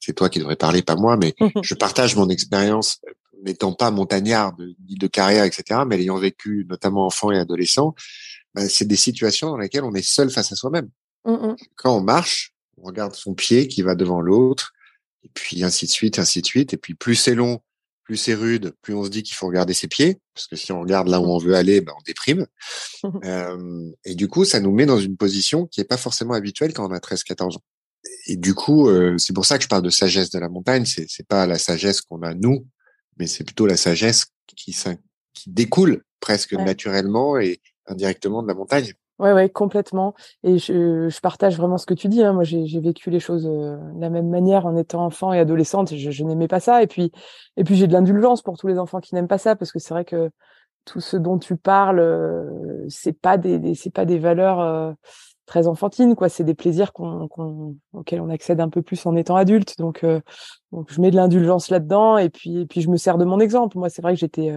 c'est 0.00 0.12
toi 0.12 0.28
qui 0.28 0.40
devrais 0.40 0.56
parler, 0.56 0.82
pas 0.82 0.96
moi, 0.96 1.16
mais 1.16 1.36
je 1.62 1.74
partage 1.74 2.16
mon 2.16 2.28
expérience 2.28 3.00
n'étant 3.44 3.72
pas 3.72 3.92
montagnard 3.92 4.56
de, 4.56 4.74
de 4.80 5.06
carrière, 5.06 5.44
etc., 5.44 5.82
mais 5.86 6.00
ayant 6.00 6.18
vécu 6.18 6.66
notamment 6.68 7.06
enfant 7.06 7.30
et 7.30 7.38
adolescent, 7.38 7.94
bah, 8.54 8.68
c'est 8.68 8.86
des 8.86 8.96
situations 8.96 9.50
dans 9.50 9.58
lesquelles 9.58 9.84
on 9.84 9.94
est 9.94 10.02
seul 10.02 10.30
face 10.30 10.50
à 10.50 10.56
soi-même. 10.56 10.90
Mmh 11.24 11.54
Quand 11.76 11.96
on 11.96 12.00
marche, 12.00 12.52
on 12.80 12.86
regarde 12.86 13.14
son 13.14 13.34
pied 13.34 13.68
qui 13.68 13.82
va 13.82 13.94
devant 13.94 14.20
l'autre, 14.20 14.72
et 15.24 15.30
puis 15.34 15.62
ainsi 15.64 15.86
de 15.86 15.90
suite, 15.90 16.18
ainsi 16.18 16.40
de 16.40 16.46
suite. 16.46 16.74
Et 16.74 16.76
puis 16.76 16.94
plus 16.94 17.16
c'est 17.16 17.34
long, 17.34 17.60
plus 18.04 18.16
c'est 18.16 18.34
rude, 18.34 18.74
plus 18.82 18.94
on 18.94 19.04
se 19.04 19.10
dit 19.10 19.22
qu'il 19.22 19.34
faut 19.34 19.46
regarder 19.46 19.74
ses 19.74 19.88
pieds, 19.88 20.18
parce 20.34 20.46
que 20.46 20.56
si 20.56 20.72
on 20.72 20.80
regarde 20.80 21.08
là 21.08 21.20
où 21.20 21.26
on 21.26 21.38
veut 21.38 21.54
aller, 21.54 21.80
ben 21.80 21.92
on 21.96 22.02
déprime. 22.02 22.46
euh, 23.24 23.90
et 24.04 24.14
du 24.14 24.28
coup, 24.28 24.44
ça 24.44 24.60
nous 24.60 24.72
met 24.72 24.86
dans 24.86 24.98
une 24.98 25.16
position 25.16 25.66
qui 25.66 25.80
est 25.80 25.84
pas 25.84 25.96
forcément 25.96 26.34
habituelle 26.34 26.72
quand 26.72 26.88
on 26.88 26.92
a 26.92 26.98
13-14 26.98 27.56
ans. 27.56 27.62
Et 28.26 28.36
du 28.36 28.54
coup, 28.54 28.88
euh, 28.88 29.18
c'est 29.18 29.32
pour 29.32 29.44
ça 29.44 29.58
que 29.58 29.64
je 29.64 29.68
parle 29.68 29.82
de 29.82 29.90
sagesse 29.90 30.30
de 30.30 30.38
la 30.38 30.48
montagne. 30.48 30.84
C'est 30.84 31.06
c'est 31.08 31.26
pas 31.26 31.46
la 31.46 31.58
sagesse 31.58 32.00
qu'on 32.00 32.22
a 32.22 32.34
nous, 32.34 32.66
mais 33.18 33.26
c'est 33.26 33.44
plutôt 33.44 33.66
la 33.66 33.76
sagesse 33.76 34.26
qui, 34.56 34.76
qui 35.34 35.50
découle 35.50 36.02
presque 36.20 36.52
naturellement 36.54 37.38
et 37.38 37.60
indirectement 37.86 38.42
de 38.42 38.48
la 38.48 38.54
montagne. 38.54 38.92
Ouais, 39.18 39.32
ouais, 39.32 39.48
complètement. 39.50 40.14
Et 40.44 40.58
je, 40.58 41.08
je 41.08 41.20
partage 41.20 41.56
vraiment 41.56 41.76
ce 41.76 41.86
que 41.86 41.94
tu 41.94 42.06
dis. 42.06 42.22
Hein. 42.22 42.32
Moi, 42.34 42.44
j'ai 42.44 42.80
vécu 42.80 43.10
les 43.10 43.18
choses 43.18 43.44
de 43.44 43.76
la 43.98 44.10
même 44.10 44.28
manière 44.28 44.64
en 44.64 44.76
étant 44.76 45.04
enfant 45.04 45.32
et 45.32 45.40
adolescente. 45.40 45.92
Je, 45.94 46.10
je 46.10 46.24
n'aimais 46.24 46.46
pas 46.46 46.60
ça. 46.60 46.82
Et 46.84 46.86
puis, 46.86 47.10
et 47.56 47.64
puis 47.64 47.74
j'ai 47.74 47.88
de 47.88 47.92
l'indulgence 47.92 48.42
pour 48.42 48.56
tous 48.56 48.68
les 48.68 48.78
enfants 48.78 49.00
qui 49.00 49.16
n'aiment 49.16 49.26
pas 49.26 49.38
ça, 49.38 49.56
parce 49.56 49.72
que 49.72 49.80
c'est 49.80 49.92
vrai 49.92 50.04
que 50.04 50.30
tout 50.84 51.00
ce 51.00 51.16
dont 51.16 51.38
tu 51.38 51.56
parles, 51.56 51.98
euh, 51.98 52.84
c'est 52.88 53.12
pas 53.12 53.36
des, 53.38 53.58
des 53.58 53.74
c'est 53.74 53.90
pas 53.90 54.04
des 54.04 54.18
valeurs 54.18 54.94
très 55.46 55.66
enfantines, 55.66 56.14
quoi. 56.14 56.28
C'est 56.28 56.44
des 56.44 56.54
plaisirs 56.54 56.92
qu'on, 56.92 57.28
auxquels 57.92 58.20
on 58.20 58.28
accède 58.30 58.60
un 58.60 58.68
peu 58.68 58.82
plus 58.82 59.04
en 59.04 59.16
étant 59.16 59.34
adulte. 59.34 59.76
Donc, 59.78 60.06
donc 60.70 60.92
je 60.92 61.00
mets 61.00 61.10
de 61.10 61.16
l'indulgence 61.16 61.70
là-dedans. 61.70 62.18
Et 62.18 62.30
puis, 62.30 62.60
et 62.60 62.66
puis 62.66 62.82
je 62.82 62.88
me 62.88 62.96
sers 62.96 63.18
de 63.18 63.24
mon 63.24 63.40
exemple. 63.40 63.78
Moi, 63.78 63.88
c'est 63.88 64.00
vrai 64.02 64.14
que 64.14 64.20
j'étais 64.20 64.56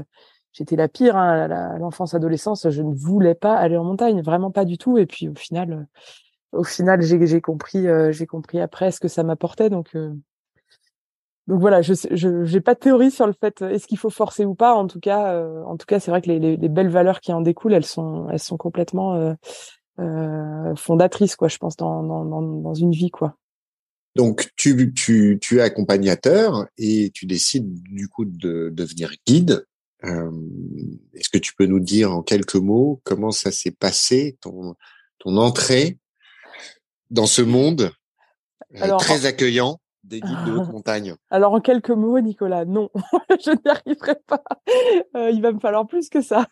j'étais 0.53 0.75
la 0.75 0.87
pire 0.87 1.17
hein, 1.17 1.49
à 1.49 1.77
l'enfance 1.77 2.13
adolescence 2.13 2.69
je 2.69 2.81
ne 2.81 2.93
voulais 2.93 3.35
pas 3.35 3.55
aller 3.55 3.77
en 3.77 3.83
montagne 3.83 4.21
vraiment 4.21 4.51
pas 4.51 4.65
du 4.65 4.77
tout. 4.77 4.97
Et 4.97 5.05
puis 5.05 5.29
au 5.29 5.35
final 5.35 5.87
euh, 6.53 6.59
au 6.59 6.63
final 6.63 7.01
j'ai 7.01 7.41
compris 7.41 7.87
euh, 7.87 8.11
j'ai 8.11 8.25
compris 8.25 8.59
après 8.59 8.91
ce 8.91 8.99
que 8.99 9.07
ça 9.07 9.23
m'apportait. 9.23 9.69
Donc 9.69 9.95
euh, 9.95 10.13
donc 11.47 11.59
voilà 11.59 11.81
je 11.81 11.93
je 11.93 12.59
pas 12.59 12.75
de 12.75 12.79
théorie 12.79 13.11
sur 13.11 13.27
le 13.27 13.33
fait 13.33 13.61
est-ce 13.61 13.87
qu'il 13.87 13.97
faut 13.97 14.09
forcer 14.09 14.45
ou 14.45 14.55
pas. 14.55 14.73
En 14.73 14.87
tout 14.87 14.99
cas 14.99 15.43
en 15.65 15.77
tout 15.77 15.85
cas 15.85 15.99
c'est 15.99 16.11
vrai 16.11 16.21
que 16.21 16.27
les, 16.27 16.39
les, 16.39 16.57
les, 16.57 16.69
belles 16.69 16.89
valeurs 16.89 17.19
qui 17.19 17.33
en 17.33 17.41
découlent 17.41 17.73
elles 17.73 17.85
sont 17.85 18.29
elles 18.29 18.39
sont 18.39 18.57
complètement 18.57 19.35
fondatrices 20.75 21.35
quoi 21.35 21.47
je 21.47 21.57
pense 21.57 21.75
dans, 21.75 22.03
dans 22.03 22.25
dans 22.25 22.41
dans 22.41 22.73
une 22.73 22.91
vie 22.91 23.09
quoi. 23.09 23.35
Donc, 24.15 24.49
tu, 24.57 24.93
tu, 24.93 25.39
tu 25.41 25.59
es 25.59 25.61
accompagnateur 25.61 26.67
et 26.77 27.11
tu 27.13 27.25
décides 27.25 27.81
du 27.83 28.09
coup 28.09 28.25
de 28.25 28.69
devenir 28.73 29.13
guide. 29.25 29.65
Euh, 30.03 30.31
Est-ce 31.13 31.29
que 31.29 31.37
tu 31.37 31.53
peux 31.53 31.65
nous 31.65 31.79
dire 31.79 32.11
en 32.11 32.23
quelques 32.23 32.55
mots 32.55 33.01
comment 33.03 33.31
ça 33.31 33.51
s'est 33.51 33.71
passé, 33.71 34.37
ton, 34.41 34.75
ton 35.19 35.37
entrée 35.37 35.99
dans 37.09 37.27
ce 37.27 37.41
monde 37.41 37.91
euh, 38.81 38.97
très 38.97 39.25
accueillant 39.25 39.79
des 40.03 40.19
guides 40.21 40.45
de 40.47 40.51
haute 40.53 40.69
montagne? 40.69 41.15
Alors 41.29 41.53
en 41.53 41.61
quelques 41.61 41.91
mots, 41.91 42.19
Nicolas, 42.19 42.65
non, 42.65 42.89
je 43.45 43.51
n'y 43.51 43.69
arriverai 43.69 44.15
pas. 44.25 44.43
Euh, 45.15 45.29
il 45.29 45.41
va 45.41 45.51
me 45.51 45.59
falloir 45.59 45.85
plus 45.85 46.09
que 46.09 46.21
ça. 46.21 46.47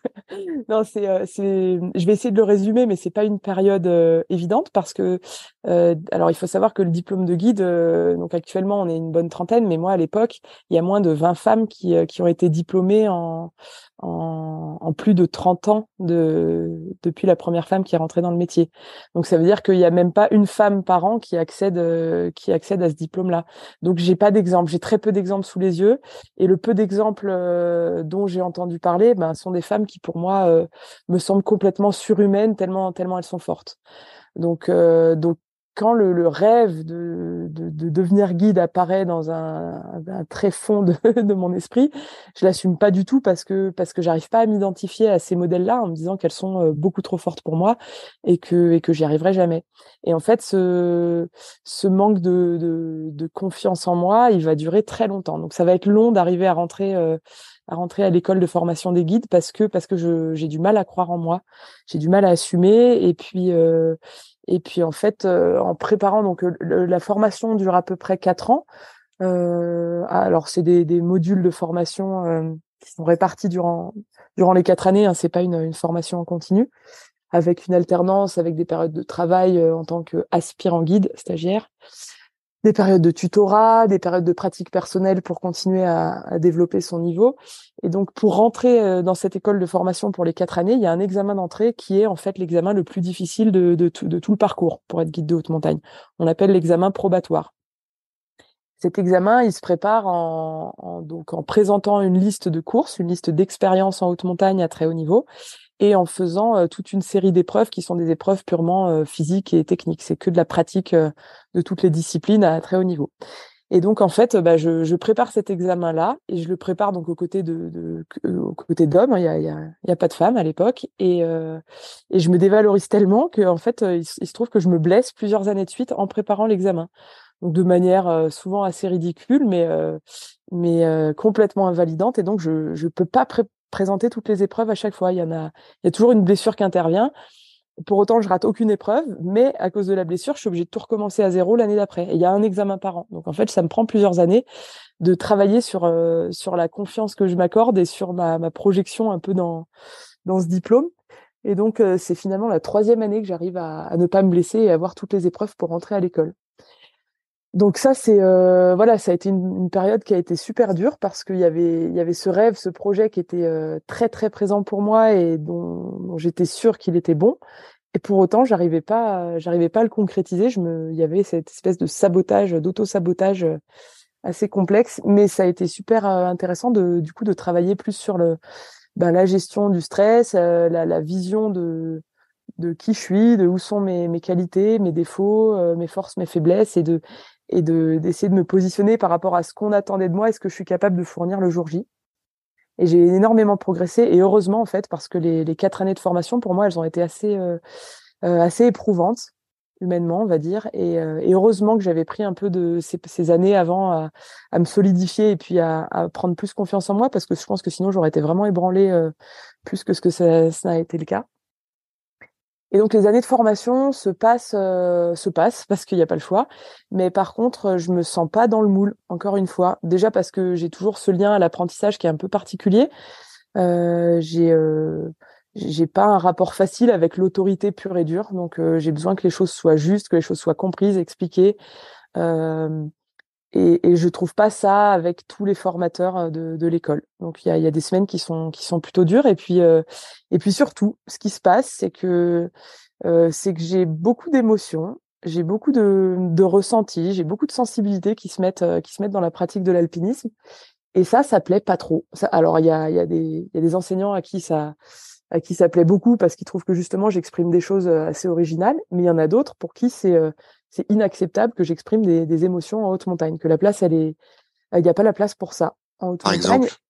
non, 0.68 0.84
c'est, 0.84 1.26
c'est, 1.26 1.80
je 1.94 2.06
vais 2.06 2.12
essayer 2.12 2.30
de 2.30 2.36
le 2.36 2.44
résumer, 2.44 2.86
mais 2.86 2.96
c'est 2.96 3.10
pas 3.10 3.24
une 3.24 3.40
période 3.40 3.86
euh, 3.86 4.22
évidente 4.28 4.70
parce 4.72 4.92
que, 4.92 5.18
euh, 5.66 5.94
alors 6.12 6.30
il 6.30 6.34
faut 6.34 6.46
savoir 6.46 6.74
que 6.74 6.82
le 6.82 6.90
diplôme 6.90 7.26
de 7.26 7.34
guide, 7.34 7.60
donc 7.60 8.34
actuellement 8.34 8.80
on 8.80 8.88
est 8.88 8.96
une 8.96 9.12
bonne 9.12 9.28
trentaine, 9.28 9.66
mais 9.66 9.76
moi 9.76 9.92
à 9.92 9.96
l'époque, 9.96 10.40
il 10.70 10.76
y 10.76 10.78
a 10.78 10.82
moins 10.82 11.00
de 11.00 11.10
20 11.10 11.34
femmes 11.34 11.68
qui, 11.68 11.94
qui 12.06 12.22
ont 12.22 12.26
été 12.26 12.48
diplômées 12.48 13.08
en, 13.08 13.52
en, 13.98 14.92
plus 14.96 15.14
de 15.14 15.24
30 15.26 15.68
ans 15.68 15.88
de, 15.98 16.78
depuis 17.02 17.26
la 17.26 17.36
première 17.36 17.68
femme 17.68 17.84
qui 17.84 17.94
est 17.94 17.98
rentrée 17.98 18.22
dans 18.22 18.30
le 18.30 18.36
métier. 18.36 18.70
Donc 19.14 19.26
ça 19.26 19.36
veut 19.36 19.44
dire 19.44 19.62
qu'il 19.62 19.76
n'y 19.76 19.84
a 19.84 19.90
même 19.90 20.12
pas 20.12 20.28
une 20.30 20.46
femme 20.46 20.82
par 20.82 21.04
an 21.04 21.18
qui 21.18 21.36
accède, 21.36 22.32
qui 22.34 22.52
accède 22.52 22.82
à 22.82 22.90
ce 22.90 22.94
diplôme-là. 22.94 23.44
Donc 23.82 23.98
j'ai 23.98 24.16
pas 24.16 24.30
d'exemple, 24.30 24.70
j'ai 24.70 24.78
très 24.78 24.98
peu 24.98 25.12
d'exemples 25.12 25.46
sous 25.46 25.58
les 25.58 25.80
yeux 25.80 26.00
et 26.36 26.46
le 26.46 26.56
peu 26.56 26.74
d'exemples 26.74 27.28
euh, 27.30 28.02
dont 28.02 28.26
j'ai 28.26 28.40
entendu 28.40 28.78
parler, 28.78 29.14
ben 29.14 29.34
sont 29.34 29.50
des 29.50 29.62
femmes 29.62 29.86
qui 29.86 29.98
pour 29.98 30.16
moi 30.16 30.46
euh, 30.46 30.66
me 31.08 31.18
semblent 31.18 31.42
complètement 31.42 31.92
surhumaines 31.92 32.56
tellement 32.56 32.92
tellement 32.92 33.18
elles 33.18 33.24
sont 33.24 33.38
fortes. 33.38 33.78
Donc 34.36 34.68
euh, 34.68 35.14
donc 35.14 35.38
quand 35.76 35.94
le, 35.94 36.12
le 36.12 36.28
rêve 36.28 36.84
de, 36.84 37.46
de, 37.48 37.70
de, 37.70 37.88
devenir 37.88 38.34
guide 38.34 38.58
apparaît 38.58 39.06
dans 39.06 39.30
un, 39.30 39.82
un 40.08 40.24
très 40.24 40.50
fond 40.50 40.82
de, 40.82 40.94
de, 41.22 41.32
mon 41.32 41.52
esprit, 41.54 41.90
je 42.36 42.44
l'assume 42.44 42.76
pas 42.76 42.90
du 42.90 43.04
tout 43.04 43.20
parce 43.20 43.44
que 43.44 43.70
parce 43.70 43.92
que 43.92 44.02
j'arrive 44.02 44.28
pas 44.28 44.40
à 44.40 44.46
m'identifier 44.46 45.08
à 45.08 45.18
ces 45.18 45.36
modèles-là 45.36 45.80
en 45.80 45.86
me 45.86 45.94
disant 45.94 46.16
qu'elles 46.16 46.32
sont 46.32 46.72
beaucoup 46.72 47.02
trop 47.02 47.18
fortes 47.18 47.40
pour 47.42 47.56
moi 47.56 47.78
et 48.24 48.36
que 48.38 48.72
et 48.72 48.80
que 48.80 48.92
j'y 48.92 49.04
arriverai 49.04 49.32
jamais. 49.32 49.64
Et 50.04 50.12
en 50.12 50.20
fait, 50.20 50.42
ce 50.42 51.28
ce 51.64 51.86
manque 51.88 52.20
de, 52.20 53.30
confiance 53.32 53.86
en 53.86 53.94
moi, 53.94 54.30
il 54.32 54.44
va 54.44 54.56
durer 54.56 54.82
très 54.82 55.06
longtemps. 55.06 55.38
Donc 55.38 55.54
ça 55.54 55.64
va 55.64 55.72
être 55.72 55.86
long 55.86 56.12
d'arriver 56.12 56.46
à 56.46 56.52
rentrer 56.52 56.94
à 57.70 57.76
rentrer 57.76 58.02
à 58.02 58.10
l'école 58.10 58.40
de 58.40 58.46
formation 58.46 58.92
des 58.92 59.04
guides 59.04 59.26
parce 59.30 59.52
que 59.52 59.64
parce 59.64 59.86
que 59.86 60.34
j'ai 60.34 60.48
du 60.48 60.58
mal 60.58 60.76
à 60.76 60.84
croire 60.84 61.10
en 61.10 61.18
moi, 61.18 61.42
j'ai 61.86 61.98
du 61.98 62.08
mal 62.08 62.24
à 62.24 62.30
assumer 62.30 63.02
et 63.02 63.14
puis 63.14 63.52
euh, 63.52 63.94
et 64.50 64.58
puis 64.58 64.82
en 64.82 64.92
fait, 64.92 65.24
euh, 65.24 65.58
en 65.60 65.74
préparant 65.74 66.22
donc 66.22 66.44
la 66.60 67.00
formation 67.00 67.54
dure 67.54 67.74
à 67.74 67.82
peu 67.82 67.96
près 67.96 68.18
quatre 68.18 68.50
ans. 68.50 68.66
Euh, 69.22 70.04
alors 70.08 70.48
c'est 70.48 70.62
des, 70.62 70.84
des, 70.84 71.00
modules 71.00 71.42
de 71.42 71.50
formation 71.50 72.24
euh, 72.24 72.54
qui 72.80 72.90
sont 72.90 73.04
répartis 73.04 73.48
durant 73.48 73.94
durant 74.36 74.52
les 74.52 74.64
quatre 74.64 74.86
années. 74.88 75.06
Hein, 75.06 75.14
c'est 75.14 75.28
pas 75.28 75.42
une, 75.42 75.54
une, 75.54 75.74
formation 75.74 76.18
en 76.18 76.24
continu. 76.24 76.68
avec 77.30 77.66
une 77.68 77.74
alternance, 77.74 78.38
avec 78.38 78.56
des 78.56 78.64
périodes 78.64 78.92
de 78.92 79.02
travail 79.04 79.62
en 79.62 79.84
tant 79.84 80.02
qu'aspirant 80.02 80.82
guide, 80.82 81.12
stagiaire, 81.14 81.70
des 82.64 82.72
périodes 82.72 83.02
de 83.02 83.10
tutorat, 83.10 83.86
des 83.86 83.98
périodes 83.98 84.24
de 84.24 84.32
pratique 84.32 84.70
personnelle 84.70 85.22
pour 85.22 85.40
continuer 85.40 85.84
à, 85.84 86.38
développer 86.38 86.80
son 86.80 86.98
niveau. 86.98 87.36
Et 87.82 87.88
donc, 87.88 88.12
pour 88.12 88.36
rentrer 88.36 89.02
dans 89.02 89.14
cette 89.14 89.36
école 89.36 89.58
de 89.58 89.66
formation 89.66 90.12
pour 90.12 90.24
les 90.24 90.34
quatre 90.34 90.58
années, 90.58 90.74
il 90.74 90.80
y 90.80 90.86
a 90.86 90.92
un 90.92 91.00
examen 91.00 91.34
d'entrée 91.34 91.72
qui 91.72 92.00
est 92.00 92.06
en 92.06 92.16
fait 92.16 92.38
l'examen 92.38 92.72
le 92.72 92.84
plus 92.84 93.00
difficile 93.00 93.50
de, 93.50 93.88
tout, 93.88 94.08
le 94.08 94.36
parcours 94.36 94.82
pour 94.88 95.00
être 95.00 95.10
guide 95.10 95.26
de 95.26 95.34
haute 95.34 95.48
montagne. 95.48 95.78
On 96.18 96.24
l'appelle 96.24 96.52
l'examen 96.52 96.90
probatoire. 96.90 97.54
Cet 98.76 98.98
examen, 98.98 99.42
il 99.42 99.52
se 99.52 99.60
prépare 99.60 100.04
donc 101.02 101.34
en 101.34 101.42
présentant 101.42 102.00
une 102.00 102.18
liste 102.18 102.48
de 102.48 102.60
courses, 102.60 102.98
une 102.98 103.08
liste 103.08 103.28
d'expériences 103.28 104.00
en 104.00 104.08
haute 104.08 104.24
montagne 104.24 104.62
à 104.62 104.68
très 104.68 104.86
haut 104.86 104.94
niveau, 104.94 105.26
et 105.80 105.94
en 105.94 106.06
faisant 106.06 106.56
euh, 106.56 106.66
toute 106.66 106.92
une 106.92 107.02
série 107.02 107.32
d'épreuves 107.32 107.70
qui 107.70 107.82
sont 107.82 107.96
des 107.96 108.10
épreuves 108.10 108.44
purement 108.44 108.88
euh, 108.88 109.04
physiques 109.04 109.52
et 109.52 109.64
techniques. 109.64 110.02
C'est 110.02 110.16
que 110.16 110.30
de 110.30 110.36
la 110.36 110.44
pratique 110.44 110.94
euh, 110.94 111.10
de 111.54 111.62
toutes 111.62 111.82
les 111.82 111.90
disciplines 111.90 112.44
à 112.44 112.60
très 112.60 112.76
haut 112.76 112.84
niveau. 112.84 113.10
Et 113.72 113.80
donc 113.80 114.00
en 114.00 114.08
fait, 114.08 114.36
bah, 114.36 114.56
je, 114.56 114.84
je, 114.84 114.96
prépare 114.96 115.30
cet 115.30 115.48
examen-là 115.48 116.16
et 116.28 116.38
je 116.38 116.48
le 116.48 116.56
prépare 116.56 116.92
donc 116.92 117.08
aux 117.08 117.14
côtés 117.14 117.44
de, 117.44 117.70
de 117.70 118.04
aux 118.28 118.52
côtés 118.52 118.86
d'hommes. 118.86 119.14
Il 119.16 119.22
y 119.22 119.28
a, 119.28 119.38
il 119.38 119.44
y, 119.44 119.48
a, 119.48 119.58
y 119.86 119.92
a 119.92 119.96
pas 119.96 120.08
de 120.08 120.12
femmes 120.12 120.36
à 120.36 120.42
l'époque 120.42 120.86
et 120.98 121.20
et 121.20 122.18
je 122.18 122.30
me 122.30 122.38
dévalorise 122.38 122.88
tellement 122.88 123.28
que 123.28 123.42
en 123.42 123.58
fait, 123.58 123.82
il, 123.82 124.04
se 124.04 124.32
trouve 124.32 124.48
que 124.48 124.58
je 124.58 124.68
me 124.68 124.80
blesse 124.80 125.12
plusieurs 125.12 125.46
années 125.46 125.64
de 125.64 125.70
suite 125.70 125.92
en 125.92 126.08
préparant 126.08 126.46
l'examen 126.46 126.88
donc 127.42 127.52
de 127.52 127.62
manière 127.62 128.08
euh, 128.08 128.30
souvent 128.30 128.62
assez 128.62 128.88
ridicule, 128.88 129.44
mais 129.46 129.64
euh, 129.64 129.98
mais 130.52 130.84
euh, 130.84 131.12
complètement 131.14 131.68
invalidante. 131.68 132.18
Et 132.18 132.22
donc 132.22 132.40
je 132.40 132.74
je 132.74 132.88
peux 132.88 133.04
pas 133.04 133.26
présenter 133.70 134.10
toutes 134.10 134.28
les 134.28 134.42
épreuves 134.42 134.70
à 134.70 134.74
chaque 134.74 134.94
fois. 134.94 135.12
Il 135.12 135.18
y 135.18 135.22
en 135.22 135.32
a 135.32 135.50
il 135.82 135.86
y 135.86 135.88
a 135.88 135.90
toujours 135.90 136.12
une 136.12 136.22
blessure 136.22 136.56
qui 136.56 136.64
intervient. 136.64 137.12
Pour 137.86 137.98
autant, 137.98 138.20
je 138.20 138.28
rate 138.28 138.44
aucune 138.44 138.70
épreuve, 138.70 139.04
mais 139.22 139.54
à 139.58 139.70
cause 139.70 139.86
de 139.86 139.94
la 139.94 140.04
blessure, 140.04 140.34
je 140.34 140.40
suis 140.40 140.48
obligée 140.48 140.64
de 140.64 140.70
tout 140.70 140.80
recommencer 140.80 141.22
à 141.22 141.30
zéro 141.30 141.56
l'année 141.56 141.76
d'après. 141.76 142.04
Et 142.04 142.14
il 142.14 142.20
y 142.20 142.26
a 142.26 142.30
un 142.30 142.42
examen 142.42 142.76
par 142.76 142.98
an. 142.98 143.06
Donc 143.10 143.26
en 143.26 143.32
fait, 143.32 143.50
ça 143.50 143.62
me 143.62 143.68
prend 143.68 143.86
plusieurs 143.86 144.18
années 144.18 144.44
de 145.00 145.14
travailler 145.14 145.60
sur 145.60 145.90
sur 146.30 146.56
la 146.56 146.68
confiance 146.68 147.14
que 147.14 147.26
je 147.26 147.36
m'accorde 147.36 147.78
et 147.78 147.86
sur 147.86 148.12
ma, 148.12 148.38
ma 148.38 148.50
projection 148.50 149.10
un 149.12 149.18
peu 149.18 149.34
dans 149.34 149.66
dans 150.26 150.40
ce 150.40 150.46
diplôme. 150.46 150.88
Et 151.44 151.54
donc 151.54 151.82
c'est 151.98 152.14
finalement 152.14 152.48
la 152.48 152.60
troisième 152.60 153.02
année 153.02 153.22
que 153.22 153.28
j'arrive 153.28 153.56
à, 153.56 153.96
ne 153.96 154.06
pas 154.06 154.22
me 154.22 154.28
blesser 154.28 154.58
et 154.58 154.70
avoir 154.70 154.94
toutes 154.94 155.12
les 155.12 155.26
épreuves 155.26 155.56
pour 155.56 155.70
rentrer 155.70 155.94
à 155.94 156.00
l'école. 156.00 156.34
Donc 157.52 157.78
ça, 157.78 157.94
c'est 157.94 158.20
euh, 158.20 158.76
voilà, 158.76 158.96
ça 158.98 159.10
a 159.10 159.14
été 159.14 159.28
une, 159.28 159.62
une, 159.62 159.70
période 159.70 160.04
qui 160.04 160.14
a 160.14 160.18
été 160.18 160.36
super 160.36 160.72
dure 160.72 160.98
parce 160.98 161.24
qu'il 161.24 161.38
y 161.38 161.44
avait 161.44 161.84
il 161.86 161.94
y 161.94 162.00
avait 162.00 162.12
ce 162.14 162.30
rêve, 162.30 162.54
ce 162.54 162.68
projet 162.68 163.10
qui 163.10 163.18
était 163.18 163.42
euh, 163.42 163.80
très 163.88 164.08
très 164.08 164.30
présent 164.30 164.62
pour 164.62 164.82
moi 164.82 165.14
et 165.14 165.36
dont, 165.36 166.16
j'étais 166.16 166.44
sûre 166.44 166.78
qu'il 166.78 166.94
était 166.96 167.14
bon. 167.14 167.38
Et 167.94 167.98
pour 167.98 168.18
autant, 168.18 168.44
j'arrivais 168.44 168.80
pas, 168.80 169.36
j'arrivais 169.38 169.68
pas 169.68 169.80
à 169.80 169.82
le 169.82 169.88
concrétiser. 169.88 170.48
Je 170.48 170.60
me, 170.60 170.92
il 170.92 170.96
y 170.96 171.02
avait 171.02 171.24
cette 171.24 171.50
espèce 171.50 171.76
de 171.76 171.86
sabotage, 171.86 172.52
d'auto-sabotage 172.52 173.42
euh, 173.42 173.58
assez 174.22 174.48
complexe, 174.48 175.00
mais 175.04 175.26
ça 175.26 175.42
a 175.42 175.46
été 175.46 175.66
super 175.66 176.04
intéressant 176.06 176.70
de 176.70 177.00
du 177.00 177.12
coup 177.12 177.24
de 177.24 177.32
travailler 177.32 177.74
plus 177.74 177.96
sur 177.96 178.16
le 178.16 178.36
ben, 178.96 179.10
la 179.12 179.26
gestion 179.26 179.70
du 179.70 179.80
stress, 179.80 180.34
la, 180.34 180.68
la 180.68 181.00
vision 181.00 181.50
de 181.50 182.02
de 182.58 182.72
qui 182.74 182.92
je 182.94 182.98
suis, 182.98 183.36
de 183.36 183.46
où 183.46 183.58
sont 183.58 183.80
mes, 183.80 184.08
mes 184.08 184.20
qualités, 184.20 184.78
mes 184.78 184.92
défauts, 184.92 185.76
mes 185.76 185.86
forces, 185.86 186.16
mes 186.16 186.26
faiblesses, 186.26 186.76
et 186.76 186.82
de 186.82 187.00
et 187.50 187.62
de 187.62 187.98
d'essayer 188.00 188.28
de 188.28 188.34
me 188.34 188.44
positionner 188.44 188.96
par 188.96 189.10
rapport 189.10 189.36
à 189.36 189.42
ce 189.42 189.52
qu'on 189.52 189.72
attendait 189.72 190.08
de 190.08 190.14
moi 190.14 190.28
et 190.28 190.32
ce 190.32 190.40
que 190.40 190.48
je 190.48 190.54
suis 190.54 190.64
capable 190.64 190.96
de 190.96 191.04
fournir 191.04 191.40
le 191.40 191.50
jour 191.50 191.66
J. 191.68 191.86
Et 192.78 192.86
j'ai 192.86 192.98
énormément 192.98 193.56
progressé 193.56 194.02
et 194.02 194.20
heureusement 194.20 194.62
en 194.62 194.66
fait 194.66 194.88
parce 194.88 195.08
que 195.08 195.18
les, 195.18 195.44
les 195.44 195.56
quatre 195.56 195.82
années 195.82 195.94
de 195.94 195.98
formation 195.98 196.40
pour 196.40 196.54
moi 196.54 196.66
elles 196.66 196.78
ont 196.78 196.84
été 196.84 197.02
assez 197.02 197.36
euh, 197.36 197.58
euh 198.24 198.40
assez 198.40 198.66
éprouvantes 198.66 199.32
humainement 199.80 200.22
on 200.22 200.26
va 200.26 200.38
dire 200.38 200.68
et, 200.72 200.98
euh, 200.98 201.20
et 201.20 201.32
heureusement 201.32 201.76
que 201.76 201.82
j'avais 201.82 202.04
pris 202.04 202.22
un 202.22 202.32
peu 202.34 202.50
de 202.50 202.78
ces, 202.80 202.98
ces 203.06 203.30
années 203.30 203.56
avant 203.56 203.92
à, 203.92 204.10
à, 204.52 204.58
me 204.58 204.64
solidifier 204.64 205.30
et 205.32 205.36
puis 205.36 205.58
à, 205.58 205.88
à, 205.90 206.08
prendre 206.08 206.36
plus 206.36 206.54
confiance 206.54 206.88
en 206.90 206.94
moi 206.94 207.10
parce 207.10 207.26
que 207.26 207.34
je 207.34 207.44
pense 207.44 207.62
que 207.62 207.70
sinon 207.70 207.90
j'aurais 207.90 208.08
été 208.08 208.20
vraiment 208.20 208.46
ébranlée 208.46 208.90
euh, 208.90 209.10
plus 209.64 209.84
que 209.84 209.92
ce 209.92 210.00
que 210.00 210.10
ça, 210.10 210.50
ça 210.50 210.70
a 210.70 210.78
été 210.78 210.98
le 210.98 211.04
cas. 211.04 211.26
Et 212.72 212.78
donc 212.78 212.94
les 212.94 213.06
années 213.06 213.20
de 213.20 213.26
formation 213.26 213.92
se 213.92 214.10
passent, 214.10 214.54
euh, 214.56 215.14
se 215.14 215.28
passent 215.28 215.64
parce 215.66 215.84
qu'il 215.84 215.98
n'y 215.98 216.02
a 216.02 216.06
pas 216.06 216.14
le 216.14 216.20
choix. 216.20 216.46
Mais 216.90 217.10
par 217.10 217.34
contre, 217.34 217.78
je 217.78 217.92
me 217.92 218.02
sens 218.02 218.28
pas 218.30 218.46
dans 218.48 218.62
le 218.62 218.68
moule. 218.68 218.94
Encore 219.08 219.36
une 219.36 219.46
fois, 219.46 219.78
déjà 219.82 220.10
parce 220.10 220.30
que 220.30 220.54
j'ai 220.54 220.70
toujours 220.70 220.98
ce 220.98 221.10
lien 221.10 221.32
à 221.32 221.38
l'apprentissage 221.38 221.98
qui 221.98 222.06
est 222.06 222.10
un 222.10 222.16
peu 222.16 222.28
particulier. 222.28 222.88
Euh, 223.56 224.20
j'ai 224.20 224.52
euh, 224.52 225.08
j'ai 225.56 225.86
pas 225.86 226.04
un 226.04 226.18
rapport 226.18 226.54
facile 226.54 226.90
avec 226.90 227.16
l'autorité 227.16 227.72
pure 227.72 227.96
et 227.96 228.04
dure. 228.04 228.32
Donc 228.32 228.58
euh, 228.60 228.78
j'ai 228.78 228.92
besoin 228.92 229.14
que 229.16 229.22
les 229.24 229.30
choses 229.30 229.50
soient 229.50 229.76
justes, 229.76 230.08
que 230.08 230.16
les 230.16 230.22
choses 230.22 230.38
soient 230.38 230.54
comprises, 230.54 230.96
expliquées. 230.98 231.56
Euh, 232.16 232.84
et, 233.52 233.88
et 233.88 233.96
je 233.96 234.08
trouve 234.08 234.34
pas 234.34 234.50
ça 234.50 234.92
avec 234.92 235.26
tous 235.26 235.44
les 235.44 235.54
formateurs 235.54 236.16
euh, 236.16 236.30
de, 236.30 236.56
de 236.56 236.66
l'école. 236.66 237.02
Donc 237.18 237.44
il 237.44 237.48
y 237.48 237.50
a, 237.50 237.58
y 237.58 237.66
a, 237.66 237.70
des 237.70 237.80
semaines 237.80 238.06
qui 238.06 238.18
sont 238.18 238.50
qui 238.50 238.64
sont 238.64 238.80
plutôt 238.80 239.04
dures 239.04 239.26
et 239.26 239.34
puis 239.34 239.60
euh, 239.60 239.82
et 240.30 240.38
puis 240.38 240.52
surtout 240.52 240.96
ce 241.06 241.18
qui 241.18 241.30
se 241.30 241.40
passe 241.40 241.74
c'est 241.78 241.90
que 241.90 242.50
euh, 243.04 243.30
c'est 243.32 243.54
que 243.54 243.60
j'ai 243.60 243.86
beaucoup 243.86 244.30
d'émotions, 244.30 245.00
j'ai 245.24 245.42
beaucoup 245.42 245.72
de, 245.72 246.16
de 246.18 246.42
ressentis, 246.42 247.14
j'ai 247.14 247.24
beaucoup 247.24 247.46
de 247.46 247.52
sensibilités 247.52 248.14
qui 248.14 248.28
se 248.28 248.40
mettent 248.40 248.62
euh, 248.62 248.80
qui 248.80 248.94
se 248.94 249.02
mettent 249.02 249.12
dans 249.12 249.20
la 249.20 249.30
pratique 249.30 249.62
de 249.62 249.72
l'alpinisme 249.72 250.30
et 250.94 251.04
ça 251.04 251.22
ça 251.22 251.40
plaît 251.40 251.60
pas 251.60 251.76
trop. 251.76 252.06
Ça, 252.12 252.26
alors 252.28 252.58
il 252.60 252.66
y 252.66 252.70
a 252.70 252.88
il 252.88 252.96
y 252.96 253.00
a 253.00 253.06
des 253.06 253.16
il 253.16 253.50
y 253.52 253.58
a 253.58 253.60
des 253.60 253.74
enseignants 253.74 254.12
à 254.12 254.22
qui 254.22 254.40
ça 254.40 254.74
à 255.32 255.40
qui 255.40 255.54
ça 255.54 255.68
plaît 255.68 255.84
beaucoup 255.84 256.16
parce 256.16 256.36
qu'ils 256.36 256.44
trouvent 256.44 256.64
que 256.64 256.74
justement 256.74 257.10
j'exprime 257.10 257.50
des 257.50 257.60
choses 257.60 257.88
assez 257.88 258.28
originales, 258.28 258.76
mais 258.90 259.02
il 259.04 259.06
y 259.06 259.10
en 259.10 259.18
a 259.18 259.28
d'autres 259.28 259.54
pour 259.56 259.74
qui 259.74 259.88
c'est 259.90 260.18
c'est 260.70 260.90
inacceptable 260.90 261.52
que 261.52 261.64
j'exprime 261.64 262.04
des, 262.04 262.26
des, 262.26 262.44
émotions 262.44 262.86
en 262.86 262.90
haute 262.90 263.06
montagne, 263.06 263.38
que 263.38 263.48
la 263.48 263.58
place, 263.58 263.82
elle 263.82 263.92
est, 263.92 264.16
il 264.74 264.82
n'y 264.82 264.88
a 264.88 264.94
pas 264.94 265.02
la 265.02 265.12
place 265.12 265.34
pour 265.34 265.52
ça 265.52 265.74
en 265.98 266.10
haute 266.10 266.22
Par 266.22 266.32
montagne. 266.32 266.62
Exemple? 266.62 266.80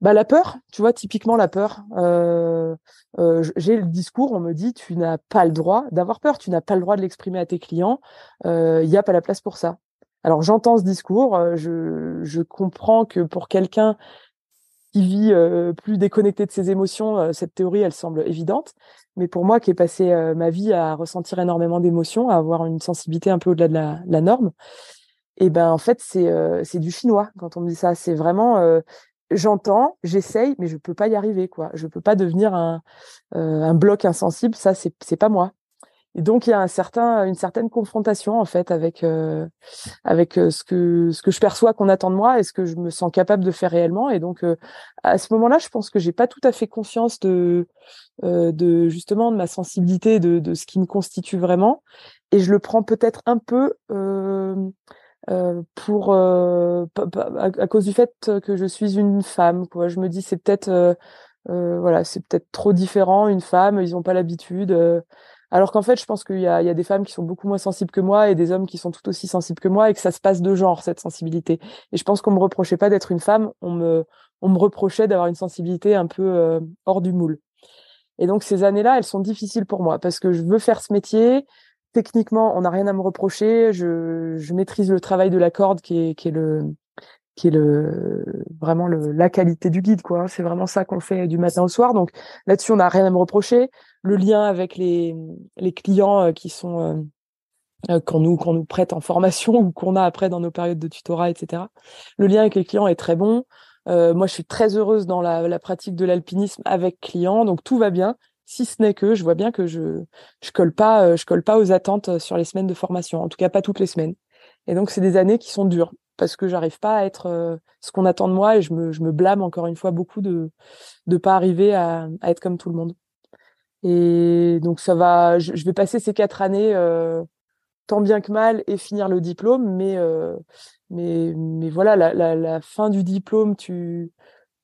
Bah 0.00 0.14
la 0.14 0.24
peur, 0.24 0.56
tu 0.72 0.80
vois, 0.80 0.92
typiquement 0.92 1.36
la 1.36 1.48
peur. 1.48 1.82
Euh, 1.96 2.74
euh, 3.18 3.44
j'ai 3.56 3.76
le 3.76 3.84
discours, 3.84 4.32
on 4.32 4.40
me 4.40 4.54
dit, 4.54 4.72
tu 4.72 4.96
n'as 4.96 5.18
pas 5.18 5.44
le 5.44 5.50
droit 5.50 5.84
d'avoir 5.90 6.20
peur, 6.20 6.38
tu 6.38 6.50
n'as 6.50 6.60
pas 6.60 6.74
le 6.74 6.80
droit 6.80 6.96
de 6.96 7.02
l'exprimer 7.02 7.38
à 7.38 7.46
tes 7.46 7.58
clients. 7.58 8.00
Euh, 8.46 8.80
il 8.82 8.88
n'y 8.88 8.96
a 8.96 9.02
pas 9.02 9.12
la 9.12 9.20
place 9.20 9.40
pour 9.40 9.56
ça. 9.56 9.78
Alors 10.22 10.42
j'entends 10.42 10.78
ce 10.78 10.82
discours, 10.82 11.38
je, 11.56 12.20
je 12.22 12.42
comprends 12.42 13.06
que 13.06 13.20
pour 13.20 13.48
quelqu'un 13.48 13.96
qui 14.92 15.02
vit 15.02 15.32
plus 15.82 15.98
déconnecté 15.98 16.44
de 16.44 16.50
ses 16.50 16.70
émotions, 16.70 17.32
cette 17.32 17.54
théorie, 17.54 17.80
elle 17.80 17.92
semble 17.92 18.26
évidente. 18.26 18.74
Mais 19.20 19.28
pour 19.28 19.44
moi, 19.44 19.60
qui 19.60 19.70
ai 19.70 19.74
passé 19.74 20.10
euh, 20.10 20.34
ma 20.34 20.50
vie 20.50 20.72
à 20.72 20.94
ressentir 20.94 21.38
énormément 21.38 21.78
d'émotions, 21.78 22.28
à 22.30 22.36
avoir 22.36 22.66
une 22.66 22.80
sensibilité 22.80 23.30
un 23.30 23.38
peu 23.38 23.50
au-delà 23.50 23.68
de 23.68 24.10
la, 24.10 24.20
norme, 24.20 24.50
et 25.36 25.46
eh 25.46 25.50
ben 25.50 25.70
en 25.70 25.78
fait, 25.78 26.00
c'est 26.02 26.30
c'est 26.64 26.80
du 26.80 26.90
chinois 26.90 27.30
quand 27.38 27.56
on 27.56 27.62
me 27.62 27.68
dit 27.70 27.74
ça. 27.74 27.94
C'est 27.94 28.14
vraiment, 28.14 28.82
j'entends, 29.30 29.96
j'essaye, 30.02 30.54
mais 30.58 30.66
je 30.66 30.76
peux 30.76 30.92
pas 30.92 31.08
y 31.08 31.16
arriver, 31.16 31.48
quoi. 31.48 31.70
Je 31.72 31.86
peux 31.86 32.02
pas 32.02 32.14
devenir 32.14 32.52
un 32.54 33.74
bloc 33.74 34.04
insensible. 34.04 34.54
Ça, 34.54 34.74
c'est 34.74 35.16
pas 35.16 35.30
moi. 35.30 35.52
Et 36.16 36.22
donc 36.22 36.46
il 36.46 36.50
y 36.50 36.52
a 36.52 36.60
un 36.60 36.66
certain, 36.66 37.24
une 37.24 37.36
certaine 37.36 37.70
confrontation 37.70 38.40
en 38.40 38.44
fait 38.44 38.72
avec 38.72 39.04
euh, 39.04 39.46
avec 40.02 40.38
euh, 40.38 40.50
ce 40.50 40.64
que 40.64 41.10
ce 41.12 41.22
que 41.22 41.30
je 41.30 41.38
perçois 41.38 41.72
qu'on 41.72 41.88
attend 41.88 42.10
de 42.10 42.16
moi 42.16 42.40
et 42.40 42.42
ce 42.42 42.52
que 42.52 42.64
je 42.64 42.74
me 42.76 42.90
sens 42.90 43.12
capable 43.12 43.44
de 43.44 43.52
faire 43.52 43.70
réellement. 43.70 44.10
Et 44.10 44.18
donc 44.18 44.42
euh, 44.42 44.56
à 45.04 45.18
ce 45.18 45.32
moment-là, 45.34 45.58
je 45.58 45.68
pense 45.68 45.88
que 45.88 46.00
j'ai 46.00 46.12
pas 46.12 46.26
tout 46.26 46.40
à 46.42 46.50
fait 46.50 46.66
conscience 46.66 47.20
de 47.20 47.68
euh, 48.24 48.50
de 48.50 48.88
justement 48.88 49.30
de 49.30 49.36
ma 49.36 49.46
sensibilité, 49.46 50.18
de 50.18 50.40
de 50.40 50.54
ce 50.54 50.66
qui 50.66 50.80
me 50.80 50.86
constitue 50.86 51.38
vraiment. 51.38 51.82
Et 52.32 52.40
je 52.40 52.50
le 52.50 52.58
prends 52.58 52.82
peut-être 52.82 53.22
un 53.26 53.38
peu 53.38 53.74
pour 55.74 56.14
à, 56.14 56.86
à, 57.36 57.66
cause 57.68 57.84
du 57.84 57.92
fait 57.92 58.12
que 58.42 58.56
je 58.56 58.66
suis 58.66 58.98
une 58.98 59.22
femme. 59.22 59.68
Quoi. 59.68 59.88
Je 59.88 60.00
me 60.00 60.08
dis 60.08 60.22
c'est 60.22 60.36
peut-être 60.38 60.96
voilà, 61.46 62.02
c'est 62.04 62.26
peut-être 62.26 62.50
trop 62.52 62.72
différent 62.72 63.28
une 63.28 63.40
femme. 63.40 63.80
Ils 63.80 63.94
ont 63.94 64.02
pas 64.02 64.14
l'habitude. 64.14 64.72
Alors 65.50 65.72
qu'en 65.72 65.82
fait, 65.82 66.00
je 66.00 66.04
pense 66.04 66.24
qu'il 66.24 66.38
y 66.38 66.42
y 66.42 66.46
a 66.48 66.74
des 66.74 66.84
femmes 66.84 67.04
qui 67.04 67.12
sont 67.12 67.22
beaucoup 67.22 67.48
moins 67.48 67.58
sensibles 67.58 67.90
que 67.90 68.00
moi 68.00 68.30
et 68.30 68.34
des 68.34 68.52
hommes 68.52 68.66
qui 68.66 68.78
sont 68.78 68.90
tout 68.90 69.08
aussi 69.08 69.26
sensibles 69.26 69.60
que 69.60 69.68
moi 69.68 69.90
et 69.90 69.94
que 69.94 70.00
ça 70.00 70.12
se 70.12 70.20
passe 70.20 70.42
de 70.42 70.54
genre, 70.54 70.82
cette 70.82 71.00
sensibilité. 71.00 71.58
Et 71.92 71.96
je 71.96 72.04
pense 72.04 72.22
qu'on 72.22 72.30
me 72.30 72.38
reprochait 72.38 72.76
pas 72.76 72.90
d'être 72.90 73.10
une 73.10 73.20
femme, 73.20 73.50
on 73.60 73.72
me, 73.72 74.04
reprochait 74.42 75.08
d'avoir 75.08 75.26
une 75.26 75.34
sensibilité 75.34 75.94
un 75.94 76.06
peu 76.06 76.22
euh, 76.22 76.60
hors 76.86 77.00
du 77.00 77.12
moule. 77.12 77.38
Et 78.18 78.26
donc 78.26 78.42
ces 78.42 78.64
années-là, 78.64 78.98
elles 78.98 79.04
sont 79.04 79.20
difficiles 79.20 79.66
pour 79.66 79.82
moi 79.82 79.98
parce 79.98 80.20
que 80.20 80.32
je 80.32 80.42
veux 80.42 80.58
faire 80.58 80.82
ce 80.82 80.92
métier. 80.92 81.46
Techniquement, 81.92 82.56
on 82.56 82.60
n'a 82.60 82.70
rien 82.70 82.86
à 82.86 82.92
me 82.92 83.00
reprocher. 83.00 83.72
Je, 83.72 84.52
maîtrise 84.52 84.90
le 84.90 85.00
travail 85.00 85.30
de 85.30 85.38
la 85.38 85.50
corde 85.50 85.80
qui 85.80 86.10
est 86.10 86.24
le, 86.26 86.74
qui 87.36 87.48
est 87.48 87.50
le 87.50 88.44
vraiment 88.60 88.88
la 88.88 89.30
qualité 89.30 89.70
du 89.70 89.82
guide 89.82 90.02
quoi 90.02 90.28
c'est 90.28 90.42
vraiment 90.42 90.66
ça 90.66 90.84
qu'on 90.84 91.00
fait 91.00 91.26
du 91.26 91.38
matin 91.38 91.62
au 91.62 91.68
soir. 91.68 91.94
Donc 91.94 92.10
là-dessus 92.46 92.72
on 92.72 92.76
n'a 92.76 92.88
rien 92.88 93.06
à 93.06 93.10
me 93.10 93.16
reprocher. 93.16 93.70
Le 94.02 94.16
lien 94.16 94.42
avec 94.42 94.76
les 94.76 95.14
les 95.56 95.72
clients 95.72 96.20
euh, 96.20 96.32
qui 96.32 96.48
sont 96.48 96.80
euh, 96.80 97.02
euh, 97.90 98.00
qu'on 98.00 98.20
nous 98.20 98.36
qu'on 98.36 98.52
nous 98.52 98.64
prête 98.64 98.92
en 98.92 99.00
formation 99.00 99.54
ou 99.60 99.72
qu'on 99.72 99.96
a 99.96 100.02
après 100.02 100.28
dans 100.28 100.40
nos 100.40 100.50
périodes 100.50 100.78
de 100.78 100.88
tutorat 100.88 101.30
etc 101.30 101.64
le 102.18 102.26
lien 102.26 102.40
avec 102.40 102.54
les 102.54 102.64
clients 102.64 102.86
est 102.86 102.96
très 102.96 103.16
bon. 103.16 103.44
Euh, 103.88 104.12
moi 104.14 104.26
je 104.26 104.34
suis 104.34 104.44
très 104.44 104.76
heureuse 104.76 105.06
dans 105.06 105.22
la, 105.22 105.48
la 105.48 105.58
pratique 105.58 105.94
de 105.94 106.04
l'alpinisme 106.04 106.62
avec 106.66 107.00
clients. 107.00 107.44
Donc 107.44 107.64
tout 107.64 107.78
va 107.78 107.90
bien. 107.90 108.16
Si 108.44 108.64
ce 108.64 108.82
n'est 108.82 108.94
que 108.94 109.14
je 109.14 109.22
vois 109.22 109.34
bien 109.34 109.52
que 109.52 109.66
je 109.66 110.02
je 110.42 110.50
colle 110.52 110.74
pas 110.74 111.16
je 111.16 111.24
colle 111.24 111.42
pas 111.42 111.58
aux 111.58 111.72
attentes 111.72 112.18
sur 112.18 112.36
les 112.36 112.44
semaines 112.44 112.66
de 112.66 112.74
formation, 112.74 113.22
en 113.22 113.28
tout 113.28 113.36
cas 113.36 113.48
pas 113.48 113.62
toutes 113.62 113.80
les 113.80 113.86
semaines. 113.86 114.14
Et 114.66 114.74
donc 114.74 114.90
c'est 114.90 115.00
des 115.00 115.16
années 115.16 115.38
qui 115.38 115.50
sont 115.50 115.64
dures 115.64 115.92
parce 116.20 116.36
que 116.36 116.48
j'arrive 116.48 116.78
pas 116.78 116.98
à 116.98 117.04
être 117.06 117.58
ce 117.80 117.90
qu'on 117.92 118.04
attend 118.04 118.28
de 118.28 118.34
moi 118.34 118.58
et 118.58 118.62
je 118.62 118.74
me 118.74 118.92
je 118.92 119.02
me 119.02 119.10
blâme 119.10 119.42
encore 119.42 119.66
une 119.66 119.74
fois 119.74 119.90
beaucoup 119.90 120.20
de 120.20 120.50
de 121.06 121.16
pas 121.16 121.34
arriver 121.34 121.74
à, 121.74 122.08
être 122.22 122.40
comme 122.40 122.58
tout 122.58 122.68
le 122.68 122.76
monde. 122.76 122.94
Et 123.82 124.60
donc 124.62 124.80
ça 124.80 124.94
va, 124.94 125.38
je, 125.38 125.64
vais 125.64 125.72
passer 125.72 125.98
ces 126.00 126.12
quatre 126.12 126.42
années 126.42 126.74
euh, 126.74 127.24
tant 127.86 128.02
bien 128.02 128.20
que 128.20 128.30
mal 128.32 128.62
et 128.66 128.76
finir 128.76 129.08
le 129.08 129.20
diplôme, 129.22 129.76
mais 129.76 129.96
euh, 129.96 130.36
mais 130.90 131.32
mais 131.36 131.70
voilà, 131.70 131.96
la, 131.96 132.60
fin 132.60 132.90
du 132.90 133.02
diplôme, 133.02 133.56
tu 133.56 134.12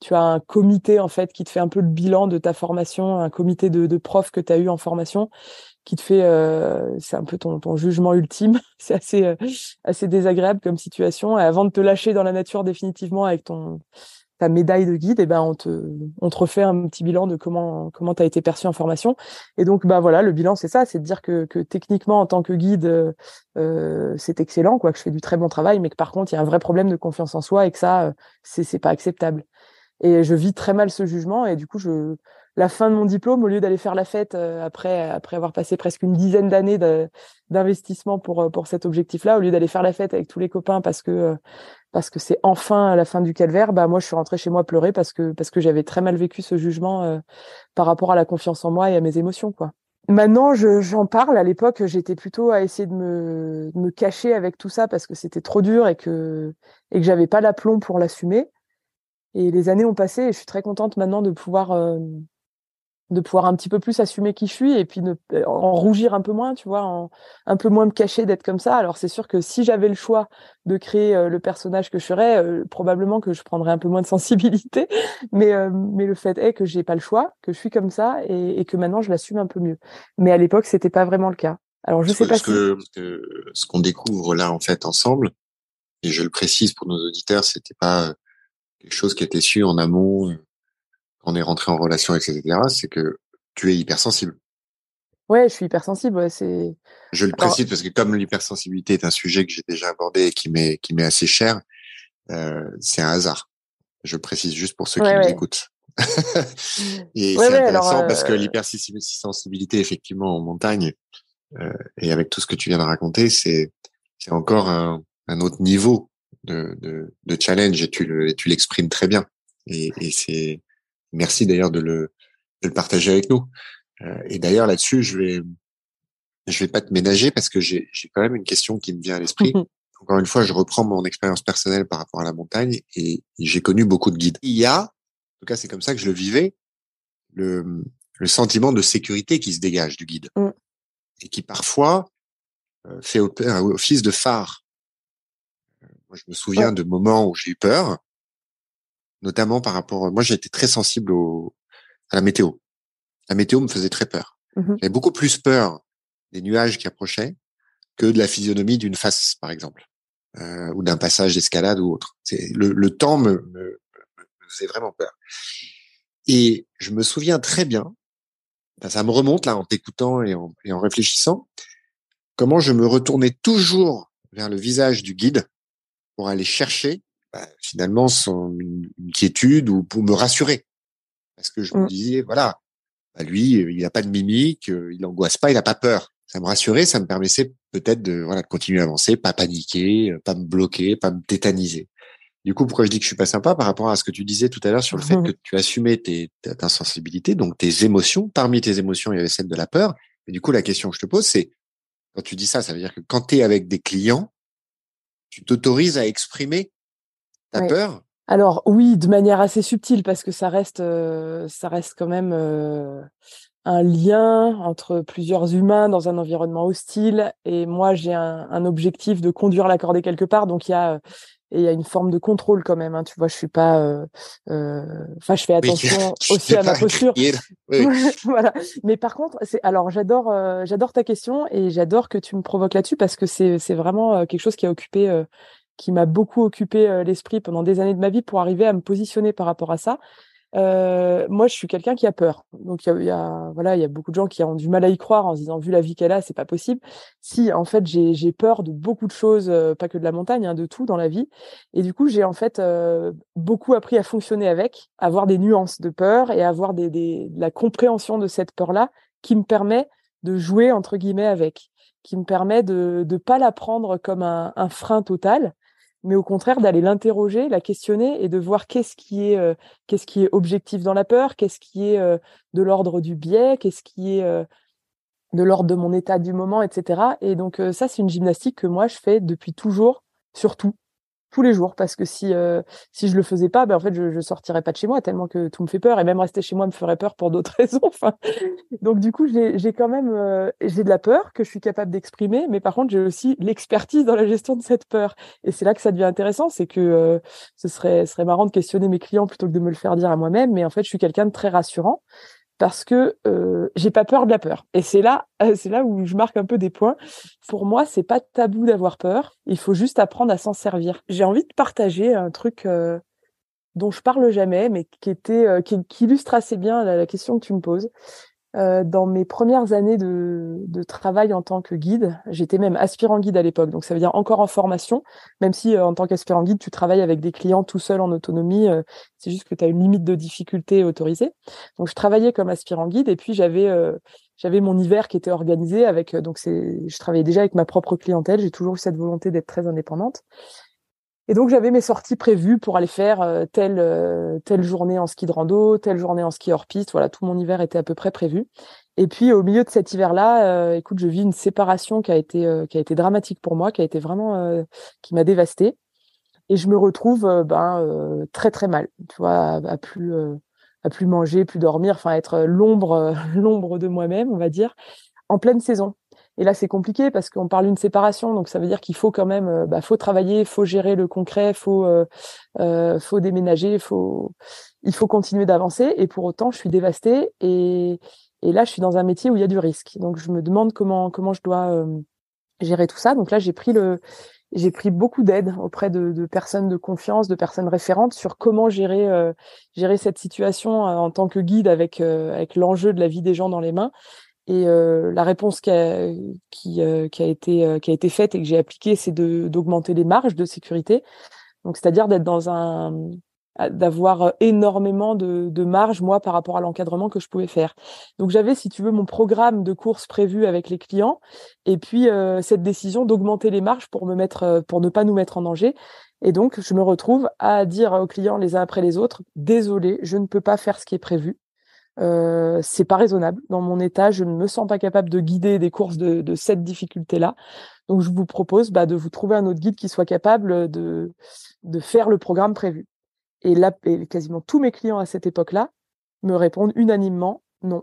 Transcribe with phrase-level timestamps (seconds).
[0.00, 2.52] tu as un comité en fait qui te fait un peu le bilan de ta
[2.52, 5.30] formation, un comité de, de profs que tu as eu en formation
[5.86, 8.60] qui te fait, euh, c'est un peu ton, ton jugement ultime.
[8.78, 9.36] c'est assez euh,
[9.84, 11.38] assez désagréable comme situation.
[11.38, 13.80] Et avant de te lâcher dans la nature définitivement avec ton
[14.38, 15.70] ta médaille de guide, et eh ben on te
[16.20, 19.16] on te refait un petit bilan de comment comment tu as été perçu en formation.
[19.56, 22.26] Et donc bah voilà, le bilan c'est ça, c'est de dire que, que techniquement en
[22.26, 23.14] tant que guide
[23.56, 26.32] euh, c'est excellent quoi, que je fais du très bon travail, mais que par contre
[26.32, 28.12] il y a un vrai problème de confiance en soi et que ça
[28.42, 29.44] c'est c'est pas acceptable.
[30.02, 32.16] Et je vis très mal ce jugement et du coup je
[32.56, 35.52] la fin de mon diplôme, au lieu d'aller faire la fête euh, après après avoir
[35.52, 36.78] passé presque une dizaine d'années
[37.50, 40.48] d'investissement pour euh, pour cet objectif-là, au lieu d'aller faire la fête avec tous les
[40.48, 41.36] copains parce que euh,
[41.92, 44.64] parce que c'est enfin la fin du calvaire, bah moi je suis rentrée chez moi
[44.64, 47.20] pleurer parce que parce que j'avais très mal vécu ce jugement
[47.74, 49.72] par rapport à la confiance en moi et à mes émotions quoi.
[50.08, 51.36] Maintenant, j'en parle.
[51.36, 55.06] À l'époque, j'étais plutôt à essayer de me, de me cacher avec tout ça parce
[55.08, 56.54] que c'était trop dur et que
[56.92, 58.48] et que j'avais pas l'aplomb pour l'assumer.
[59.34, 61.72] Et les années ont passé et je suis très contente maintenant de pouvoir
[63.10, 65.72] de pouvoir un petit peu plus assumer qui je suis et puis ne, euh, en
[65.72, 67.10] rougir un peu moins, tu vois, en,
[67.46, 68.76] un peu moins me cacher d'être comme ça.
[68.76, 70.28] Alors c'est sûr que si j'avais le choix
[70.64, 73.88] de créer euh, le personnage que je ferais, euh, probablement que je prendrais un peu
[73.88, 74.88] moins de sensibilité,
[75.32, 78.18] mais mais le fait est que j'ai pas le choix, que je suis comme ça
[78.26, 79.78] et, et que maintenant je l'assume un peu mieux.
[80.18, 81.58] Mais à l'époque c'était pas vraiment le cas.
[81.84, 82.78] Alors je sais pas ce que
[83.54, 85.30] ce qu'on découvre là en fait ensemble,
[86.02, 88.14] et je le précise pour nos auditeurs, c'était pas
[88.80, 90.36] quelque chose qui était su en amont
[91.26, 93.18] on est rentré en relation, etc., c'est que
[93.54, 94.36] tu es hypersensible.
[95.28, 96.16] Ouais, je suis hypersensible.
[96.16, 96.76] Ouais, c'est.
[97.12, 100.32] Je le précise parce que comme l'hypersensibilité est un sujet que j'ai déjà abordé et
[100.32, 101.60] qui m'est qui m'est assez cher,
[102.30, 103.50] euh, c'est un hasard.
[104.04, 105.68] Je précise juste pour ceux qui nous écoutent.
[107.14, 110.92] et c'est intéressant parce que euh, l'hypersensibilité, effectivement, en montagne,
[111.58, 113.72] euh, et avec tout ce que tu viens de raconter, c'est
[114.18, 116.08] c'est encore un, un autre niveau
[116.44, 119.26] de, de, de challenge et tu le, tu l'exprimes très bien.
[119.66, 120.60] Et, et c'est
[121.16, 122.12] Merci d'ailleurs de le,
[122.62, 123.44] de le partager avec nous.
[124.02, 125.42] Euh, et d'ailleurs là-dessus, je vais
[126.46, 129.16] je vais pas te ménager parce que j'ai quand même une question qui me vient
[129.16, 129.52] à l'esprit.
[130.00, 133.60] Encore une fois, je reprends mon expérience personnelle par rapport à la montagne et, j'ai
[133.60, 134.38] connu beaucoup de guides.
[134.42, 136.54] Il y a, en tout cas c'est comme ça que je le vivais,
[137.32, 137.82] le,
[138.18, 140.50] le sentiment de sécurité qui se dégage du guide mm.
[141.22, 142.10] et qui parfois
[142.86, 144.64] euh, fait office de phare.
[145.82, 147.98] Euh, moi, je me souviens de moments où j'ai eu peur
[149.26, 150.10] notamment par rapport.
[150.10, 151.54] Moi, j'étais très sensible au,
[152.10, 152.52] à la météo.
[153.28, 154.38] La météo me faisait très peur.
[154.54, 155.80] Mmh J'avais beaucoup plus peur
[156.32, 157.36] des nuages qui approchaient
[157.96, 159.84] que de la physionomie d'une face, par exemple,
[160.38, 162.16] euh, ou d'un passage d'escalade ou autre.
[162.22, 163.80] C'est le, le temps me, me,
[164.18, 165.12] me, faisait vraiment peur.
[166.28, 167.94] Et je me souviens très bien,
[168.88, 171.48] ça me remonte là en t'écoutant et en, et en réfléchissant,
[172.36, 175.48] comment je me retournais toujours vers le visage du guide
[176.14, 177.02] pour aller chercher
[177.36, 178.56] bah, finalement son
[179.06, 180.64] inquiétude ou pour me rassurer.
[181.36, 181.86] Parce que je me mmh.
[181.86, 182.60] disais, voilà,
[183.14, 186.14] bah, lui, il n'a pas de mimique, il angoisse pas, il n'a pas peur.
[186.26, 190.16] Ça me rassurait, ça me permettait peut-être de, voilà, de continuer à avancer, pas paniquer,
[190.24, 191.88] pas me bloquer, pas me tétaniser.
[192.44, 194.10] Du coup, pourquoi je dis que je suis pas sympa par rapport à ce que
[194.10, 197.58] tu disais tout à l'heure sur le fait que tu assumais tes, ta, sensibilité, donc
[197.58, 198.28] tes émotions.
[198.28, 199.94] Parmi tes émotions, il y avait celle de la peur.
[200.26, 201.50] Et du coup, la question que je te pose, c'est,
[202.14, 204.32] quand tu dis ça, ça veut dire que quand tu es avec des clients,
[205.28, 206.70] tu t'autorises à exprimer
[207.60, 208.02] T'as peur?
[208.28, 212.32] Alors oui, de manière assez subtile parce que ça reste, euh, ça reste quand même
[212.32, 213.00] euh,
[213.64, 217.32] un lien entre plusieurs humains dans un environnement hostile.
[217.44, 221.00] Et moi, j'ai un, objectif de conduire la cordée quelque part, donc il y a
[221.52, 222.96] et il y a une forme de contrôle quand même.
[222.96, 223.78] Hein, tu vois, je suis pas.
[223.78, 224.84] Euh,
[225.18, 227.14] enfin, je fais attention aussi à ma posture.
[228.24, 228.52] voilà.
[228.82, 230.34] Mais par contre, c'est alors j'adore,
[230.64, 234.26] j'adore ta question et j'adore que tu me provoques là-dessus parce que c'est c'est vraiment
[234.26, 235.24] quelque chose qui a occupé
[235.76, 238.72] qui m'a beaucoup occupé euh, l'esprit pendant des années de ma vie pour arriver à
[238.72, 239.98] me positionner par rapport à ça.
[240.54, 242.44] Euh, moi, je suis quelqu'un qui a peur.
[242.52, 244.84] Donc, il y, a, voilà, il y a beaucoup de gens qui ont du mal
[244.84, 246.80] à y croire en se disant, vu la vie qu'elle a, c'est pas possible.
[247.20, 250.46] Si, en fait, j'ai peur de beaucoup de choses, euh, pas que de la montagne,
[250.46, 251.28] hein, de tout dans la vie.
[251.74, 255.80] Et du coup, j'ai en fait euh, beaucoup appris à fonctionner avec, avoir des nuances
[255.80, 258.90] de peur et avoir des, des, de la compréhension de cette peur-là
[259.22, 259.88] qui me permet
[260.22, 261.70] de jouer entre guillemets avec,
[262.02, 265.54] qui me permet de ne pas la prendre comme un, un frein total,
[266.06, 269.54] mais au contraire d'aller l'interroger, la questionner et de voir qu'est-ce qui est, euh,
[270.32, 272.16] objectif dans la peur, qu'est-ce qui est euh,
[272.54, 274.44] de l'ordre du biais, qu'est-ce qui est euh,
[275.32, 277.02] de l'ordre de mon état du moment, etc.
[277.20, 280.04] Et donc ça, c'est une gymnastique que moi je fais depuis toujours,
[280.34, 280.74] surtout
[281.36, 282.62] tous les jours parce que si euh,
[282.92, 285.02] si je le faisais pas ben en fait je, je sortirais pas de chez moi
[285.02, 287.30] tellement que tout me fait peur et même rester chez moi me ferait peur pour
[287.30, 288.14] d'autres raisons enfin.
[288.80, 291.60] Donc du coup j'ai j'ai quand même euh, j'ai de la peur que je suis
[291.60, 295.14] capable d'exprimer mais par contre j'ai aussi l'expertise dans la gestion de cette peur
[295.44, 297.18] et c'est là que ça devient intéressant c'est que euh,
[297.56, 299.94] ce serait ce serait marrant de questionner mes clients plutôt que de me le faire
[299.96, 302.00] dire à moi-même mais en fait je suis quelqu'un de très rassurant
[302.58, 304.66] parce que euh, j'ai pas peur de la peur.
[304.74, 306.96] Et c'est là, c'est là où je marque un peu des points.
[307.48, 309.36] Pour moi, c'est pas tabou d'avoir peur.
[309.46, 311.02] Il faut juste apprendre à s'en servir.
[311.08, 312.66] J'ai envie de partager un truc
[313.74, 317.52] dont je parle jamais, mais qui était, qui, illustre assez bien la, question que tu
[317.52, 317.90] me poses.
[318.56, 323.18] Euh, dans mes premières années de, de, travail en tant que guide, j'étais même aspirant
[323.18, 325.02] guide à l'époque, donc ça veut dire encore en formation,
[325.42, 328.10] même si euh, en tant qu'aspirant guide, tu travailles avec des clients tout seul en
[328.10, 328.82] autonomie, euh,
[329.18, 331.32] c'est juste que tu as une limite de difficulté autorisée.
[331.78, 333.68] Donc je travaillais comme aspirant guide et puis j'avais
[334.36, 337.96] j'avais mon hiver qui était organisé avec donc c'est je travaillais déjà avec ma propre
[337.96, 340.22] clientèle, j'ai toujours eu cette volonté d'être très indépendante.
[341.28, 345.08] Et donc j'avais mes sorties prévues pour aller faire euh, telle euh, telle journée en
[345.08, 346.92] ski de rando, telle journée en ski hors piste.
[346.92, 348.46] Voilà, tout mon hiver était à peu près prévu.
[348.96, 352.16] Et puis au milieu de cet hiver-là, euh, écoute, je vis une séparation qui a
[352.16, 354.64] été qui a été dramatique pour moi, qui a été vraiment
[355.02, 355.76] qui m'a dévastée.
[356.48, 360.14] Et je me retrouve ben très très mal, tu vois, à, plus
[360.84, 364.76] à plus manger, plus dormir, enfin être l'ombre l'ombre de moi-même, on va dire,
[365.28, 365.94] en pleine saison.
[366.38, 369.10] Et là, c'est compliqué parce qu'on parle d'une séparation, donc ça veut dire qu'il faut
[369.10, 372.04] quand même, euh, bah, faut travailler, faut gérer le concret, faut, euh,
[372.60, 374.32] euh, faut déménager, faut,
[374.82, 375.94] il faut continuer d'avancer.
[375.96, 377.98] Et pour autant, je suis dévastée et,
[378.42, 379.96] et là, je suis dans un métier où il y a du risque.
[379.98, 381.86] Donc, je me demande comment comment je dois euh,
[382.60, 383.14] gérer tout ça.
[383.14, 384.00] Donc là, j'ai pris le,
[384.52, 388.68] j'ai pris beaucoup d'aide auprès de, de, personnes de confiance, de personnes référentes sur comment
[388.68, 389.32] gérer
[389.74, 393.48] gérer cette situation en tant que guide avec avec l'enjeu de la vie des gens
[393.48, 393.90] dans les mains
[394.46, 396.08] et euh, la réponse qui a,
[396.50, 400.36] qui, euh, euh, qui a été faite et que j'ai appliquée, c'est d'augmenter les marges
[400.36, 401.02] de sécurité.
[401.64, 403.10] Donc c'est-à-dire d'être dans un
[403.70, 407.74] d'avoir énormément de, de marge moi par rapport à l'encadrement que je pouvais faire.
[408.18, 411.20] Donc j'avais si tu veux mon programme de course prévu avec les clients
[411.64, 412.06] et puis
[412.42, 415.74] cette décision d'augmenter les marges pour me mettre pour ne pas nous mettre en danger.
[416.20, 419.98] Et donc je me retrouve à dire aux clients les uns après les autres désolé,
[420.02, 421.38] je ne peux pas faire ce qui est prévu.
[421.98, 423.40] Euh, c'est pas raisonnable.
[423.48, 426.34] Dans mon état, je ne me sens pas capable de guider des courses de, de
[426.34, 427.34] cette difficulté-là.
[427.88, 431.12] Donc, je vous propose bah, de vous trouver un autre guide qui soit capable de,
[431.62, 432.86] de faire le programme prévu.
[433.42, 433.72] Et là,
[434.10, 435.70] quasiment tous mes clients à cette époque-là
[436.22, 437.82] me répondent unanimement non.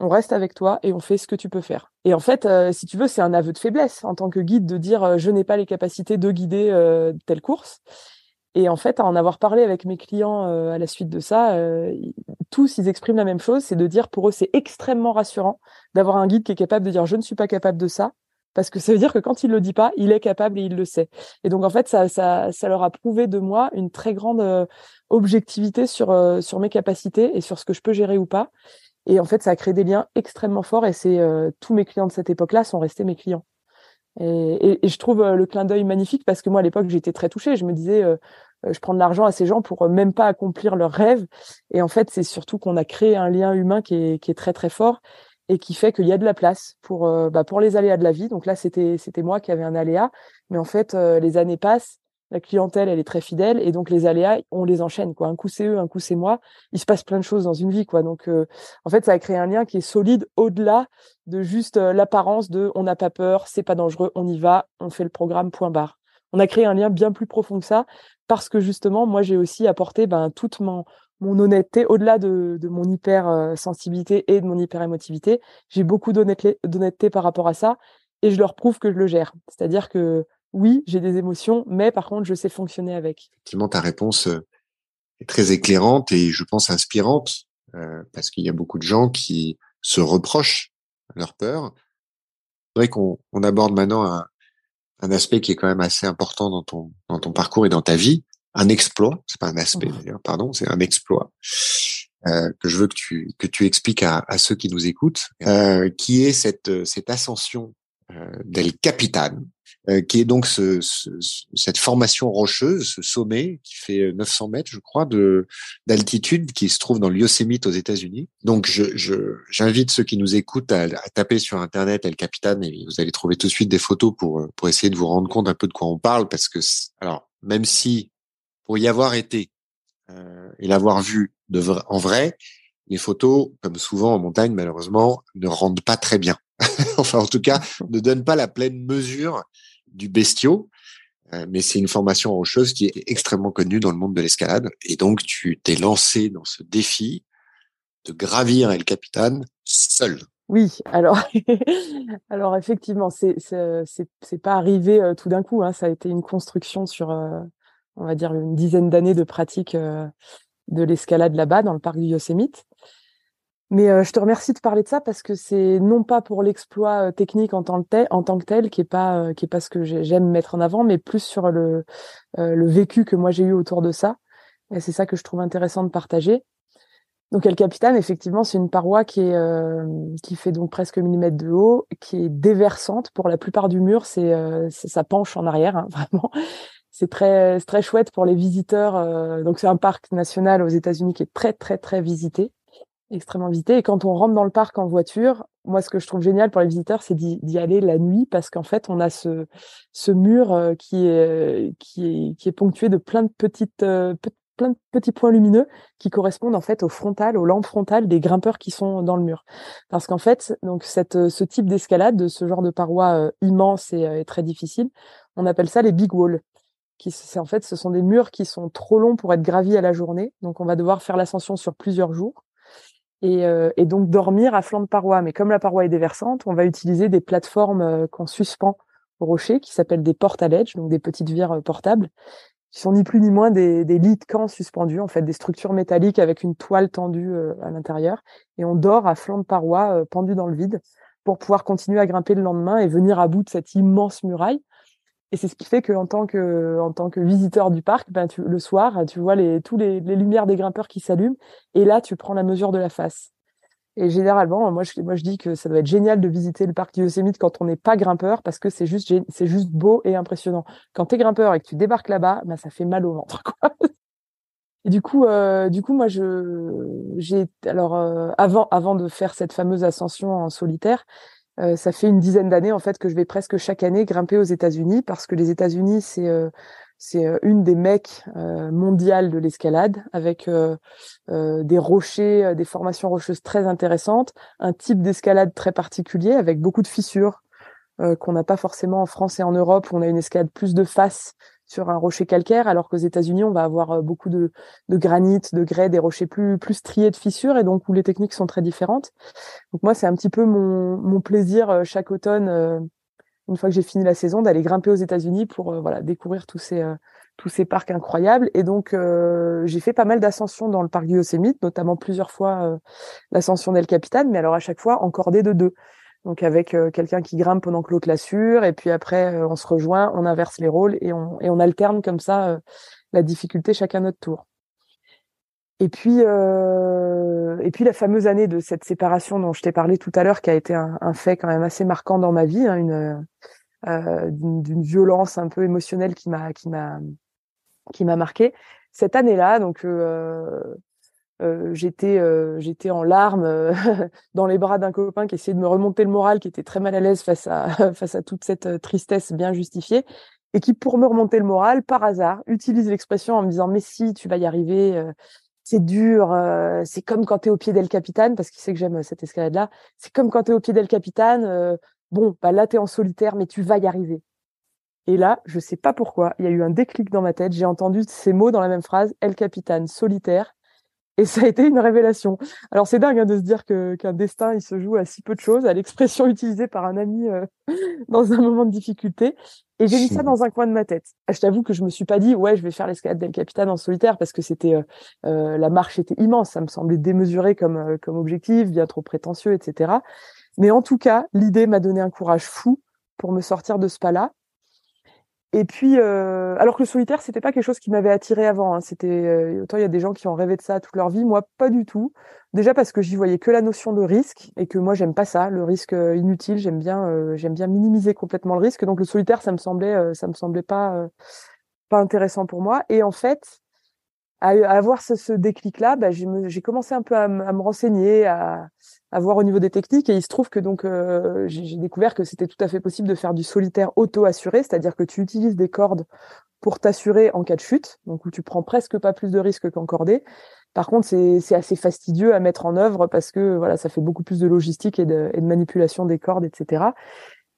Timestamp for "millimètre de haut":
180.98-181.86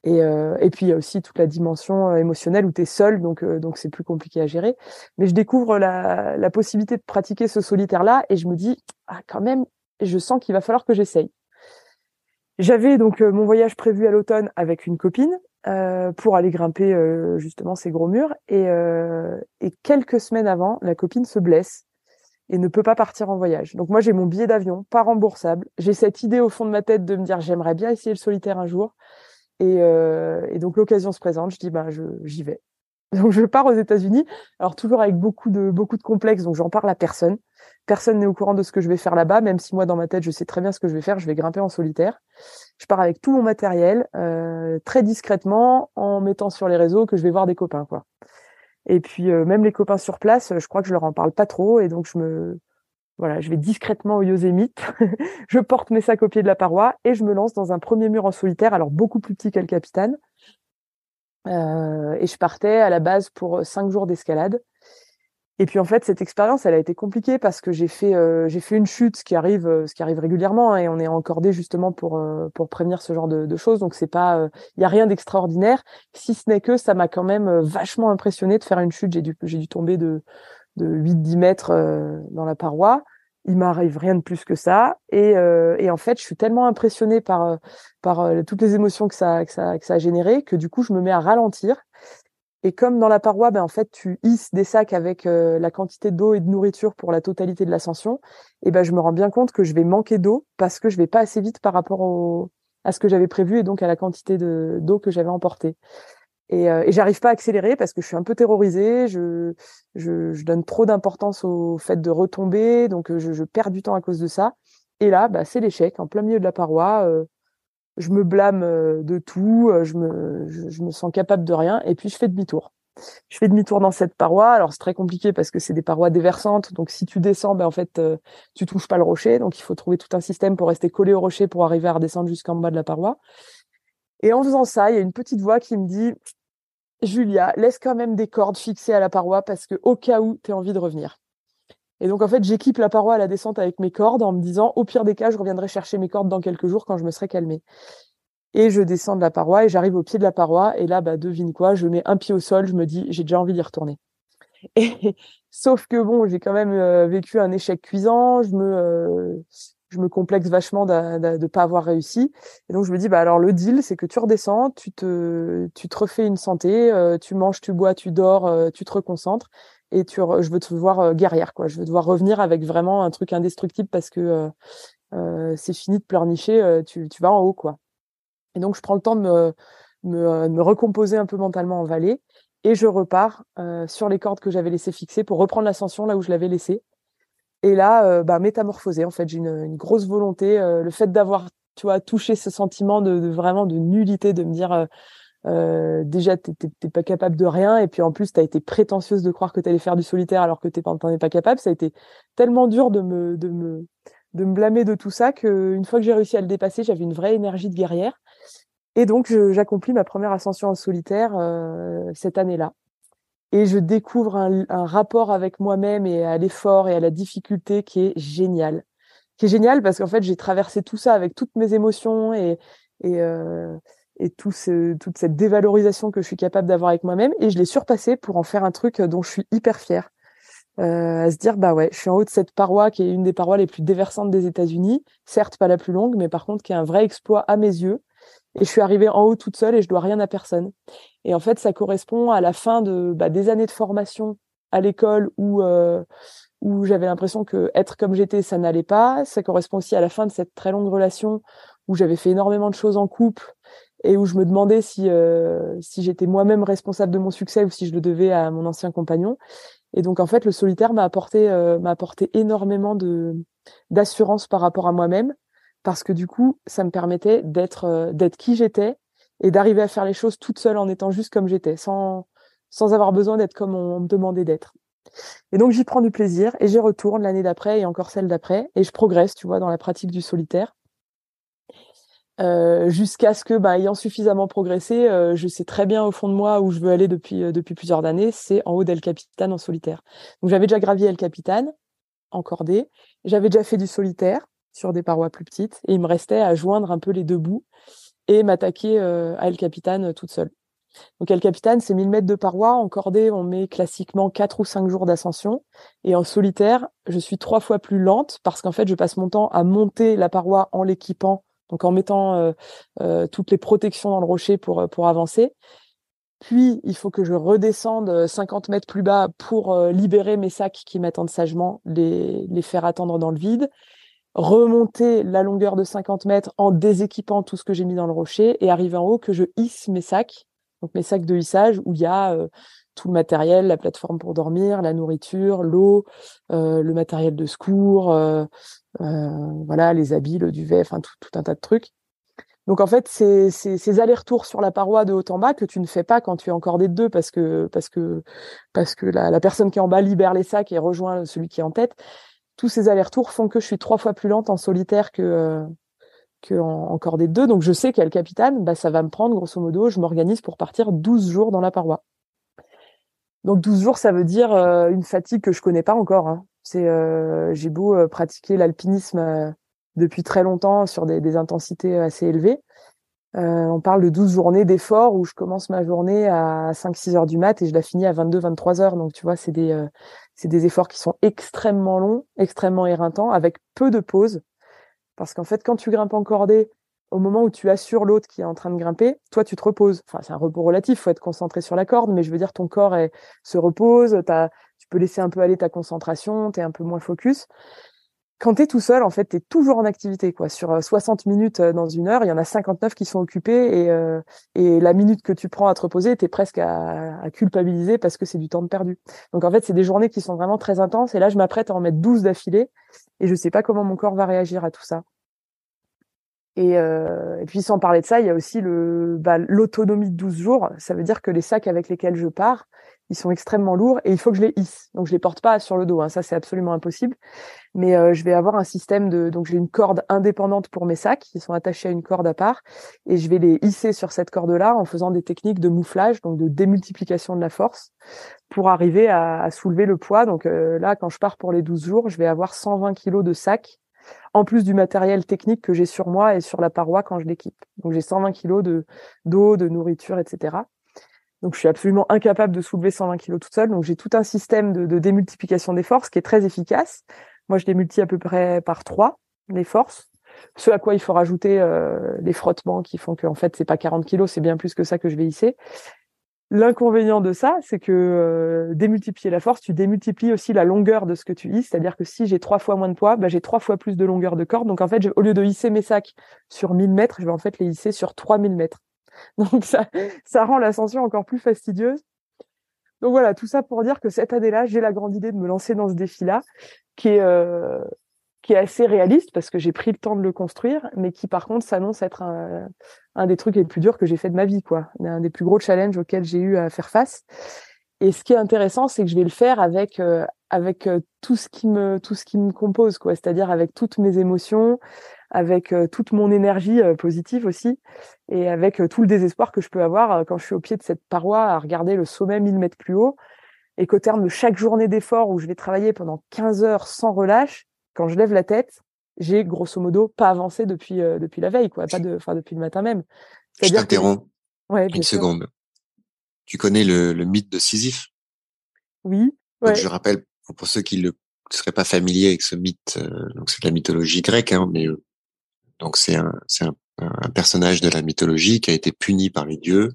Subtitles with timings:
[0.05, 2.83] Et, euh, et puis il y a aussi toute la dimension euh, émotionnelle où tu
[2.83, 4.77] es seul, donc euh, donc c'est plus compliqué à gérer.
[5.19, 9.41] Mais je découvre la, possibilité de pratiquer ce solitaire-là et je me dis ah quand
[9.41, 9.65] même,
[10.01, 11.31] je sens qu'il va falloir que j'essaye.
[12.59, 15.39] J'avais donc mon voyage prévu à l'automne avec une copine
[16.17, 16.95] pour aller grimper
[17.39, 18.67] justement ces gros murs et
[19.83, 21.87] quelques semaines avant, la copine se blesse
[22.51, 23.77] et ne peut pas partir en voyage.
[23.77, 25.69] Donc moi j'ai mon billet d'avion, pas remboursable.
[25.79, 28.19] J'ai cette idée au fond de ma tête de me dire j'aimerais bien essayer le
[28.19, 28.95] solitaire un jour.
[29.61, 32.61] Et, euh, et donc l'occasion se présente, je dis je j'y vais.
[33.13, 34.25] Donc je pars aux États-Unis,
[34.61, 37.39] alors toujours avec beaucoup de beaucoup de complexes, donc j'en parle à personne.
[37.85, 39.97] Personne n'est au courant de ce que je vais faire là-bas, même si moi dans
[39.97, 41.19] ma tête je sais très bien ce que je vais faire.
[41.19, 42.23] Je vais grimper en solitaire.
[42.79, 47.17] Je pars avec tout mon matériel, euh, très discrètement, en mettant sur les réseaux que
[47.17, 48.05] je vais voir des copains quoi.
[48.87, 51.33] Et puis euh, même les copains sur place, je crois que je leur en parle
[51.33, 52.61] pas trop, et donc je me
[53.21, 54.83] voilà, je vais discrètement au Yosemite,
[55.49, 57.79] je porte mes sacs au pied de la paroi et je me lance dans un
[57.79, 60.15] premier mur en solitaire, alors beaucoup plus petit qu'El Capitan.
[61.47, 64.63] Euh, et je partais à la base pour cinq jours d'escalade.
[65.59, 68.49] Et puis en fait, cette expérience, elle a été compliquée parce que j'ai fait euh,
[68.49, 71.07] fait une chute, ce qui arrive euh, ce qui arrive régulièrement, hein, et on est
[71.07, 72.19] encordé justement pour
[72.55, 73.81] pour prévenir ce genre de, de choses.
[73.81, 74.49] Donc c'est pas
[74.79, 75.83] il y a rien d'extraordinaire,
[76.15, 79.13] si ce n'est que ça m'a quand même vachement impressionné de faire une chute.
[79.13, 80.23] J'ai dû dû tomber de
[80.77, 83.03] de 8-10 mètres euh, dans la paroi.
[83.47, 84.99] Il m'arrive rien de plus que ça.
[85.11, 87.57] Et, euh, et, en fait, je suis tellement impressionnée par, euh,
[88.03, 90.83] par toutes les émotions que ça, que, ça, que ça a généré que du coup,
[90.83, 91.77] je me mets à ralentir.
[92.63, 96.11] Et comme dans la paroi, ben en fait, tu hisses des sacs avec la quantité
[96.11, 98.21] d'eau et de nourriture pour la totalité de l'ascension.
[98.63, 100.99] Et ben, je me rends bien compte que je vais manquer d'eau parce que je
[100.99, 102.51] vais pas assez vite par rapport au,
[102.85, 105.77] à ce que j'avais prévu et donc à la quantité de d'eau que j'avais emportée.
[106.51, 109.07] Et, euh, et j'arrive pas à accélérer parce que je suis un peu terrorisée.
[109.07, 109.55] Je,
[110.43, 114.19] donne trop d'importance au fait de retomber, donc euh, je, perds du temps à cause
[114.19, 114.55] de ça.
[114.99, 117.05] Et là, bah, c'est l'échec en plein milieu de la paroi.
[117.07, 117.25] Euh,
[117.97, 119.73] je me blâme euh, de tout.
[119.85, 121.81] Je me, sens capable de rien.
[121.85, 122.73] Et puis je fais demi-tour.
[123.29, 124.51] Je fais demi-tour dans cette paroi.
[124.51, 126.73] Alors c'est très compliqué parce que c'est des parois déversantes.
[126.73, 128.01] Donc si tu descends, ben en fait
[128.55, 129.39] tu touches pas le rocher.
[129.39, 131.93] Donc il faut trouver tout un système pour rester collé au rocher pour arriver à
[131.93, 133.19] redescendre jusqu'en bas de la paroi.
[134.23, 136.13] Et en faisant ça, il y a une petite voix qui me dit
[137.03, 140.39] Julia, laisse quand même des cordes fixées à la paroi parce que au cas où
[140.43, 141.19] tu envie de revenir.
[142.01, 144.41] Et donc en fait, j'équipe la paroi à la descente avec mes cordes en me
[144.41, 147.05] disant au pire des cas, je reviendrai chercher mes cordes dans quelques jours quand je
[147.05, 147.63] me serai calmée.
[148.55, 151.01] Et je descends de la paroi et j'arrive au pied de la paroi et là
[151.01, 153.53] bah devine quoi, je mets un pied au sol, je me dis j'ai déjà envie
[153.53, 153.99] d'y retourner.
[154.77, 155.17] Et
[155.51, 159.37] sauf que bon, j'ai quand même euh, vécu un échec cuisant, je me euh,
[159.91, 162.33] je me complexe vachement de ne pas avoir réussi.
[162.69, 165.69] Et donc je me dis, bah alors le deal, c'est que tu redescends, tu te,
[165.75, 168.93] tu te refais une santé, euh, tu manges, tu bois, tu dors, euh, tu te
[168.93, 169.51] reconcentres,
[169.91, 171.67] et tu, je veux te voir euh, guerrière, quoi.
[171.67, 174.49] Je veux te voir revenir avec vraiment un truc indestructible parce que
[175.57, 177.79] c'est fini de pleurnicher, tu, tu vas en haut, quoi.
[178.55, 179.53] Et donc je prends le temps de me,
[180.05, 182.21] me, me recomposer un peu mentalement en vallée,
[182.63, 183.45] et je repars
[183.89, 186.83] sur les cordes que j'avais laissées fixées pour reprendre l'ascension là où je l'avais laissée.
[187.63, 189.05] Et là, euh, bah, métamorphosé.
[189.05, 190.59] En fait, j'ai une, une, grosse volonté.
[190.59, 194.45] Euh, le fait d'avoir, tu vois, touché ce sentiment de, de, vraiment de nullité, de
[194.45, 194.87] me dire euh,
[195.47, 196.55] euh déjà t'es
[196.93, 199.79] pas capable de rien, et puis en plus t'as été prétentieuse de croire que t'allais
[199.79, 201.61] faire du solitaire alors que t'es t'en es pas capable.
[201.61, 201.93] Ça a été
[202.37, 203.87] tellement dur de me de me
[204.35, 207.05] de me blâmer de tout ça qu'une fois que j'ai réussi à le dépasser, j'avais
[207.05, 208.21] une vraie énergie de guerrière.
[208.97, 211.33] Et donc j'accomplis ma première ascension en solitaire
[212.15, 212.73] cette année-là
[213.53, 217.83] et je découvre un, un rapport avec moi-même et à l'effort et à la difficulté
[217.83, 218.85] qui est génial.
[219.37, 222.59] Qui est génial parce qu'en fait, j'ai traversé tout ça avec toutes mes émotions et,
[223.03, 223.77] et, euh,
[224.19, 227.59] et tout ce, toute cette dévalorisation que je suis capable d'avoir avec moi-même et je
[227.59, 230.11] l'ai surpassé pour en faire un truc dont je suis hyper fière.
[230.79, 233.13] Euh, à se dire bah ouais, je suis en haut de cette paroi qui est
[233.13, 236.47] une des parois les plus déversantes des États-Unis, certes pas la plus longue, mais par
[236.47, 238.03] contre qui est un vrai exploit à mes yeux.
[238.57, 240.73] Et je suis arrivée en haut toute seule et je dois rien à personne.
[241.25, 244.37] Et en fait, ça correspond à la fin de bah, des années de formation
[244.73, 246.03] à l'école où euh,
[246.61, 249.25] où j'avais l'impression que être comme j'étais, ça n'allait pas.
[249.25, 251.43] Ça correspond aussi à la fin de cette très longue relation
[251.89, 253.55] où j'avais fait énormément de choses en couple
[254.05, 257.71] et où je me demandais si euh, si j'étais moi-même responsable de mon succès ou
[257.71, 259.39] si je le devais à mon ancien compagnon.
[259.95, 263.37] Et donc en fait, le solitaire m'a apporté euh, m'a apporté énormément de
[263.91, 265.35] d'assurance par rapport à moi-même
[265.83, 268.97] parce que du coup, ça me permettait d'être euh, d'être qui j'étais
[269.43, 272.27] et d'arriver à faire les choses toute seule en étant juste comme j'étais, sans
[272.81, 274.75] avoir besoin d'être comme on me demandait d'être.
[275.53, 278.71] Et donc j'y prends du plaisir et j'y retourne l'année d'après et encore celle d'après
[278.77, 280.75] et je progresse, tu vois, dans la pratique du solitaire.
[282.89, 286.61] jusqu'à ce que, bah, ayant suffisamment progressé, je sais très bien au fond de moi
[286.61, 290.03] où je veux aller depuis depuis plusieurs années, c'est en haut d'El Capitan en solitaire.
[290.43, 291.75] Donc j'avais déjà gravi El Capitan
[292.31, 292.89] en cordée,
[293.25, 296.55] j'avais déjà fait du solitaire sur des parois plus petites, et il me restait à
[296.55, 297.65] joindre un peu les deux bouts
[298.29, 300.51] et m'attaquer à El Capitan toute seule.
[301.19, 302.73] Donc El Capitan, c'est 1000 mètres de parois.
[302.73, 305.65] En cordée, on met classiquement 4 ou 5 jours d'ascension.
[306.05, 309.29] Et en solitaire, je suis trois fois plus lente parce qu'en fait, je passe mon
[309.29, 312.53] temps à monter la paroi en l'équipant donc en mettant euh,
[313.01, 315.55] euh, toutes les protections dans le rocher pour, euh, pour avancer.
[316.41, 320.99] Puis, il faut que je redescende 50 mètres plus bas pour libérer mes sacs qui
[320.99, 323.69] m'attendent sagement, les, les faire attendre dans le vide.
[324.35, 328.13] Remonter la longueur de 50 mètres en déséquipant tout ce que j'ai mis dans le
[328.13, 330.47] rocher et arriver en haut que je hisse mes sacs,
[330.83, 332.37] donc mes sacs de hissage où il y a
[332.95, 336.05] tout le matériel, la plateforme pour dormir, la nourriture, l'eau,
[336.49, 338.15] le matériel de secours,
[339.01, 341.91] euh, voilà, les habits, le duvet, enfin tout, un tas de trucs.
[342.67, 345.81] Donc en fait, c'est ces allers-retours sur la paroi de haut en bas que tu
[345.81, 348.23] ne fais pas quand tu es encore des deux parce que parce que
[348.73, 351.49] parce que la, la, personne qui est en bas libère les sacs et rejoint celui
[351.49, 351.95] qui est en tête.
[352.61, 355.65] Tous ces allers-retours font que je suis trois fois plus lente en solitaire que euh,
[356.43, 357.47] que en, en des deux.
[357.47, 360.43] Donc je sais qu'à le capitaine, bah ça va me prendre grosso modo, je m'organise
[360.43, 362.05] pour partir 12 jours dans la paroi.
[363.45, 366.29] Donc 12 jours, ça veut dire euh, une fatigue que je connais pas encore.
[366.29, 366.45] Hein.
[366.63, 369.55] C'est euh, j'ai beau euh, pratiquer l'alpinisme
[369.97, 372.61] depuis très longtemps sur des, intensités assez élevées.
[373.33, 377.39] on parle de 12 journées d'effort où je commence ma journée à 5-6 heures du
[377.39, 378.97] mat et je la finis à 22-23 heures.
[378.97, 379.73] Donc tu vois, c'est des
[380.41, 384.41] c'est des efforts qui sont extrêmement longs, extrêmement éreintants, avec peu de pauses.
[385.17, 386.71] Parce qu'en fait, quand tu grimpes en cordée,
[387.11, 389.63] au moment où tu assures l'autre qui est en train de grimper, toi tu te
[389.63, 390.01] reposes.
[390.09, 392.55] Enfin, c'est un repos relatif, faut être concentré sur la corde, mais je veux dire
[392.55, 392.97] ton corps
[393.43, 394.17] se repose,
[394.79, 397.47] tu peux laisser un peu aller ta concentration, tu es un peu moins focus.
[398.41, 400.33] Quand tu es tout seul, en fait, tu es toujours en activité.
[400.33, 400.49] quoi.
[400.49, 403.21] Sur 60 euh, minutes euh, dans une heure, il y en a 59 qui sont
[403.21, 404.23] occupés et, euh,
[404.55, 407.99] et la minute que tu prends à te reposer, tu es presque à, à, culpabiliser
[407.99, 408.99] parce que c'est du temps de perdu.
[409.35, 411.71] Donc en fait, c'est des journées qui sont vraiment très intenses et là, je m'apprête
[411.71, 412.71] à en mettre 12 d'affilée
[413.21, 415.03] et je sais pas comment mon corps va réagir à tout ça.
[416.57, 420.17] Et, euh, et, puis sans parler de ça, il y a aussi bah, l'autonomie de
[420.17, 420.71] 12 jours.
[420.79, 422.67] Ça veut dire que les sacs avec lesquels je pars,
[423.11, 424.89] ils sont extrêmement lourds et il faut que je les hisse.
[424.95, 426.09] Donc je les porte pas sur le dos, hein.
[426.09, 427.17] ça c'est absolument impossible.
[427.75, 430.95] Mais euh, je vais avoir un système de donc j'ai une corde indépendante pour mes
[430.95, 432.63] sacs qui sont attachés à une corde à part
[433.07, 436.39] et je vais les hisser sur cette corde-là en faisant des techniques de mouflage, donc
[436.39, 437.93] de démultiplication de la force
[438.49, 440.25] pour arriver à, soulever le poids.
[440.25, 443.25] Donc euh, là, quand je pars pour les 12 jours, je vais avoir 120 kilos
[443.25, 443.79] de sacs
[444.35, 447.27] en plus du matériel technique que j'ai sur moi et sur la paroi quand je
[447.27, 447.57] l'équipe.
[447.79, 448.87] Donc j'ai 120 kilos de
[449.25, 450.59] d'eau, de nourriture, etc.
[451.43, 453.71] Donc je suis absolument incapable de soulever 120 kilos toute seule.
[453.71, 457.05] Donc j'ai tout un système de, démultiplication des forces qui est très efficace.
[457.49, 459.19] Moi je démultiplie à peu près par trois
[459.49, 460.09] les forces.
[460.57, 463.77] Ce à quoi il faut rajouter euh, les frottements qui font qu'en fait c'est pas
[463.77, 465.57] 40 kilos, c'est bien plus que ça que je vais hisser.
[466.53, 471.15] L'inconvénient de ça, c'est que euh, démultiplier la force, tu démultiplies aussi la longueur de
[471.15, 471.69] ce que tu hisses.
[471.69, 474.05] C'est-à-dire que si j'ai trois fois moins de poids, bah, j'ai trois fois plus de
[474.05, 474.67] longueur de corde.
[474.67, 476.13] Donc en fait, au lieu de hisser mes sacs
[476.49, 478.81] sur 1000 mètres, je vais en fait les hisser sur 3000 mètres.
[479.39, 482.03] Donc ça, rend l'ascension encore plus fastidieuse.
[483.01, 485.49] Donc voilà, tout ça pour dire que cette année-là, j'ai la grande idée de me
[485.49, 486.43] lancer dans ce défi-là,
[486.97, 487.83] qui est euh,
[488.55, 491.65] assez réaliste parce que j'ai pris le temps de le construire, mais qui par contre
[491.65, 494.89] s'annonce être un, des trucs les plus durs que j'ai fait de ma vie, quoi.
[495.05, 497.25] Un des plus gros challenges auxquels j'ai eu à faire face.
[498.01, 501.37] Et ce qui est intéressant, c'est que je vais le faire avec euh, euh, tout
[501.37, 503.15] ce qui me tout ce qui me compose, quoi.
[503.15, 504.79] C'est-à-dire avec toutes mes émotions,
[505.31, 507.79] avec euh, toute mon énergie positive aussi,
[508.31, 510.83] et avec tout le désespoir que je peux avoir quand je suis au pied de
[510.83, 513.17] cette paroi à regarder le sommet 1000 mètres plus haut,
[513.79, 517.13] et qu'au terme de chaque journée d'effort où je vais travailler pendant 15 heures sans
[517.13, 518.81] relâche, quand je lève la tête,
[519.19, 522.55] j'ai grosso modo pas avancé depuis euh, depuis la veille, quoi, pas de, enfin depuis
[522.55, 523.03] le matin même.
[523.63, 524.27] Je t'interromps.
[524.69, 525.47] Ouais, une seconde.
[526.47, 528.09] Tu connais le, le mythe de Sisyphe?
[529.05, 529.31] Oui.
[529.63, 530.25] Donc, je rappelle
[530.57, 531.11] pour ceux qui ne
[531.51, 534.87] seraient pas familiers avec ce mythe, euh, donc c'est de la mythologie grecque, hein, mais
[534.87, 535.03] euh,
[535.81, 536.33] donc c'est un
[537.01, 539.91] un, personnage de la mythologie qui a été puni par les dieux.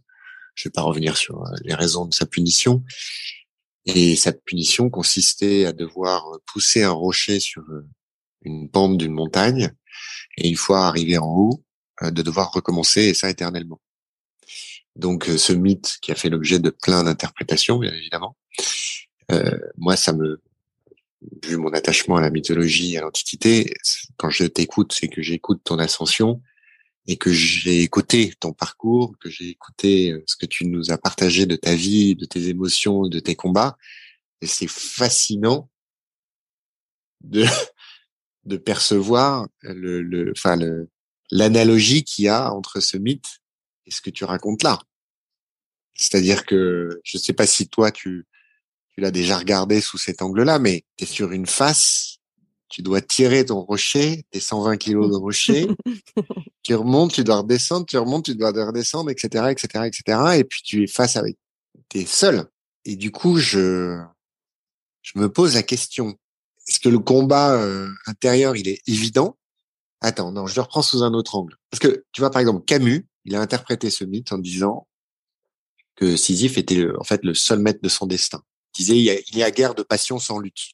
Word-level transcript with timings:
Je 0.55 0.67
vais 0.67 0.71
pas 0.71 0.81
revenir 0.81 1.17
sur 1.17 1.43
les 1.63 1.73
raisons 1.73 2.05
de 2.05 2.13
sa 2.13 2.25
punition, 2.25 2.83
et 3.86 4.15
cette 4.15 4.43
punition 4.43 4.89
consistait 4.89 5.65
à 5.65 5.73
devoir 5.73 6.25
pousser 6.47 6.83
un 6.83 6.91
rocher 6.91 7.39
sur 7.39 7.61
euh, 7.69 7.88
une 8.41 8.69
pente 8.69 8.97
d'une 8.97 9.11
montagne, 9.11 9.71
et 10.38 10.47
une 10.47 10.55
fois 10.55 10.88
arrivé 10.88 11.17
en 11.17 11.27
haut, 11.27 11.63
euh, 12.03 12.11
de 12.11 12.21
devoir 12.21 12.51
recommencer, 12.51 13.01
et 13.01 13.13
ça 13.13 13.29
éternellement. 13.29 13.81
Donc 14.95 15.29
euh, 15.29 15.38
ce 15.38 15.51
mythe 15.51 15.97
qui 16.01 16.11
a 16.11 16.15
fait 16.15 16.29
l'objet 16.29 16.59
de 16.59 16.69
plein 16.69 17.03
d'interprétations, 17.03 17.77
bien 17.77 17.93
évidemment, 17.93 18.38
euh, 19.31 19.57
moi 19.77 19.97
ça 19.97 20.13
me, 20.13 20.41
vu 21.43 21.57
mon 21.57 21.71
attachement 21.73 22.17
à 22.17 22.21
la 22.21 22.30
mythologie, 22.30 22.97
à 22.97 23.01
l'Antiquité, 23.01 23.73
quand 24.17 24.30
je 24.30 24.45
t'écoute, 24.45 24.93
c'est 24.93 25.07
que 25.07 25.21
j'écoute 25.21 25.61
ton 25.63 25.80
ascension, 25.80 26.41
et 27.07 27.17
que 27.17 27.32
j'ai 27.32 27.82
écouté 27.82 28.34
ton 28.39 28.53
parcours, 28.53 29.15
que 29.19 29.30
j'ai 29.30 29.49
écouté 29.49 30.11
euh, 30.11 30.23
ce 30.26 30.36
que 30.36 30.45
tu 30.45 30.65
nous 30.65 30.91
as 30.91 30.97
partagé 30.97 31.45
de 31.45 31.55
ta 31.55 31.76
vie, 31.76 32.15
de 32.15 32.26
tes 32.26 32.47
émotions, 32.47 33.07
de 33.07 33.19
tes 33.19 33.36
combats. 33.36 33.78
Et 34.41 34.47
c'est 34.47 34.69
fascinant 34.69 35.69
de, 37.21 37.45
de 38.45 38.57
percevoir 38.57 39.47
le, 39.61 40.01
le, 40.01 40.32
enfin 40.32 40.55
le, 40.55 40.89
l'analogie 41.32 42.03
qu'il 42.03 42.26
y 42.26 42.28
a 42.28 42.51
entre 42.51 42.80
ce 42.80 42.97
mythe 42.97 43.39
et 43.86 43.91
ce 43.91 44.01
que 44.01 44.09
tu 44.09 44.23
racontes 44.23 44.63
là. 44.63 44.80
C'est-à-dire 45.93 46.45
que 46.45 46.99
je 47.03 47.17
ne 47.17 47.21
sais 47.21 47.34
pas 47.34 47.47
si 47.47 47.67
toi 47.69 47.91
tu 47.91 48.26
tu 48.95 49.01
l'as 49.01 49.11
déjà 49.11 49.37
regardé 49.37 49.81
sous 49.81 49.97
cet 49.97 50.21
angle-là, 50.21 50.59
mais 50.59 50.83
tu 50.97 51.03
es 51.03 51.07
sur 51.07 51.31
une 51.31 51.45
face, 51.45 52.17
tu 52.69 52.81
dois 52.81 53.01
tirer 53.01 53.45
ton 53.45 53.61
rocher, 53.61 54.25
tes 54.31 54.39
120 54.39 54.77
kilos 54.77 55.09
de 55.09 55.15
rocher, 55.15 55.67
tu 56.63 56.75
remontes, 56.75 57.13
tu 57.13 57.23
dois 57.23 57.37
redescendre, 57.37 57.85
tu 57.85 57.97
remontes, 57.97 58.25
tu 58.25 58.35
dois 58.35 58.51
redescendre, 58.51 59.09
etc., 59.09 59.45
etc., 59.51 59.85
etc. 59.85 60.19
Et 60.37 60.43
puis 60.43 60.61
tu 60.63 60.83
es 60.83 60.87
face 60.87 61.15
avec, 61.15 61.37
t'es 61.89 62.05
seul. 62.05 62.45
Et 62.85 62.95
du 62.95 63.11
coup, 63.11 63.37
je, 63.37 63.99
je 65.01 65.19
me 65.19 65.31
pose 65.31 65.55
la 65.55 65.63
question 65.63 66.17
est-ce 66.67 66.79
que 66.79 66.89
le 66.89 66.99
combat 66.99 67.55
euh, 67.55 67.89
intérieur, 68.07 68.55
il 68.55 68.67
est 68.67 68.81
évident? 68.87 69.37
Attends, 70.01 70.31
non, 70.31 70.47
je 70.47 70.55
le 70.55 70.61
reprends 70.61 70.81
sous 70.81 71.03
un 71.03 71.13
autre 71.13 71.35
angle. 71.35 71.55
Parce 71.69 71.79
que 71.79 72.05
tu 72.11 72.21
vois, 72.21 72.31
par 72.31 72.39
exemple, 72.39 72.65
Camus, 72.65 73.07
il 73.23 73.35
a 73.35 73.41
interprété 73.41 73.89
ce 73.89 74.03
mythe 74.03 74.31
en 74.31 74.37
disant 74.37 74.87
que 75.95 76.17
Sisyphe 76.17 76.57
était 76.57 76.87
en 76.99 77.03
fait 77.03 77.23
le 77.23 77.33
seul 77.33 77.59
maître 77.59 77.79
de 77.81 77.89
son 77.89 78.05
destin. 78.05 78.41
Disait 78.76 78.97
il 78.97 79.38
y 79.38 79.43
a, 79.43 79.51
guère 79.51 79.76
de 79.76 79.84
passion 79.84 80.19
sans 80.19 80.39
lutte. 80.39 80.71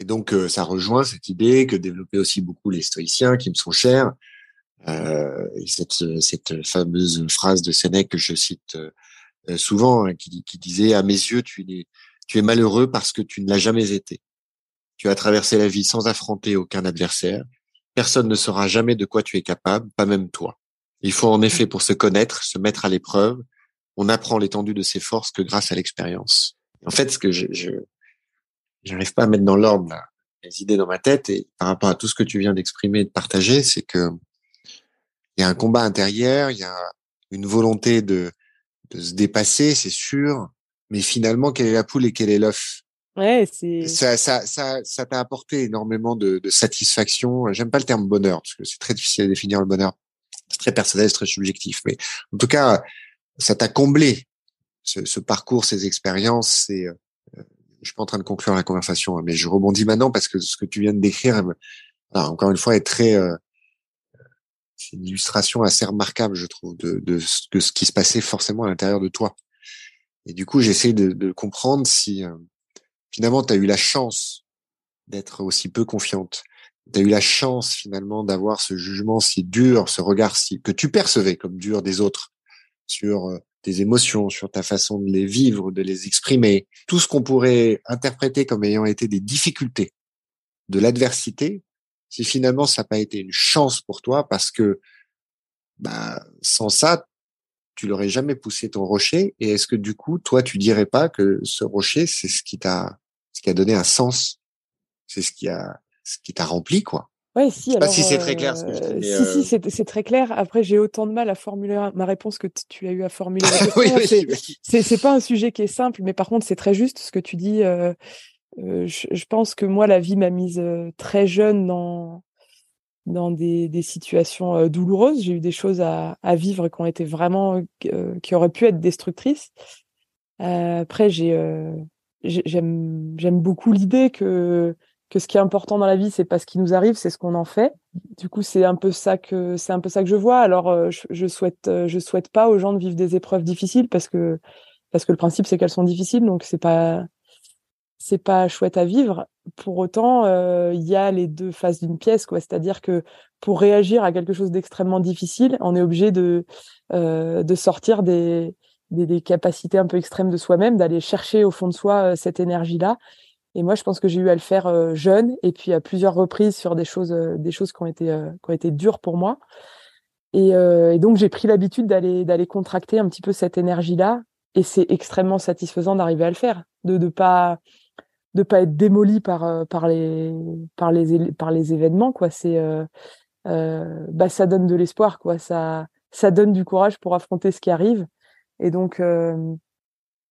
Et 0.00 0.04
donc, 0.04 0.32
euh, 0.32 0.48
ça 0.48 0.64
rejoint 0.64 1.04
cette 1.04 1.28
idée 1.28 1.66
que 1.66 1.76
développaient 1.76 2.18
aussi 2.18 2.40
beaucoup 2.40 2.70
les 2.70 2.82
stoïciens 2.82 3.36
qui 3.36 3.50
me 3.50 3.54
sont 3.54 3.70
chers. 3.70 4.10
Euh, 4.88 5.48
cette, 5.66 6.20
cette 6.20 6.66
fameuse 6.66 7.24
phrase 7.30 7.62
de 7.62 7.70
Sénèque 7.70 8.08
que 8.08 8.18
je 8.18 8.34
cite 8.34 8.76
euh, 8.76 9.56
souvent, 9.56 10.06
hein, 10.06 10.14
qui, 10.14 10.42
qui 10.42 10.58
disait 10.58 10.94
à 10.94 11.04
mes 11.04 11.12
yeux, 11.12 11.42
tu 11.42 11.64
es 11.68 11.86
tu 12.32 12.38
es 12.38 12.42
malheureux 12.42 12.90
parce 12.90 13.12
que 13.12 13.20
tu 13.20 13.42
ne 13.42 13.48
l'as 13.50 13.58
jamais 13.58 13.92
été. 13.92 14.20
Tu 14.96 15.08
as 15.08 15.14
traversé 15.14 15.58
la 15.58 15.68
vie 15.68 15.84
sans 15.84 16.06
affronter 16.06 16.56
aucun 16.56 16.84
adversaire. 16.86 17.44
Personne 17.94 18.26
ne 18.26 18.34
saura 18.34 18.68
jamais 18.68 18.94
de 18.94 19.04
quoi 19.04 19.22
tu 19.22 19.36
es 19.36 19.42
capable, 19.42 19.90
pas 19.96 20.06
même 20.06 20.30
toi. 20.30 20.58
Il 21.02 21.12
faut 21.12 21.28
en 21.28 21.42
effet, 21.42 21.66
pour 21.66 21.82
se 21.82 21.92
connaître, 21.92 22.42
se 22.42 22.58
mettre 22.58 22.84
à 22.84 22.88
l'épreuve. 22.88 23.42
On 23.96 24.08
apprend 24.08 24.38
l'étendue 24.38 24.74
de 24.74 24.82
ses 24.82 25.00
forces 25.00 25.30
que 25.30 25.42
grâce 25.42 25.72
à 25.72 25.74
l'expérience. 25.74 26.56
En 26.86 26.90
fait, 26.90 27.10
ce 27.10 27.18
que 27.18 27.30
je, 27.30 27.46
je 27.50 27.70
j'arrive 28.84 29.14
pas 29.14 29.24
à 29.24 29.26
mettre 29.26 29.44
dans 29.44 29.56
l'ordre 29.56 29.94
les 30.42 30.62
idées 30.62 30.76
dans 30.76 30.86
ma 30.86 30.98
tête 30.98 31.30
et 31.30 31.48
par 31.58 31.68
rapport 31.68 31.88
à 31.88 31.94
tout 31.94 32.08
ce 32.08 32.14
que 32.14 32.24
tu 32.24 32.38
viens 32.38 32.52
d'exprimer 32.52 33.00
et 33.00 33.04
de 33.04 33.10
partager, 33.10 33.62
c'est 33.62 33.82
que 33.82 34.08
il 35.36 35.40
y 35.40 35.44
a 35.44 35.48
un 35.48 35.54
combat 35.54 35.82
intérieur, 35.82 36.50
il 36.50 36.58
y 36.58 36.64
a 36.64 36.76
une 37.30 37.46
volonté 37.46 38.02
de, 38.02 38.30
de 38.90 39.00
se 39.00 39.14
dépasser, 39.14 39.74
c'est 39.74 39.90
sûr, 39.90 40.50
mais 40.90 41.00
finalement, 41.00 41.52
quelle 41.52 41.68
est 41.68 41.72
la 41.72 41.84
poule 41.84 42.04
et 42.04 42.12
quel 42.12 42.28
est 42.28 42.38
l'œuf? 42.38 42.82
Ouais, 43.16 43.48
c'est 43.50 43.88
ça, 43.88 44.16
ça, 44.16 44.44
ça, 44.46 44.80
ça 44.84 45.06
t'a 45.06 45.20
apporté 45.20 45.64
énormément 45.64 46.16
de, 46.16 46.38
de 46.38 46.50
satisfaction. 46.50 47.52
J'aime 47.52 47.70
pas 47.70 47.78
le 47.78 47.84
terme 47.84 48.08
bonheur 48.08 48.42
parce 48.42 48.54
que 48.54 48.64
c'est 48.64 48.78
très 48.78 48.94
difficile 48.94 49.24
à 49.24 49.28
définir 49.28 49.60
le 49.60 49.66
bonheur. 49.66 49.92
C'est 50.48 50.58
très 50.58 50.72
personnel, 50.72 51.08
c'est 51.08 51.14
très 51.14 51.26
subjectif. 51.26 51.82
Mais 51.86 51.96
en 52.32 52.38
tout 52.38 52.46
cas, 52.46 52.82
ça 53.38 53.54
t'a 53.54 53.68
comblé 53.68 54.26
ce, 54.82 55.04
ce, 55.04 55.20
parcours, 55.20 55.64
ces 55.64 55.86
expériences. 55.86 56.64
C'est, 56.66 56.86
euh, 56.86 56.94
je 57.82 57.88
suis 57.88 57.94
pas 57.94 58.02
en 58.02 58.06
train 58.06 58.18
de 58.18 58.22
conclure 58.22 58.54
la 58.54 58.62
conversation, 58.62 59.18
hein, 59.18 59.22
mais 59.24 59.34
je 59.34 59.48
rebondis 59.48 59.84
maintenant 59.84 60.10
parce 60.10 60.28
que 60.28 60.38
ce 60.38 60.56
que 60.56 60.66
tu 60.66 60.80
viens 60.80 60.92
de 60.92 61.00
décrire, 61.00 61.42
encore 62.12 62.50
une 62.50 62.56
fois, 62.56 62.76
est 62.76 62.86
très, 62.86 63.14
euh, 63.14 63.34
une 64.92 65.06
illustration 65.06 65.62
assez 65.62 65.84
remarquable, 65.84 66.34
je 66.34 66.46
trouve, 66.46 66.76
de, 66.76 67.00
de, 67.02 67.20
de 67.52 67.60
ce 67.60 67.72
qui 67.72 67.86
se 67.86 67.92
passait 67.92 68.20
forcément 68.20 68.64
à 68.64 68.68
l'intérieur 68.68 69.00
de 69.00 69.08
toi. 69.08 69.34
Et 70.26 70.34
du 70.34 70.46
coup, 70.46 70.60
j'essaie 70.60 70.92
de, 70.92 71.12
de, 71.12 71.32
comprendre 71.32 71.86
si 71.86 72.24
euh, 72.24 72.36
finalement 73.10 73.42
tu 73.42 73.52
as 73.52 73.56
eu 73.56 73.66
la 73.66 73.76
chance 73.76 74.44
d'être 75.08 75.42
aussi 75.42 75.68
peu 75.68 75.84
confiante. 75.84 76.44
Tu 76.92 77.00
as 77.00 77.02
eu 77.02 77.08
la 77.08 77.20
chance 77.20 77.72
finalement 77.72 78.24
d'avoir 78.24 78.60
ce 78.60 78.76
jugement 78.76 79.20
si 79.20 79.42
dur, 79.44 79.88
ce 79.88 80.00
regard 80.00 80.36
si 80.36 80.60
que 80.60 80.72
tu 80.72 80.90
percevais 80.90 81.36
comme 81.36 81.56
dur 81.56 81.82
des 81.82 82.00
autres 82.00 82.31
sur 82.86 83.28
euh, 83.28 83.38
tes 83.62 83.80
émotions, 83.80 84.28
sur 84.28 84.50
ta 84.50 84.62
façon 84.62 84.98
de 84.98 85.10
les 85.10 85.26
vivre, 85.26 85.70
de 85.70 85.82
les 85.82 86.06
exprimer, 86.06 86.66
tout 86.86 86.98
ce 86.98 87.08
qu'on 87.08 87.22
pourrait 87.22 87.80
interpréter 87.86 88.44
comme 88.44 88.64
ayant 88.64 88.84
été 88.84 89.08
des 89.08 89.20
difficultés 89.20 89.92
de 90.68 90.80
l'adversité, 90.80 91.62
si 92.08 92.24
finalement 92.24 92.66
ça 92.66 92.82
n'a 92.82 92.88
pas 92.88 92.98
été 92.98 93.18
une 93.18 93.32
chance 93.32 93.80
pour 93.80 94.02
toi 94.02 94.28
parce 94.28 94.50
que 94.50 94.80
bah, 95.78 96.24
sans 96.42 96.68
ça, 96.68 97.06
tu 97.74 97.86
l'aurais 97.86 98.08
jamais 98.08 98.34
poussé 98.34 98.70
ton 98.70 98.84
rocher 98.84 99.34
Et 99.40 99.50
est-ce 99.50 99.66
que 99.66 99.76
du 99.76 99.94
coup, 99.94 100.18
toi, 100.18 100.42
tu 100.42 100.58
dirais 100.58 100.86
pas 100.86 101.08
que 101.08 101.40
ce 101.42 101.64
rocher, 101.64 102.06
c'est 102.06 102.28
ce 102.28 102.42
qui 102.42 102.58
t'a, 102.58 102.98
ce 103.32 103.42
qui 103.42 103.50
a 103.50 103.54
donné 103.54 103.74
un 103.74 103.84
sens, 103.84 104.40
c'est 105.06 105.22
ce 105.22 105.32
qui 105.32 105.48
a, 105.48 105.80
ce 106.04 106.18
qui 106.22 106.34
t'a 106.34 106.44
rempli, 106.44 106.82
quoi? 106.82 107.10
Oui, 107.34 107.50
si. 107.50 107.70
Je 107.70 107.72
sais 107.72 107.78
pas 107.78 107.88
si 107.88 108.02
c'est 108.02 108.18
très 108.18 108.36
clair. 108.36 108.56
Ce 108.56 108.64
que 108.64 108.72
je 108.74 108.80
dis, 108.98 109.06
si, 109.06 109.24
si, 109.24 109.44
c'est, 109.44 109.70
c'est 109.70 109.84
très 109.84 110.02
clair. 110.02 110.30
Après, 110.32 110.62
j'ai 110.62 110.78
autant 110.78 111.06
de 111.06 111.12
mal 111.12 111.30
à 111.30 111.34
formuler 111.34 111.88
ma 111.94 112.04
réponse 112.04 112.38
que 112.38 112.46
tu 112.68 112.86
as 112.88 112.92
eu 112.92 113.02
à 113.04 113.08
formuler. 113.08 113.46
La 113.46 113.76
oui, 113.76 113.88
c'est, 114.62 115.00
pas 115.00 115.14
un 115.14 115.20
sujet 115.20 115.50
qui 115.52 115.62
est 115.62 115.66
simple, 115.66 116.02
mais 116.02 116.12
par 116.12 116.28
contre, 116.28 116.46
c'est 116.46 116.56
très 116.56 116.74
juste 116.74 116.98
ce 116.98 117.10
que 117.10 117.18
tu 117.18 117.36
dis. 117.36 117.62
Euh, 117.62 117.94
euh, 118.58 118.86
je, 118.86 119.06
je, 119.10 119.24
pense 119.24 119.54
que 119.54 119.64
moi, 119.64 119.86
la 119.86 119.98
vie 119.98 120.16
m'a 120.16 120.28
mise 120.28 120.58
euh, 120.58 120.90
très 120.98 121.26
jeune 121.26 121.66
dans 121.66 122.22
dans 123.06 123.30
des, 123.30 123.68
des 123.68 123.82
situations 123.82 124.56
euh, 124.56 124.68
douloureuses. 124.68 125.22
J'ai 125.22 125.34
eu 125.34 125.40
des 125.40 125.52
choses 125.52 125.80
à, 125.80 126.18
à, 126.22 126.36
vivre 126.36 126.68
qui 126.68 126.80
ont 126.80 126.86
été 126.86 127.04
vraiment, 127.04 127.62
euh, 127.86 128.18
qui 128.20 128.34
auraient 128.34 128.48
pu 128.48 128.66
être 128.66 128.80
destructrices. 128.80 129.50
Euh, 130.40 130.80
après, 130.80 131.10
j'ai, 131.10 131.36
j'aime, 132.24 133.14
j'aime 133.18 133.40
beaucoup 133.40 133.72
l'idée 133.72 134.10
que 134.10 134.76
que 135.12 135.18
ce 135.18 135.28
qui 135.28 135.36
est 135.36 135.40
important 135.40 135.78
dans 135.78 135.86
la 135.86 135.96
vie, 135.96 136.10
c'est 136.10 136.24
pas 136.24 136.38
ce 136.38 136.46
qui 136.46 136.58
nous 136.58 136.72
arrive, 136.72 136.94
c'est 136.96 137.10
ce 137.10 137.18
qu'on 137.18 137.34
en 137.34 137.44
fait. 137.44 137.74
Du 138.18 138.28
coup, 138.28 138.40
c'est 138.42 138.64
un 138.64 138.74
peu 138.74 138.90
ça 138.90 139.18
que 139.18 139.56
c'est 139.58 139.72
un 139.72 139.80
peu 139.80 139.90
ça 139.90 140.02
que 140.02 140.08
je 140.08 140.16
vois. 140.16 140.40
Alors, 140.40 140.90
je, 140.90 141.02
je 141.10 141.26
souhaite, 141.26 141.70
je 141.86 141.98
souhaite 141.98 142.30
pas 142.30 142.48
aux 142.48 142.58
gens 142.58 142.72
de 142.72 142.78
vivre 142.78 142.94
des 142.94 143.14
épreuves 143.14 143.42
difficiles 143.42 143.88
parce 143.88 144.08
que 144.08 144.40
parce 144.90 145.04
que 145.04 145.12
le 145.12 145.18
principe 145.18 145.46
c'est 145.46 145.58
qu'elles 145.58 145.70
sont 145.70 145.82
difficiles, 145.84 146.24
donc 146.24 146.44
c'est 146.44 146.58
pas 146.58 147.04
c'est 148.02 148.18
pas 148.18 148.48
chouette 148.48 148.76
à 148.76 148.84
vivre. 148.84 149.26
Pour 149.56 149.78
autant, 149.78 150.24
euh, 150.24 150.72
il 150.74 150.82
y 150.82 150.96
a 150.96 151.12
les 151.12 151.28
deux 151.28 151.52
faces 151.52 151.80
d'une 151.80 151.98
pièce, 151.98 152.26
quoi. 152.26 152.40
C'est-à-dire 152.40 152.80
que 152.80 153.04
pour 153.40 153.60
réagir 153.60 154.02
à 154.02 154.10
quelque 154.12 154.32
chose 154.32 154.50
d'extrêmement 154.50 154.98
difficile, 154.98 155.56
on 155.60 155.76
est 155.76 155.80
obligé 155.80 156.10
de 156.10 156.44
euh, 156.92 157.44
de 157.44 157.54
sortir 157.54 158.02
des, 158.02 158.54
des, 158.90 159.20
capacités 159.20 159.78
un 159.78 159.86
peu 159.86 159.98
extrêmes 159.98 160.30
de 160.30 160.36
soi-même, 160.36 160.76
d'aller 160.76 161.00
chercher 161.00 161.44
au 161.44 161.52
fond 161.52 161.68
de 161.68 161.72
soi 161.72 162.12
euh, 162.12 162.16
cette 162.16 162.40
énergie-là. 162.40 162.98
Et 163.54 163.62
moi, 163.62 163.74
je 163.74 163.82
pense 163.82 164.00
que 164.00 164.08
j'ai 164.08 164.20
eu 164.20 164.28
à 164.28 164.34
le 164.34 164.40
faire 164.40 164.66
euh, 164.66 164.94
jeune 164.94 165.36
et 165.42 165.52
puis 165.52 165.72
à 165.72 165.80
plusieurs 165.80 166.14
reprises 166.14 166.56
sur 166.56 166.74
des 166.74 166.84
choses 166.84 167.10
des 167.10 167.50
choses 167.50 167.72
qui 167.72 167.82
ont 167.82 167.86
été 167.86 168.06
qui 168.06 168.50
ont 168.50 168.54
été 168.54 168.70
dures 168.70 168.98
pour 168.98 169.16
moi. 169.16 169.38
Et, 170.34 170.52
donc 170.98 171.18
j'ai 171.18 171.28
pris 171.28 171.46
l'habitude 171.46 171.86
d'aller 171.86 172.24
d'aller 172.24 172.46
contracter 172.46 172.98
un 172.98 173.08
petit 173.08 173.20
peu 173.22 173.32
cette 173.32 173.58
énergie-là. 173.58 174.22
Et 174.54 174.62
c'est 174.62 174.86
extrêmement 174.90 175.38
satisfaisant 175.38 175.96
d'arriver 175.96 176.24
à 176.24 176.30
le 176.30 176.36
faire, 176.36 176.64
de 176.84 176.98
ne 176.98 177.08
pas 177.08 177.58
de 178.34 178.42
pas 178.42 178.62
être 178.62 178.76
démoli 178.76 179.20
par 179.20 179.44
euh, 179.44 179.64
par 179.64 179.86
les 179.86 180.34
par 180.76 180.92
les 180.92 181.32
par 181.32 181.50
les 181.50 181.72
événements 181.72 182.12
quoi 182.12 182.30
c'est 182.30 182.58
euh, 182.58 182.84
euh, 183.46 184.06
bah 184.10 184.28
ça 184.28 184.46
donne 184.46 184.66
de 184.66 184.74
l'espoir 184.74 185.18
quoi 185.18 185.38
ça 185.38 185.86
ça 186.10 186.30
donne 186.30 186.52
du 186.52 186.64
courage 186.64 186.98
pour 186.98 187.14
affronter 187.14 187.50
ce 187.50 187.60
qui 187.60 187.70
arrive 187.70 188.06
et 188.58 188.70
donc 188.70 189.00
euh, 189.00 189.36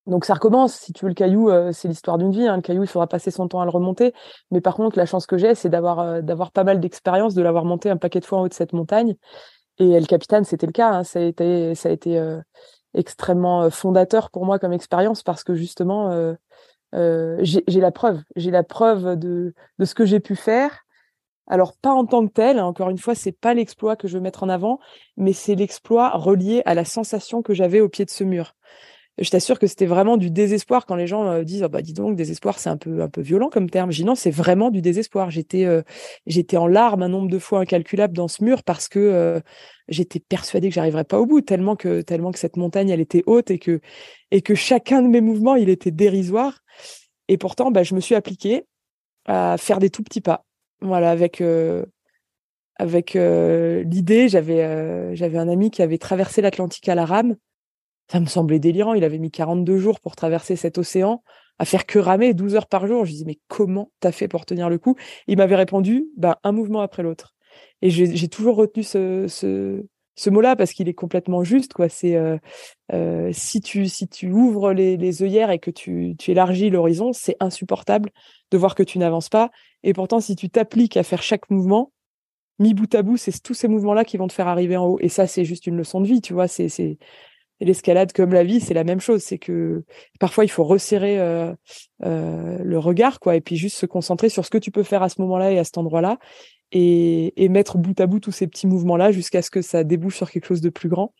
donc 0.08 0.26
ça 0.26 0.34
recommence 0.34 0.74
si 0.74 0.94
tu 0.94 1.06
veux 1.06 1.10
le 1.10 1.16
caillou 1.16 1.50
euh, 1.50 1.72
c'est 1.72 1.88
l'histoire 1.88 2.18
d'une 2.18 2.32
vie 2.32 2.48
hein. 2.48 2.56
le 2.56 2.62
caillou 2.62 2.84
il 2.84 2.88
faudra 2.88 3.08
passer 3.08 3.32
son 3.32 3.48
temps 3.48 3.62
à 3.62 3.66
le 3.66 3.72
remonter 3.72 4.14
mais 4.50 4.62
par 4.62 4.76
contre 4.76 4.98
la 4.98 5.06
chance 5.06 5.26
que 5.26 5.38
j'ai 5.38 5.56
c'est 5.56 5.70
d'avoir 5.70 6.24
d'avoir 6.24 6.52
pas 6.52 6.64
mal 6.64 6.80
d'expérience 6.80 7.34
de 7.34 7.42
l'avoir 7.42 7.66
monté 7.66 7.90
un 7.90 7.98
paquet 7.98 8.20
de 8.20 8.26
fois 8.26 8.40
en 8.40 8.42
haut 8.44 8.50
de 8.50 8.54
cette 8.54 8.74
montagne 8.74 9.16
et 9.78 9.92
El 9.92 10.08
Capitan 10.08 10.44
c'était 10.44 10.66
le 10.66 10.72
cas 10.72 10.92
hein. 10.92 11.04
ça 11.04 11.20
a 11.20 11.24
été 11.24 11.72
été 11.72 12.40
extrêmement 12.94 13.70
fondateur 13.70 14.32
pour 14.32 14.46
moi 14.46 14.60
comme 14.60 14.74
expérience 14.74 15.24
parce 15.24 15.44
que 15.44 15.54
justement 15.54 16.36
euh, 16.94 17.38
j'ai 17.42 17.80
la 17.80 17.92
preuve, 17.92 18.22
j'ai 18.36 18.52
la 18.52 18.64
preuve 18.64 19.18
de, 19.18 19.54
de 19.80 19.86
ce 19.86 19.96
que 19.96 20.06
j'ai 20.06 20.20
pu 20.20 20.36
faire. 20.36 20.86
Alors 21.48 21.76
pas 21.78 21.92
en 21.92 22.06
tant 22.06 22.26
que 22.28 22.32
tel, 22.32 22.60
hein, 22.60 22.66
encore 22.66 22.90
une 22.90 22.98
fois, 22.98 23.16
c'est 23.16 23.32
pas 23.32 23.54
l'exploit 23.54 23.96
que 23.96 24.08
je 24.08 24.18
veux 24.18 24.24
mettre 24.24 24.44
en 24.44 24.50
avant, 24.50 24.80
mais 25.18 25.34
c'est 25.34 25.56
l'exploit 25.56 26.10
relié 26.12 26.62
à 26.66 26.76
la 26.76 26.86
sensation 26.86 27.42
que 27.42 27.54
j'avais 27.54 27.82
au 27.82 27.90
pied 27.90 28.06
de 28.06 28.10
ce 28.10 28.24
mur. 28.24 28.56
Je 29.22 29.30
t'assure 29.30 29.60
que 29.60 29.68
c'était 29.68 29.86
vraiment 29.86 30.18
du 30.18 30.30
désespoir 30.30 30.86
quand 30.86 30.96
les 30.96 31.08
gens 31.08 31.26
euh, 31.30 31.44
disent 31.44 31.64
oh 31.64 31.70
bah 31.70 31.82
dis 31.82 31.94
donc 31.94 32.16
désespoir 32.16 32.60
c'est 32.60 32.70
un 32.70 32.78
peu 32.78 33.02
un 33.02 33.08
peu 33.08 33.22
violent 33.22 33.50
comme 33.50 33.70
terme. 33.70 33.92
J'ai 33.92 34.04
non 34.04 34.16
c'est 34.16 34.32
vraiment 34.32 34.72
du 34.72 34.82
désespoir. 34.82 35.32
J'étais 35.32 35.66
euh, 35.66 35.82
j'étais 36.26 36.58
en 36.58 36.68
larmes 36.68 37.04
un 37.04 37.10
nombre 37.10 37.30
de 37.30 37.40
fois 37.40 37.60
incalculable 37.60 38.14
dans 38.14 38.28
ce 38.28 38.44
mur 38.44 38.64
parce 38.64 38.90
que 38.90 39.42
j'étais 39.88 40.20
persuadée 40.20 40.70
que 40.70 40.76
j'arriverais 40.76 41.06
pas 41.06 41.20
au 41.20 41.26
bout 41.26 41.42
tellement 41.42 41.76
que 41.76 42.02
tellement 42.02 42.32
que 42.32 42.40
cette 42.40 42.58
montagne 42.58 42.90
elle 42.90 43.00
était 43.00 43.24
haute 43.26 43.52
et 43.52 43.60
que 43.60 43.80
et 44.32 44.42
que 44.42 44.56
chacun 44.56 45.02
de 45.02 45.08
mes 45.08 45.22
mouvements 45.22 45.56
il 45.56 45.70
était 45.70 45.92
dérisoire 45.92 46.62
et 47.32 47.38
pourtant, 47.38 47.72
bah, 47.72 47.84
je 47.84 47.96
me 47.96 48.02
suis 48.02 48.14
appliquée 48.14 48.66
à 49.26 49.56
faire 49.58 49.80
des 49.80 49.90
tout 49.90 50.04
petits 50.04 50.20
pas. 50.20 50.44
Voilà, 50.82 51.12
avec 51.12 51.40
euh, 51.40 51.86
avec 52.76 53.16
euh, 53.16 53.84
l'idée, 53.84 54.28
j'avais 54.28 54.66
euh, 54.66 55.16
j'avais 55.16 55.38
un 55.38 55.48
ami 55.48 55.72
qui 55.72 55.82
avait 55.82 55.98
traversé 55.98 56.42
l'Atlantique 56.42 56.90
à 56.90 56.96
la 56.96 57.06
rame. 57.06 57.38
Ça 58.12 58.20
me 58.20 58.26
semblait 58.26 58.60
délirant. 58.60 58.94
Il 58.94 59.06
avait 59.06 59.20
mis 59.20 59.32
42 59.32 59.78
jours 59.78 60.02
pour 60.02 60.18
traverser 60.18 60.58
cet 60.58 60.78
océan, 60.78 61.24
à 61.60 61.66
faire 61.66 61.86
que 61.86 61.98
ramer 61.98 62.34
12 62.34 62.56
heures 62.56 62.68
par 62.68 62.86
jour. 62.86 63.06
Je 63.06 63.12
disais 63.12 63.24
mais 63.26 63.40
comment 63.48 63.90
t'as 64.02 64.12
fait 64.12 64.28
pour 64.28 64.46
tenir 64.46 64.70
le 64.70 64.78
coup? 64.78 64.98
Il 65.28 65.38
m'avait 65.38 65.56
répondu, 65.56 66.08
bah 66.18 66.38
un 66.44 66.52
mouvement 66.52 66.82
après 66.82 67.04
l'autre. 67.04 67.36
Et 67.82 67.90
j'ai 67.90 68.28
toujours 68.28 68.58
retenu 68.58 68.84
ce, 68.84 69.28
ce, 69.30 69.86
ce 70.16 70.30
mot-là 70.30 70.58
parce 70.58 70.74
qu'il 70.74 70.90
est 70.90 70.94
complètement 70.94 71.46
juste. 71.46 71.72
quoi. 71.72 71.88
C'est 71.88 72.18
euh, 72.18 72.38
euh, 72.92 73.30
si 73.32 73.62
tu 73.62 73.88
si 73.88 74.10
tu 74.10 74.30
ouvres 74.30 74.74
les, 74.74 74.98
les 74.98 75.24
œillères 75.24 75.50
et 75.50 75.60
que 75.60 75.72
tu, 75.72 76.16
tu 76.20 76.32
élargis 76.32 76.70
l'horizon, 76.70 77.14
c'est 77.14 77.38
insupportable 77.40 78.10
de 78.52 78.58
voir 78.58 78.76
que 78.76 78.84
tu 78.84 79.00
n'avances 79.00 79.30
pas. 79.30 79.52
Et 79.84 79.94
pourtant, 79.94 80.20
si 80.20 80.36
tu 80.36 80.50
t'appliques 80.50 80.98
à 80.98 81.04
faire 81.04 81.24
chaque 81.24 81.50
mouvement, 81.50 81.94
mis 82.60 82.74
bout 82.74 82.94
à 82.94 83.04
bout, 83.04 83.16
c'est 83.16 83.42
tous 83.42 83.54
ces 83.54 83.70
mouvements-là 83.70 84.04
qui 84.04 84.18
vont 84.18 84.28
te 84.28 84.34
faire 84.34 84.50
arriver 84.50 84.76
en 84.76 84.86
haut. 84.86 85.00
Et 85.00 85.08
ça, 85.08 85.28
c'est 85.28 85.46
juste 85.46 85.66
une 85.66 85.78
leçon 85.78 86.02
de 86.02 86.08
vie, 86.08 86.22
tu 86.22 86.34
vois. 86.34 86.50
C'est 86.50 86.98
c'est 87.62 87.66
l'escalade 87.66 88.12
comme 88.12 88.34
la 88.34 88.44
vie, 88.44 88.60
c'est 88.60 88.74
la 88.74 88.84
même 88.84 89.00
chose. 89.00 89.22
C'est 89.22 89.38
que 89.38 89.84
parfois 90.20 90.44
il 90.44 90.48
faut 90.50 90.64
resserrer 90.64 91.20
euh, 91.20 91.54
euh, 92.04 92.58
le 92.58 92.80
regard, 92.80 93.20
quoi, 93.20 93.36
et 93.36 93.42
puis 93.42 93.56
juste 93.56 93.78
se 93.78 93.86
concentrer 93.86 94.30
sur 94.30 94.44
ce 94.44 94.50
que 94.50 94.58
tu 94.58 94.72
peux 94.72 94.82
faire 94.82 95.04
à 95.04 95.10
ce 95.10 95.22
moment-là 95.22 95.52
et 95.52 95.60
à 95.60 95.64
cet 95.64 95.78
endroit-là, 95.78 96.18
et, 96.72 97.44
et 97.44 97.50
mettre 97.50 97.78
bout 97.78 98.00
à 98.00 98.08
bout 98.08 98.20
tous 98.20 98.32
ces 98.32 98.48
petits 98.48 98.66
mouvements-là 98.66 99.12
jusqu'à 99.12 99.44
ce 99.44 99.52
que 99.52 99.62
ça 99.62 99.84
débouche 99.84 100.16
sur 100.16 100.32
quelque 100.32 100.48
chose 100.48 100.62
de 100.62 100.70
plus 100.70 100.90
grand. 100.90 101.14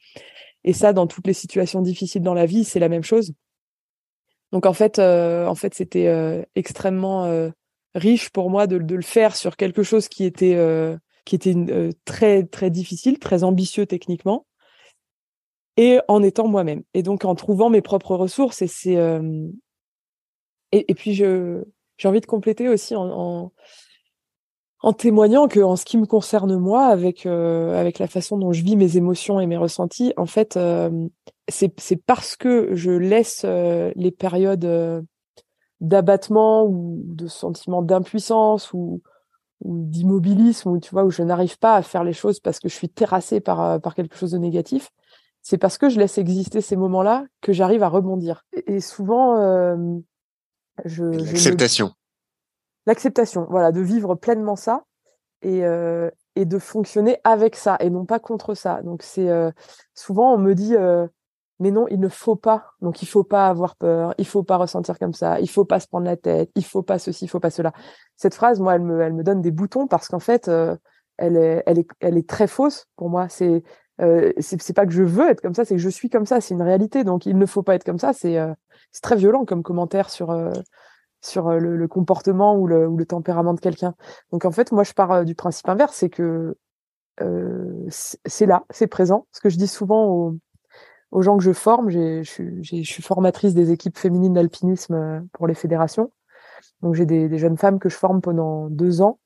Et 0.64 0.74
ça, 0.74 0.94
dans 0.94 1.06
toutes 1.06 1.28
les 1.28 1.34
situations 1.34 1.82
difficiles 1.82 2.24
dans 2.24 2.34
la 2.34 2.48
vie, 2.48 2.64
c'est 2.64 2.80
la 2.80 2.90
même 2.90 3.04
chose. 3.04 3.34
Donc 4.52 4.66
en 4.66 4.74
fait, 4.74 4.98
euh, 4.98 5.46
en 5.46 5.56
fait, 5.56 5.76
c'était 5.76 6.44
extrêmement 6.56 7.52
riche 7.94 8.32
pour 8.32 8.50
moi 8.50 8.66
de, 8.66 8.80
de, 8.80 8.96
le 8.96 9.04
faire 9.04 9.36
sur 9.36 9.56
quelque 9.58 9.84
chose 9.84 10.08
qui 10.08 10.24
était 10.24 10.58
qui 11.24 11.36
était 11.36 11.56
très 12.04 12.46
très 12.46 12.72
difficile, 12.72 13.20
très 13.20 13.44
ambitieux 13.44 13.86
techniquement, 13.86 14.48
et 15.78 16.00
en 16.08 16.22
étant 16.24 16.48
moi-même. 16.48 16.84
Et 16.94 17.04
donc 17.04 17.26
en 17.26 17.36
trouvant 17.36 17.70
mes 17.70 17.82
propres 17.82 18.16
ressources. 18.16 18.62
Et 18.62 18.68
c'est 18.68 18.98
et, 20.74 20.92
et, 20.92 20.96
puis 20.96 21.14
je 21.14 21.64
j'ai 21.98 22.08
envie 22.08 22.22
de 22.22 22.26
compléter 22.26 22.70
aussi 22.70 22.96
en, 22.96 23.52
en 24.84 24.94
témoignant 24.94 25.48
que 25.48 25.60
en 25.60 25.76
ce 25.76 25.86
qui 25.86 25.98
me 25.98 26.06
concerne 26.06 26.58
moi 26.58 26.86
avec 26.86 27.26
euh, 27.26 27.80
avec 27.80 28.00
la 28.00 28.08
façon 28.08 28.38
dont 28.38 28.52
je 28.52 28.64
vis 28.64 28.76
mes 28.76 28.98
émotions 28.98 29.40
et 29.40 29.46
mes 29.46 29.58
ressentis 29.58 30.14
en 30.18 30.26
fait 30.26 30.58
euh, 30.58 31.08
c'est 31.48 31.98
parce 31.98 32.36
que 32.36 32.74
je 32.74 32.92
laisse 32.92 33.44
euh, 33.46 33.92
les 33.96 34.12
périodes 34.12 35.06
d'abattement 35.82 36.66
ou 36.66 37.02
de 37.04 37.28
sentiment 37.28 37.82
d'impuissance 37.82 38.74
ou 38.74 39.02
ou 39.64 39.86
d'immobilisme 39.86 40.72
ou 40.72 40.80
tu 40.80 40.90
vois 40.92 41.04
où 41.04 41.12
je 41.12 41.22
n'arrive 41.22 41.60
pas 41.60 41.76
à 41.76 41.84
faire 41.84 42.04
les 42.04 42.14
choses 42.14 42.40
parce 42.40 42.60
que 42.60 42.68
je 42.68 42.74
suis 42.74 42.90
terrassée 42.90 43.40
par 43.42 43.80
par 43.82 43.94
quelque 43.94 44.16
chose 44.16 44.32
de 44.32 44.40
négatif 44.40 44.90
c'est 45.42 45.58
parce 45.58 45.78
que 45.78 45.90
je 45.90 46.00
laisse 46.00 46.18
exister 46.18 46.62
ces 46.62 46.76
moments-là 46.76 47.26
que 47.42 47.54
j'arrive 47.54 47.84
à 47.84 47.90
rebondir 47.90 48.46
et, 48.68 48.80
souvent 48.80 49.36
je 50.86 51.04
l'acceptation 51.04 51.94
l'acceptation, 52.86 53.48
voilà, 53.50 53.72
de 53.72 53.82
vivre 53.82 54.16
pleinement 54.16 54.56
ça 54.56 54.84
et, 55.42 55.66
euh, 55.66 56.10
et 56.36 56.46
de 56.46 56.60
fonctionner 56.60 57.20
avec 57.24 57.56
ça 57.56 57.78
et 57.80 57.90
non 57.90 58.06
pas 58.06 58.20
contre 58.20 58.54
ça. 58.54 58.82
Donc 58.84 59.04
c'est 59.04 59.30
euh, 59.30 59.52
souvent 59.94 60.34
on 60.34 60.38
me 60.38 60.54
dit 60.54 60.76
euh, 60.76 61.08
mais 61.60 61.72
non, 61.72 61.88
il 61.90 62.00
ne 62.00 62.10
faut 62.10 62.36
pas. 62.36 62.72
Donc 62.82 63.04
il 63.04 63.08
faut 63.08 63.24
pas 63.24 63.48
avoir 63.48 63.76
peur, 63.76 64.16
il 64.18 64.26
faut 64.26 64.44
pas 64.44 64.58
ressentir 64.58 64.98
comme 64.98 65.14
ça, 65.14 65.40
il 65.40 65.50
faut 65.50 65.66
pas 65.66 65.80
se 65.80 65.88
prendre 65.88 66.06
la 66.06 66.18
tête, 66.18 66.50
il 66.56 66.66
faut 66.66 66.82
pas 66.82 66.98
ceci, 66.98 67.26
il 67.26 67.28
faut 67.28 67.40
pas 67.40 67.52
cela. 67.52 67.72
Cette 68.16 68.34
phrase, 68.34 68.60
moi, 68.60 68.76
elle 68.76 68.82
me, 68.82 69.02
elle 69.02 69.14
me 69.14 69.24
donne 69.24 69.42
des 69.42 69.52
boutons 69.52 69.86
parce 69.86 70.08
qu'en 70.08 70.20
fait, 70.20 70.50
elle 71.18 71.38
est, 71.38 71.62
elle 71.68 71.80
est, 71.80 71.88
elle 72.00 72.18
est 72.18 72.28
très 72.28 72.48
fausse 72.48 72.88
pour 72.96 73.12
moi. 73.12 73.30
C'est, 73.30 73.64
c'est 74.40 74.74
pas 74.74 74.86
que 74.86 74.92
je 74.92 75.04
veux 75.04 75.30
être 75.30 75.42
comme 75.42 75.54
ça, 75.54 75.66
c'est 75.66 75.76
que 75.76 75.82
je 75.82 75.90
suis 75.90 76.10
comme 76.10 76.26
ça. 76.26 76.42
C'est 76.42 76.54
une 76.54 76.62
réalité. 76.62 77.04
Donc 77.04 77.26
il 77.26 77.38
ne 77.38 77.46
faut 77.46 77.64
pas 77.64 77.76
être 77.76 77.84
comme 77.84 78.00
ça. 78.00 78.14
C'est, 78.14 78.38
c'est 78.92 79.02
très 79.02 79.16
violent 79.16 79.46
comme 79.46 79.64
commentaire 79.64 80.10
sur 80.10 80.32
sur 81.22 81.48
euh, 81.48 81.60
le, 81.60 81.88
comportement 81.88 82.56
ou 82.56 82.68
le, 82.68 82.88
ou 82.88 82.98
le, 82.98 83.06
tempérament 83.06 83.54
de 83.54 83.60
quelqu'un. 83.60 83.96
Donc 84.32 84.46
en 84.46 84.52
fait, 84.52 84.72
moi, 84.72 84.84
je 84.84 84.94
pars 84.94 85.12
euh, 85.12 85.24
du 85.24 85.36
principe 85.36 85.70
inverse, 85.70 85.96
c'est 85.96 86.10
que 86.10 86.58
euh, 87.22 87.86
c'est 87.90 88.46
là, 88.46 88.66
c'est 88.72 88.88
présent. 88.88 89.28
Ce 89.32 89.40
que 89.40 89.50
je 89.50 89.58
dis 89.58 89.68
souvent 89.68 90.08
aux, 90.08 90.38
aux 91.12 91.22
gens 91.22 91.38
que 91.38 91.44
je 91.44 91.54
forme, 91.54 91.90
je 91.90 92.24
suis 92.24 93.02
formatrice 93.04 93.54
des 93.54 93.72
équipes 93.72 93.98
féminines 93.98 94.34
d'alpinisme 94.34 95.28
pour 95.34 95.48
les 95.48 95.54
fédérations. 95.54 96.12
Donc 96.82 96.96
j'ai 96.96 97.06
des, 97.06 97.30
des, 97.30 97.38
jeunes 97.38 97.58
femmes 97.58 97.80
que 97.80 97.90
je 97.90 97.96
forme 97.96 98.22
pendant 98.22 98.70
deux 98.70 99.02
ans 99.02 99.20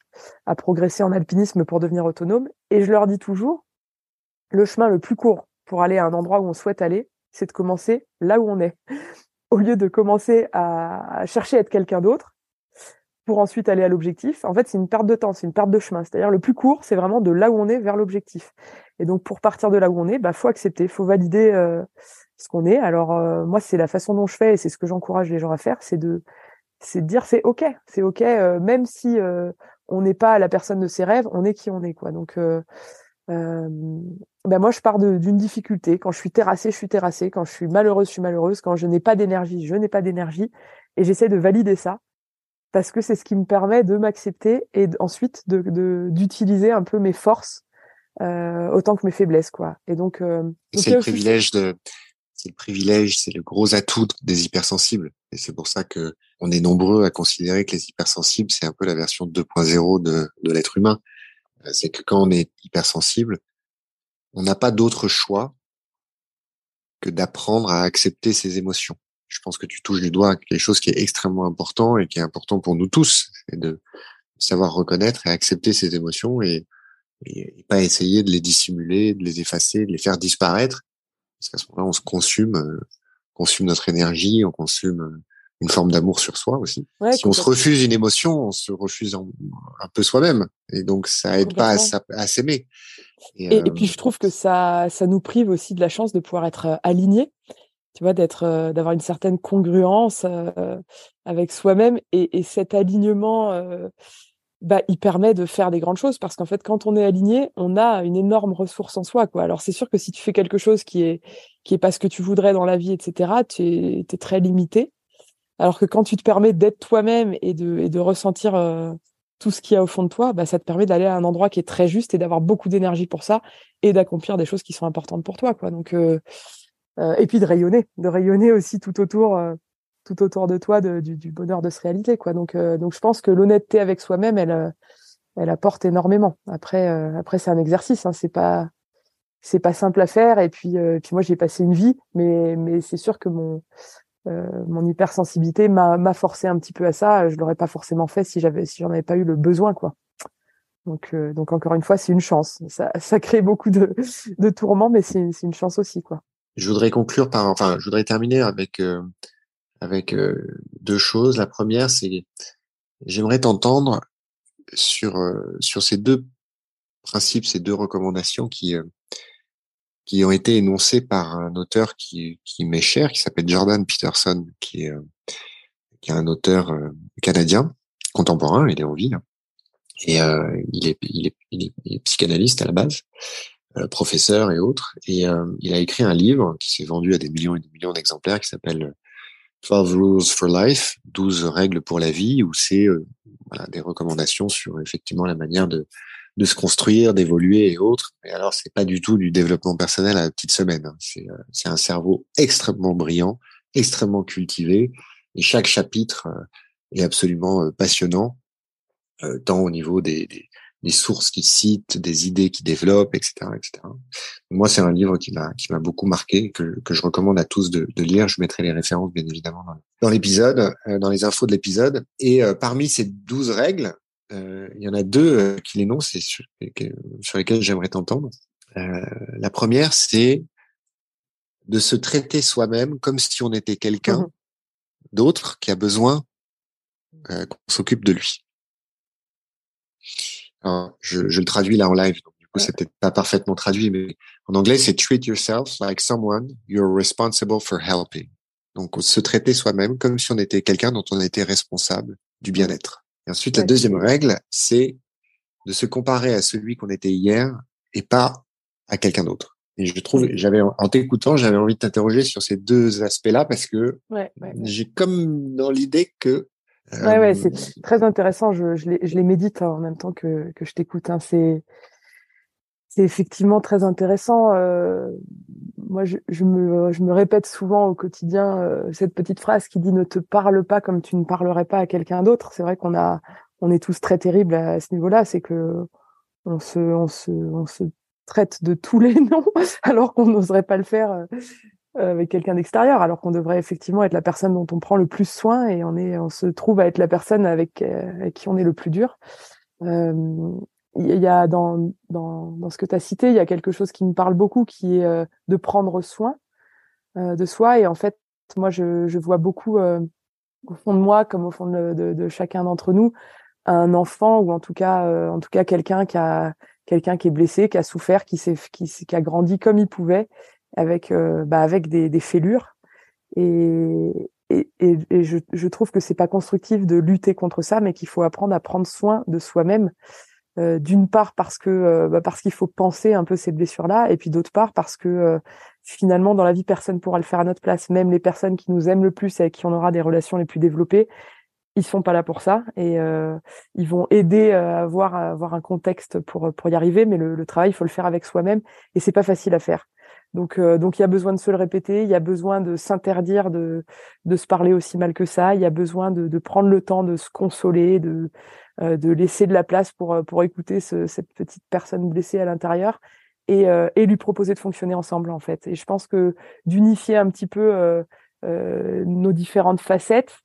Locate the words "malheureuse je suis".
37.67-38.21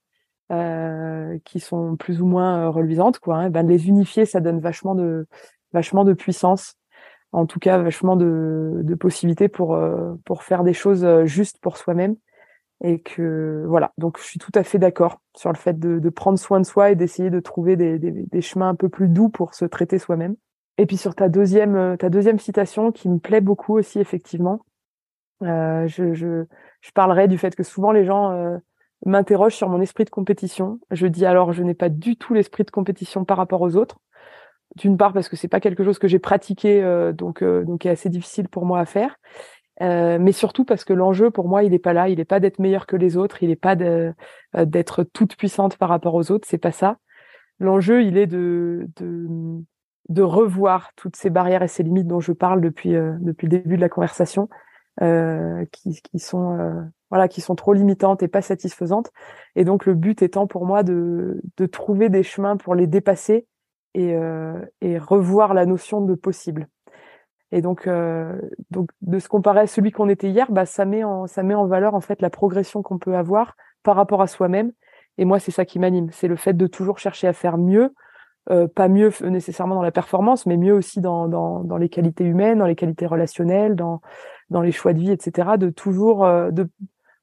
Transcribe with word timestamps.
euh, 0.51 1.39
qui 1.45 1.61
sont 1.61 1.95
plus 1.95 2.21
ou 2.21 2.27
moins 2.27 2.65
euh, 2.65 2.71
reluisantes, 2.71 3.21
quoi. 3.21 3.37
Hein, 3.37 3.51
ben 3.51 3.69
les 3.69 3.87
unifier, 3.87 4.25
ça 4.25 4.41
donne 4.41 4.59
vachement 4.59 4.97
de 4.97 5.29
vachement 5.73 6.03
de 6.03 6.13
puissance, 6.13 6.75
en 7.31 7.47
tout 7.47 7.61
cas 7.61 7.79
vachement 7.79 8.17
de, 8.17 8.81
de 8.83 8.95
possibilités 8.97 9.47
pour 9.47 9.77
euh, 9.77 10.15
pour 10.25 10.43
faire 10.43 10.65
des 10.65 10.73
choses 10.73 11.07
justes 11.25 11.61
pour 11.61 11.77
soi-même. 11.77 12.17
Et 12.83 13.01
que 13.01 13.65
voilà, 13.67 13.93
donc 13.99 14.19
je 14.19 14.25
suis 14.25 14.39
tout 14.39 14.53
à 14.55 14.63
fait 14.63 14.79
d'accord 14.79 15.21
sur 15.37 15.53
le 15.53 15.59
fait 15.59 15.79
de, 15.79 15.99
de 15.99 16.09
prendre 16.09 16.39
soin 16.39 16.61
de 16.61 16.65
soi 16.65 16.91
et 16.91 16.95
d'essayer 16.95 17.29
de 17.29 17.41
trouver 17.41 17.77
des, 17.77 17.99
des, 17.99 18.11
des, 18.11 18.41
chemins 18.41 18.71
un 18.71 18.75
peu 18.75 18.89
plus 18.89 19.09
doux 19.09 19.29
pour 19.29 19.55
se 19.55 19.67
traiter 19.67 19.99
soi-même. 19.99 20.37
Et 20.79 20.87
puis 20.87 20.97
sur 20.97 21.15
ta 21.15 21.29
deuxième 21.29 21.97
ta 21.99 22.09
deuxième 22.09 22.39
citation 22.39 22.91
qui 22.91 23.11
me 23.11 23.19
plaît 23.19 23.43
beaucoup 23.43 23.77
aussi 23.77 23.99
effectivement, 23.99 24.65
euh, 25.43 25.87
je, 25.89 26.15
je, 26.15 26.45
je 26.81 26.91
parlerai 26.93 27.29
du 27.29 27.37
fait 27.37 27.55
que 27.55 27.63
souvent 27.63 27.93
les 27.93 28.07
gens 28.07 28.59
m'interroge 29.07 29.55
sur 29.55 29.69
mon 29.69 29.81
esprit 29.81 30.05
de 30.05 30.11
compétition. 30.11 30.81
Je 30.91 31.07
dis 31.07 31.25
alors, 31.25 31.53
je 31.53 31.63
n'ai 31.63 31.75
pas 31.75 31.89
du 31.89 32.17
tout 32.17 32.35
l'esprit 32.35 32.65
de 32.65 32.71
compétition 32.71 33.25
par 33.25 33.37
rapport 33.37 33.63
aux 33.63 33.77
autres. 33.77 33.99
D'une 34.77 34.97
part 34.97 35.13
parce 35.13 35.29
que 35.29 35.37
c'est 35.37 35.49
pas 35.49 35.61
quelque 35.61 35.83
chose 35.83 35.99
que 35.99 36.07
j'ai 36.07 36.21
pratiqué, 36.21 36.83
euh, 36.83 37.13
donc 37.13 37.43
euh, 37.43 37.65
donc 37.65 37.87
est 37.87 37.91
assez 37.91 38.09
difficile 38.09 38.49
pour 38.49 38.67
moi 38.67 38.79
à 38.79 38.85
faire. 38.85 39.17
Euh, 39.83 40.19
mais 40.21 40.33
surtout 40.33 40.65
parce 40.65 40.85
que 40.85 40.93
l'enjeu 40.93 41.31
pour 41.31 41.49
moi 41.49 41.63
il 41.63 41.71
n'est 41.71 41.79
pas 41.79 41.93
là, 41.95 42.09
il 42.09 42.19
n'est 42.19 42.25
pas 42.25 42.41
d'être 42.41 42.59
meilleur 42.59 42.87
que 42.87 42.97
les 42.97 43.17
autres, 43.17 43.43
il 43.43 43.49
n'est 43.49 43.57
pas 43.57 43.77
d'être 43.77 45.05
toute 45.05 45.37
puissante 45.37 45.77
par 45.79 45.89
rapport 45.89 46.15
aux 46.15 46.31
autres, 46.31 46.47
c'est 46.49 46.59
pas 46.59 46.73
ça. 46.73 46.99
L'enjeu 47.59 48.03
il 48.03 48.17
est 48.17 48.27
de, 48.27 48.89
de 48.97 49.27
de 50.09 50.23
revoir 50.23 50.91
toutes 50.97 51.17
ces 51.17 51.31
barrières 51.31 51.63
et 51.63 51.69
ces 51.69 51.83
limites 51.83 52.09
dont 52.09 52.21
je 52.21 52.33
parle 52.33 52.61
depuis 52.61 52.93
depuis 53.21 53.47
le 53.47 53.59
début 53.59 53.77
de 53.77 53.81
la 53.81 53.89
conversation, 53.89 54.49
qui 54.99 56.03
qui 56.03 56.19
sont 56.19 56.91
voilà, 57.11 57.29
qui 57.29 57.41
sont 57.41 57.57
trop 57.57 57.73
limitantes 57.73 58.23
et 58.23 58.29
pas 58.29 58.43
satisfaisantes. 58.43 59.11
Et 59.57 59.65
donc 59.65 59.85
le 59.85 59.95
but 59.95 60.23
étant 60.23 60.47
pour 60.47 60.65
moi 60.65 60.83
de, 60.83 61.41
de 61.57 61.67
trouver 61.67 62.09
des 62.09 62.23
chemins 62.23 62.57
pour 62.57 62.75
les 62.75 62.87
dépasser 62.87 63.47
et, 63.95 64.15
euh, 64.15 64.61
et 64.81 64.99
revoir 64.99 65.53
la 65.53 65.67
notion 65.67 66.01
de 66.01 66.15
possible. 66.15 66.69
Et 67.53 67.63
donc, 67.63 67.87
euh, 67.87 68.41
donc 68.71 68.91
de 69.03 69.19
se 69.19 69.29
comparer 69.29 69.61
à 69.61 69.67
celui 69.67 69.91
qu'on 69.91 70.09
était 70.09 70.31
hier, 70.31 70.51
bah 70.53 70.67
ça 70.67 70.85
met 70.85 71.03
en 71.03 71.27
ça 71.27 71.43
met 71.43 71.55
en 71.55 71.67
valeur 71.67 71.95
en 71.95 72.01
fait 72.01 72.23
la 72.23 72.31
progression 72.31 72.83
qu'on 72.83 72.99
peut 72.99 73.17
avoir 73.17 73.57
par 73.83 73.97
rapport 73.97 74.23
à 74.23 74.27
soi-même. 74.27 74.73
Et 75.19 75.25
moi, 75.25 75.39
c'est 75.39 75.51
ça 75.51 75.65
qui 75.65 75.79
m'anime, 75.79 76.09
c'est 76.13 76.29
le 76.29 76.37
fait 76.37 76.55
de 76.55 76.67
toujours 76.67 76.99
chercher 76.99 77.27
à 77.27 77.33
faire 77.33 77.59
mieux, 77.59 77.95
euh, 78.51 78.69
pas 78.69 78.89
mieux 78.89 79.11
nécessairement 79.23 79.75
dans 79.75 79.83
la 79.83 79.91
performance, 79.91 80.47
mais 80.47 80.57
mieux 80.57 80.73
aussi 80.73 81.01
dans, 81.01 81.29
dans, 81.29 81.65
dans 81.65 81.77
les 81.77 81.89
qualités 81.89 82.25
humaines, 82.25 82.59
dans 82.59 82.67
les 82.67 82.77
qualités 82.77 83.07
relationnelles, 83.07 83.75
dans 83.75 84.01
dans 84.51 84.63
les 84.63 84.73
choix 84.73 84.93
de 84.93 84.99
vie, 84.99 85.13
etc. 85.13 85.57
De 85.59 85.71
toujours 85.71 86.25
euh, 86.25 86.51
de 86.51 86.69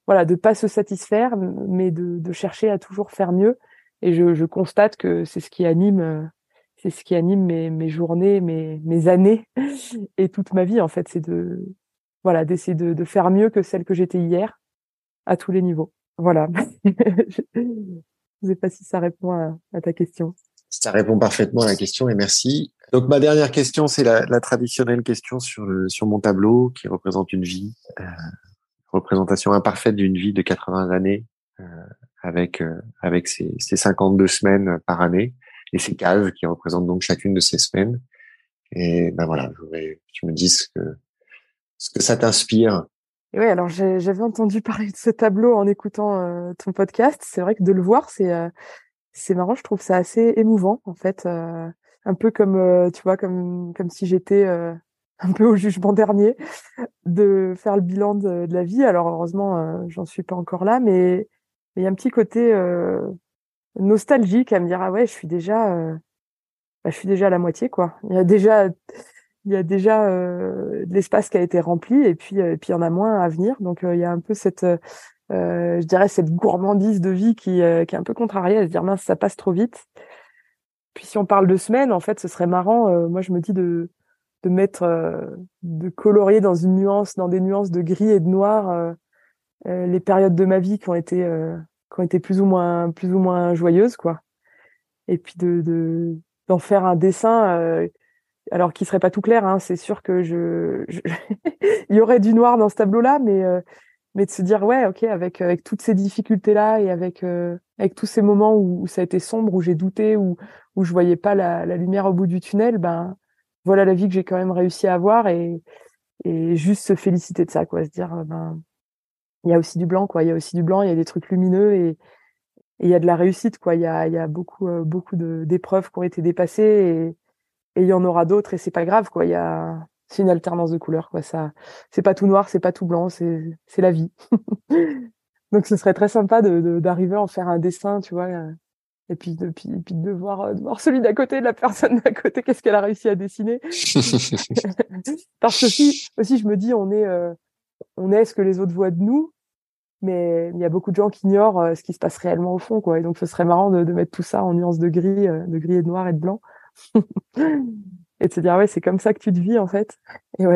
voilà, 0.06 0.24
de 0.24 0.34
pas 0.34 0.54
se 0.54 0.68
satisfaire, 0.68 1.36
mais 1.36 1.90
de, 1.90 2.18
de, 2.18 2.32
chercher 2.32 2.70
à 2.70 2.78
toujours 2.78 3.10
faire 3.10 3.30
mieux. 3.30 3.58
Et 4.00 4.14
je, 4.14 4.32
je 4.32 4.46
constate 4.46 4.96
que 4.96 5.26
c'est 5.26 5.40
ce 5.40 5.50
qui 5.50 5.66
anime, 5.66 6.00
euh, 6.00 6.22
c'est 6.78 6.90
ce 6.90 7.04
qui 7.04 7.14
anime 7.14 7.44
mes, 7.44 7.70
mes 7.70 7.88
journées, 7.88 8.40
mes, 8.40 8.80
mes 8.84 9.08
années 9.08 9.44
et 10.16 10.28
toute 10.28 10.52
ma 10.52 10.64
vie 10.64 10.80
en 10.80 10.88
fait, 10.88 11.08
c'est 11.08 11.20
de 11.20 11.74
voilà 12.24 12.44
d'essayer 12.44 12.74
de, 12.74 12.94
de, 12.94 13.04
faire 13.04 13.30
mieux 13.30 13.50
que 13.50 13.62
celle 13.62 13.84
que 13.84 13.94
j'étais 13.94 14.18
hier 14.18 14.60
à 15.26 15.36
tous 15.36 15.52
les 15.52 15.62
niveaux. 15.62 15.92
Voilà. 16.16 16.48
je 16.84 17.60
ne 18.42 18.48
sais 18.48 18.56
pas 18.56 18.70
si 18.70 18.84
ça 18.84 18.98
répond 18.98 19.32
à, 19.72 19.80
ta 19.80 19.92
question. 19.92 20.34
Ça 20.68 20.90
répond 20.90 21.18
parfaitement 21.18 21.62
à 21.62 21.66
la 21.66 21.76
question 21.76 22.08
et 22.08 22.14
merci. 22.14 22.72
Donc 22.92 23.08
ma 23.08 23.20
dernière 23.20 23.50
question, 23.50 23.86
c'est 23.86 24.04
la, 24.04 24.24
la, 24.26 24.40
traditionnelle 24.40 25.02
question 25.02 25.38
sur 25.40 25.64
le 25.64 25.88
sur 25.88 26.06
mon 26.06 26.20
tableau 26.20 26.70
qui 26.70 26.88
représente 26.88 27.32
une 27.32 27.42
vie, 27.42 27.74
euh, 28.00 28.04
représentation 28.88 29.52
imparfaite 29.52 29.96
d'une 29.96 30.16
vie 30.16 30.32
de 30.32 30.42
80 30.42 30.90
années 30.90 31.26
euh, 31.60 31.64
avec 32.22 32.60
euh, 32.60 32.80
avec 33.00 33.28
ses, 33.28 33.54
ses 33.58 33.76
52 33.76 34.26
semaines 34.26 34.78
par 34.86 35.00
année 35.00 35.34
et 35.72 35.78
ces 35.78 35.94
cases 35.94 36.30
qui 36.32 36.46
représentent 36.46 36.86
donc 36.86 37.02
chacune 37.02 37.34
de 37.34 37.40
ces 37.40 37.58
semaines. 37.58 38.00
Et 38.72 39.10
ben 39.12 39.26
voilà, 39.26 39.50
je 39.56 39.62
voudrais 39.62 39.96
que 39.96 40.12
tu 40.12 40.26
me 40.26 40.32
dises 40.32 40.62
ce 40.62 40.68
que, 40.74 40.96
ce 41.78 41.90
que 41.90 42.02
ça 42.02 42.16
t'inspire. 42.16 42.84
Oui, 43.34 43.44
alors 43.44 43.68
j'avais 43.68 44.22
entendu 44.22 44.62
parler 44.62 44.90
de 44.90 44.96
ce 44.96 45.10
tableau 45.10 45.54
en 45.54 45.66
écoutant 45.66 46.20
euh, 46.20 46.52
ton 46.58 46.72
podcast. 46.72 47.22
C'est 47.24 47.42
vrai 47.42 47.54
que 47.54 47.62
de 47.62 47.72
le 47.72 47.82
voir, 47.82 48.08
c'est 48.08 48.32
euh, 48.32 48.48
marrant. 49.34 49.54
Je 49.54 49.62
trouve 49.62 49.82
ça 49.82 49.96
assez 49.96 50.32
émouvant, 50.36 50.80
en 50.84 50.94
fait, 50.94 51.26
euh, 51.26 51.68
un 52.04 52.14
peu 52.14 52.30
comme 52.30 52.90
tu 52.92 53.02
vois, 53.02 53.16
comme 53.16 53.74
comme 53.74 53.90
si 53.90 54.06
j'étais 54.06 54.46
un 54.46 55.32
peu 55.34 55.44
au 55.44 55.56
jugement 55.56 55.92
dernier 55.92 56.36
de 57.04 57.52
faire 57.56 57.76
le 57.76 57.82
bilan 57.82 58.14
de, 58.14 58.46
de 58.46 58.54
la 58.54 58.64
vie. 58.64 58.84
Alors 58.84 59.08
heureusement, 59.08 59.86
j'en 59.88 60.06
suis 60.06 60.22
pas 60.22 60.36
encore 60.36 60.64
là, 60.64 60.80
mais 60.80 61.28
il 61.76 61.82
y 61.82 61.86
a 61.86 61.90
un 61.90 61.94
petit 61.94 62.10
côté 62.10 62.54
nostalgique 63.78 64.52
à 64.52 64.60
me 64.60 64.66
dire 64.66 64.82
ah 64.82 64.90
ouais 64.90 65.06
je 65.06 65.12
suis 65.12 65.28
déjà 65.28 65.72
euh, 65.74 65.94
bah, 66.84 66.90
je 66.90 66.96
suis 66.96 67.08
déjà 67.08 67.28
à 67.28 67.30
la 67.30 67.38
moitié 67.38 67.68
quoi. 67.68 67.94
Il 68.04 68.14
y 68.14 68.18
a 68.18 69.62
déjà 69.62 70.04
euh, 70.08 70.84
l'espace 70.90 71.28
qui 71.28 71.36
a 71.36 71.40
été 71.40 71.60
rempli 71.60 72.04
et 72.04 72.14
puis 72.14 72.40
euh, 72.40 72.52
et 72.52 72.56
puis 72.56 72.70
il 72.70 72.72
y 72.72 72.74
en 72.74 72.82
a 72.82 72.90
moins 72.90 73.20
à 73.20 73.28
venir. 73.28 73.56
Donc 73.60 73.80
il 73.82 73.98
y 73.98 74.04
a 74.04 74.10
un 74.10 74.20
peu 74.20 74.34
cette 74.34 74.66
gourmandise 75.30 77.00
de 77.00 77.10
vie 77.10 77.34
qui, 77.34 77.60
est 77.60 77.94
un 77.94 78.02
peu 78.02 78.14
contrariée 78.14 78.58
à 78.58 78.64
se 78.64 78.70
dire 78.70 78.82
mince 78.82 79.02
ça 79.02 79.16
passe 79.16 79.36
trop 79.36 79.52
vite. 79.52 79.86
Puis 80.94 81.06
si 81.06 81.18
on 81.18 81.26
parle 81.26 81.46
de 81.46 81.56
semaines 81.56 81.92
en 81.92 82.00
fait 82.00 82.20
ce 82.20 82.28
serait 82.28 82.46
marrant 82.46 83.08
moi 83.08 83.20
je 83.22 83.32
me 83.32 83.40
dis 83.40 83.52
de 83.52 83.90
de 84.44 84.50
mettre 84.50 84.86
de 85.62 85.88
colorier 85.88 86.40
dans 86.40 86.54
une 86.54 86.76
nuance 86.76 87.16
dans 87.16 87.28
des 87.28 87.40
nuances 87.40 87.70
de 87.70 87.82
gris 87.82 88.10
et 88.10 88.20
de 88.20 88.28
noir 88.28 88.94
les 89.64 90.00
périodes 90.00 90.34
de 90.34 90.44
ma 90.44 90.60
vie 90.60 90.78
qui 90.78 90.88
ont 90.88 90.94
été 90.94 91.24
qui 91.92 92.00
ont 92.00 92.04
été 92.04 92.20
plus 92.20 92.40
ou 92.40 92.44
moins 92.44 92.90
plus 92.90 93.12
ou 93.12 93.18
moins 93.18 93.54
joyeuses 93.54 93.96
quoi. 93.96 94.20
Et 95.08 95.18
puis 95.18 95.34
de 95.36 96.18
d'en 96.48 96.58
faire 96.58 96.84
un 96.84 96.96
dessin 96.96 97.58
euh, 97.58 97.88
alors 98.50 98.72
qui 98.72 98.84
serait 98.84 99.00
pas 99.00 99.10
tout 99.10 99.20
clair 99.20 99.46
hein, 99.46 99.58
c'est 99.58 99.76
sûr 99.76 100.02
que 100.02 100.22
je, 100.22 100.84
il 101.90 101.96
y 101.96 102.00
aurait 102.00 102.20
du 102.20 102.34
noir 102.34 102.58
dans 102.58 102.68
ce 102.68 102.74
tableau 102.76 103.00
là 103.00 103.18
mais 103.18 103.44
euh, 103.44 103.60
mais 104.14 104.26
de 104.26 104.30
se 104.30 104.42
dire 104.42 104.62
ouais 104.64 104.86
ok 104.86 105.04
avec 105.04 105.40
avec 105.40 105.62
toutes 105.62 105.82
ces 105.82 105.94
difficultés 105.94 106.54
là 106.54 106.80
et 106.80 106.90
avec 106.90 107.22
euh, 107.22 107.56
avec 107.78 107.94
tous 107.94 108.06
ces 108.06 108.22
moments 108.22 108.56
où, 108.56 108.86
ça 108.86 109.02
a 109.02 109.04
été 109.04 109.18
sombre 109.18 109.54
où 109.54 109.60
j'ai 109.60 109.74
douté 109.74 110.16
où 110.16 110.36
où 110.76 110.84
je 110.84 110.92
voyais 110.92 111.16
pas 111.16 111.34
la, 111.34 111.66
la 111.66 111.76
lumière 111.76 112.06
au 112.06 112.12
bout 112.12 112.26
du 112.26 112.40
tunnel 112.40 112.78
ben 112.78 113.16
voilà 113.64 113.84
la 113.84 113.94
vie 113.94 114.08
que 114.08 114.14
j'ai 114.14 114.24
quand 114.24 114.38
même 114.38 114.52
réussi 114.52 114.86
à 114.86 114.94
avoir 114.94 115.28
et 115.28 115.62
et 116.24 116.56
juste 116.56 116.84
se 116.84 116.94
féliciter 116.96 117.44
de 117.44 117.50
ça 117.50 117.66
quoi 117.66 117.84
se 117.84 117.90
dire 117.90 118.08
ben 118.26 118.60
il 119.44 119.50
y 119.50 119.54
a 119.54 119.58
aussi 119.58 119.78
du 119.78 119.86
blanc, 119.86 120.06
quoi. 120.06 120.22
Il 120.22 120.28
y 120.28 120.30
a 120.30 120.34
aussi 120.34 120.56
du 120.56 120.62
blanc, 120.62 120.82
il 120.82 120.88
y 120.88 120.92
a 120.92 120.96
des 120.96 121.04
trucs 121.04 121.28
lumineux 121.30 121.74
et, 121.74 121.98
il 122.80 122.88
y 122.88 122.94
a 122.94 123.00
de 123.00 123.06
la 123.06 123.16
réussite, 123.16 123.58
quoi. 123.58 123.74
Il 123.74 123.80
y 123.80 123.86
a, 123.86 124.06
il 124.06 124.12
y 124.12 124.18
a 124.18 124.28
beaucoup, 124.28 124.68
euh, 124.68 124.84
beaucoup 124.84 125.16
d'épreuves 125.16 125.90
qui 125.90 125.98
ont 125.98 126.04
été 126.04 126.22
dépassées 126.22 127.14
et, 127.76 127.82
il 127.82 127.86
y 127.86 127.92
en 127.92 128.04
aura 128.04 128.24
d'autres 128.24 128.54
et 128.54 128.58
c'est 128.58 128.70
pas 128.72 128.84
grave, 128.84 129.08
quoi. 129.10 129.24
Il 129.24 129.30
y 129.30 129.34
a, 129.34 129.86
c'est 130.08 130.22
une 130.22 130.30
alternance 130.30 130.70
de 130.70 130.78
couleurs, 130.78 131.10
quoi. 131.10 131.22
Ça, 131.22 131.52
c'est 131.90 132.02
pas 132.02 132.14
tout 132.14 132.26
noir, 132.26 132.48
c'est 132.48 132.60
pas 132.60 132.72
tout 132.72 132.86
blanc, 132.86 133.08
c'est, 133.08 133.44
c'est 133.66 133.82
la 133.82 133.92
vie. 133.92 134.10
Donc, 135.52 135.66
ce 135.66 135.76
serait 135.76 135.94
très 135.94 136.08
sympa 136.08 136.42
de, 136.42 136.78
d'arriver 136.80 137.16
à 137.16 137.22
en 137.22 137.26
faire 137.26 137.48
un 137.48 137.58
dessin, 137.58 138.00
tu 138.00 138.14
vois. 138.14 138.26
Euh, 138.26 138.52
et 139.10 139.16
puis, 139.16 139.34
de, 139.34 139.48
puis, 139.50 139.70
puis 139.84 139.94
de 139.94 140.10
voir, 140.10 140.40
euh, 140.40 140.54
de 140.54 140.60
voir 140.60 140.80
celui 140.80 141.00
d'à 141.00 141.14
côté, 141.14 141.40
de 141.40 141.44
la 141.44 141.54
personne 141.54 142.00
d'à 142.00 142.10
côté, 142.12 142.42
qu'est-ce 142.42 142.62
qu'elle 142.62 142.74
a 142.74 142.80
réussi 142.80 143.08
à 143.08 143.14
dessiner. 143.14 143.60
Parce 145.40 145.60
que 145.60 145.66
aussi, 145.66 146.08
aussi, 146.18 146.38
je 146.38 146.46
me 146.46 146.56
dis, 146.56 146.74
on 146.74 146.90
est, 146.90 147.06
on 147.98 148.12
est 148.12 148.24
ce 148.24 148.34
que 148.34 148.42
les 148.42 148.60
autres 148.60 148.72
voient 148.72 148.90
de 148.90 149.02
nous, 149.02 149.32
mais 150.02 150.50
il 150.54 150.60
y 150.60 150.64
a 150.64 150.68
beaucoup 150.68 150.90
de 150.90 150.96
gens 150.96 151.10
qui 151.10 151.26
ignorent 151.26 151.60
euh, 151.60 151.74
ce 151.74 151.82
qui 151.82 151.92
se 151.92 151.98
passe 151.98 152.16
réellement 152.18 152.54
au 152.54 152.58
fond, 152.58 152.80
quoi. 152.80 152.98
Et 152.98 153.02
donc, 153.02 153.18
ce 153.18 153.26
serait 153.26 153.44
marrant 153.44 153.70
de, 153.70 153.92
mettre 153.92 154.12
tout 154.12 154.22
ça 154.22 154.44
en 154.44 154.54
nuances 154.54 154.78
de 154.78 154.88
gris, 154.88 155.28
euh, 155.28 155.44
de 155.46 155.58
gris 155.58 155.74
et 155.74 155.82
de 155.82 155.88
noir 155.88 156.06
et 156.08 156.12
de 156.12 156.18
blanc. 156.18 156.40
et 158.20 158.28
de 158.28 158.32
se 158.32 158.40
dire, 158.40 158.56
ouais, 158.56 158.66
c'est 158.66 158.80
comme 158.80 159.00
ça 159.00 159.12
que 159.12 159.18
tu 159.18 159.32
te 159.32 159.40
vis, 159.40 159.58
en 159.58 159.66
fait. 159.66 159.98
Eh 160.38 160.46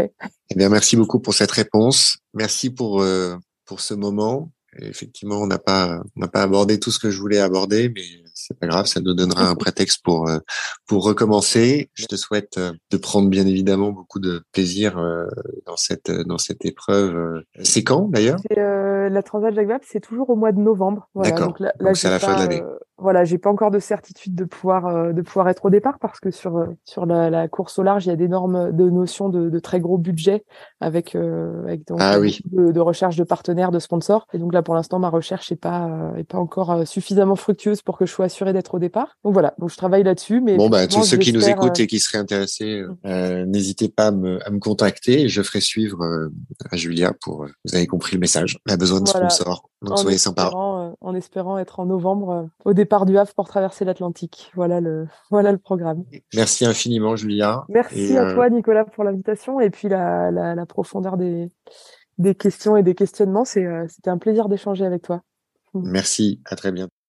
merci 0.57 0.97
beaucoup 0.97 1.21
pour 1.21 1.35
cette 1.35 1.51
réponse. 1.51 2.19
Merci 2.35 2.71
pour, 2.71 3.03
euh, 3.03 3.37
pour 3.65 3.81
ce 3.81 3.95
moment. 3.95 4.51
effectivement, 4.79 5.37
on 5.37 5.47
n'a 5.47 5.59
pas, 5.59 6.01
on 6.17 6.21
n'a 6.21 6.29
pas 6.29 6.43
abordé 6.43 6.79
tout 6.79 6.91
ce 6.91 6.99
que 6.99 7.11
je 7.11 7.19
voulais 7.19 7.41
aborder, 7.41 7.93
mais 7.95 8.22
c'est 8.43 8.59
pas 8.59 8.67
grave, 8.67 8.87
ça 8.87 9.01
nous 9.01 9.15
donnera 9.15 9.49
un 9.49 9.55
prétexte 9.55 10.03
pour 10.03 10.29
euh, 10.29 10.39
pour 10.87 11.05
recommencer. 11.05 11.91
Je 11.95 12.07
te 12.07 12.17
souhaite 12.17 12.59
euh, 12.59 12.73
de 12.91 12.97
prendre 12.97 13.29
bien 13.29 13.47
évidemment 13.47 13.91
beaucoup 13.93 14.19
de 14.19 14.43
plaisir 14.53 14.99
euh, 14.99 15.27
dans 15.67 15.77
cette 15.77 16.11
dans 16.11 16.39
cette 16.39 16.65
épreuve. 16.65 17.43
C'est 17.63 17.85
quand 17.85 18.09
d'ailleurs? 18.09 18.39
La 18.57 19.23
Transat 19.23 19.55
Jacques 19.55 19.67
Vabre, 19.67 19.85
c'est 19.87 20.01
toujours 20.01 20.31
au 20.31 20.37
mois 20.37 20.53
de 20.53 20.61
novembre. 20.61 21.09
D'accord. 21.15 21.55
Donc, 21.81 21.97
c'est 21.97 22.09
à 22.09 22.13
la 22.13 22.19
fin 22.19 22.35
de 22.35 22.41
l'année. 22.41 22.63
Voilà, 23.03 23.25
j'ai 23.25 23.39
pas 23.39 23.51
encore 23.51 23.71
de 23.71 23.79
certitude 23.79 24.35
de 24.35 24.45
pouvoir 24.45 25.13
de 25.13 25.23
pouvoir 25.23 25.49
être 25.49 25.65
au 25.65 25.71
départ 25.71 25.99
parce 25.99 26.21
que 26.21 26.31
sur 26.31 26.67
sur 26.85 27.07
la, 27.07 27.49
course 27.49 27.79
au 27.79 27.83
large, 27.83 28.07
il 28.07 28.09
y 28.09 28.13
a 28.13 28.17
d'énormes 28.17 28.73
de 28.73 28.89
notions 28.89 29.29
de, 29.29 29.51
de, 29.51 29.59
très 29.59 29.81
gros 29.81 29.99
budgets 29.99 30.45
avec 30.81 31.15
avec 31.15 31.87
donc, 31.87 31.99
ah, 32.01 32.19
oui. 32.19 32.41
de, 32.51 32.73
de, 32.73 32.81
recherche 32.81 33.17
de 33.17 33.25
partenaires, 33.25 33.71
de 33.71 33.79
sponsors. 33.79 34.27
Et 34.33 34.39
donc 34.39 34.53
là, 34.53 34.63
pour 34.63 34.75
l'instant, 34.75 34.99
ma 34.99 35.11
recherche 35.11 35.53
est 35.53 35.57
pas 35.57 36.13
est 36.17 36.25
pas 36.25 36.39
encore 36.39 36.87
suffisamment 36.87 37.37
fructueuse 37.37 37.83
pour 37.83 37.99
que 37.99 38.07
je 38.07 38.13
sois 38.13 38.27
assuré 38.27 38.53
d'être 38.53 38.75
au 38.75 38.79
départ. 38.79 39.17
Donc 39.25 39.33
voilà, 39.33 39.55
donc 39.59 39.71
je 39.71 39.77
travaille 39.77 40.03
là-dessus. 40.03 40.41
Mais 40.41 40.57
bon, 40.57 40.69
bah, 40.69 40.87
tous 40.87 41.05
ceux 41.05 41.17
qui 41.17 41.33
nous 41.33 41.49
écoutent 41.49 41.79
euh, 41.79 41.85
et 41.85 41.87
qui 41.87 42.01
seraient 42.01 42.19
intéressés, 42.19 42.81
euh, 42.81 42.89
mm. 42.89 42.97
euh, 43.07 43.47
n'hésitez 43.47 43.89
pas 43.89 44.09
à 44.09 44.11
me, 44.11 44.47
à 44.47 44.51
me, 44.51 44.59
contacter. 44.59 45.29
Je 45.29 45.43
ferai 45.43 45.61
suivre 45.61 46.29
à 46.71 46.77
Julia 46.77 47.13
pour. 47.21 47.47
vous 47.65 47.75
avez 47.75 47.87
compris 47.87 48.15
le 48.15 48.21
message. 48.21 48.59
Elle 48.67 48.75
a 48.75 48.77
besoin 48.77 49.01
de 49.01 49.09
sponsors, 49.09 49.69
donc 49.83 49.99
soyez 49.99 50.19
sympa. 50.19 50.51
En 51.01 51.15
espérant 51.15 51.59
être 51.59 51.81
en 51.81 51.87
novembre 51.87 52.49
au 52.65 52.73
départ 52.73 53.07
du 53.07 53.17
Havre 53.19 53.33
pour 53.35 53.49
traverser 53.49 53.85
l'Atlantique. 53.85 54.51
Voilà 54.55 54.81
le 54.81 55.07
voilà 55.31 55.53
le 55.53 55.59
programme. 55.59 56.05
Merci 56.35 56.65
infiniment, 56.65 57.17
Julia. 57.17 57.65
Merci 57.69 58.17
à 58.17 58.33
toi, 58.33 58.51
Nicolas, 58.51 58.85
pour 58.85 59.05
l'invitation 59.05 59.61
et 59.61 59.71
puis 59.71 59.89
la, 59.89 60.31
la, 60.31 60.55
la 60.55 60.67
profondeur 60.67 61.17
des 61.17 61.49
des 62.19 62.35
questions 62.35 62.77
et 62.77 62.83
des 62.83 62.95
questionnements. 62.95 63.45
C'est 63.45 63.67
c'était 63.89 64.11
un 64.11 64.19
plaisir 64.19 64.49
d'échanger 64.49 64.85
avec 64.85 65.03
toi. 65.03 65.23
Merci, 65.75 66.41
à 66.45 66.57
très 66.57 66.71
bientôt. 66.71 66.93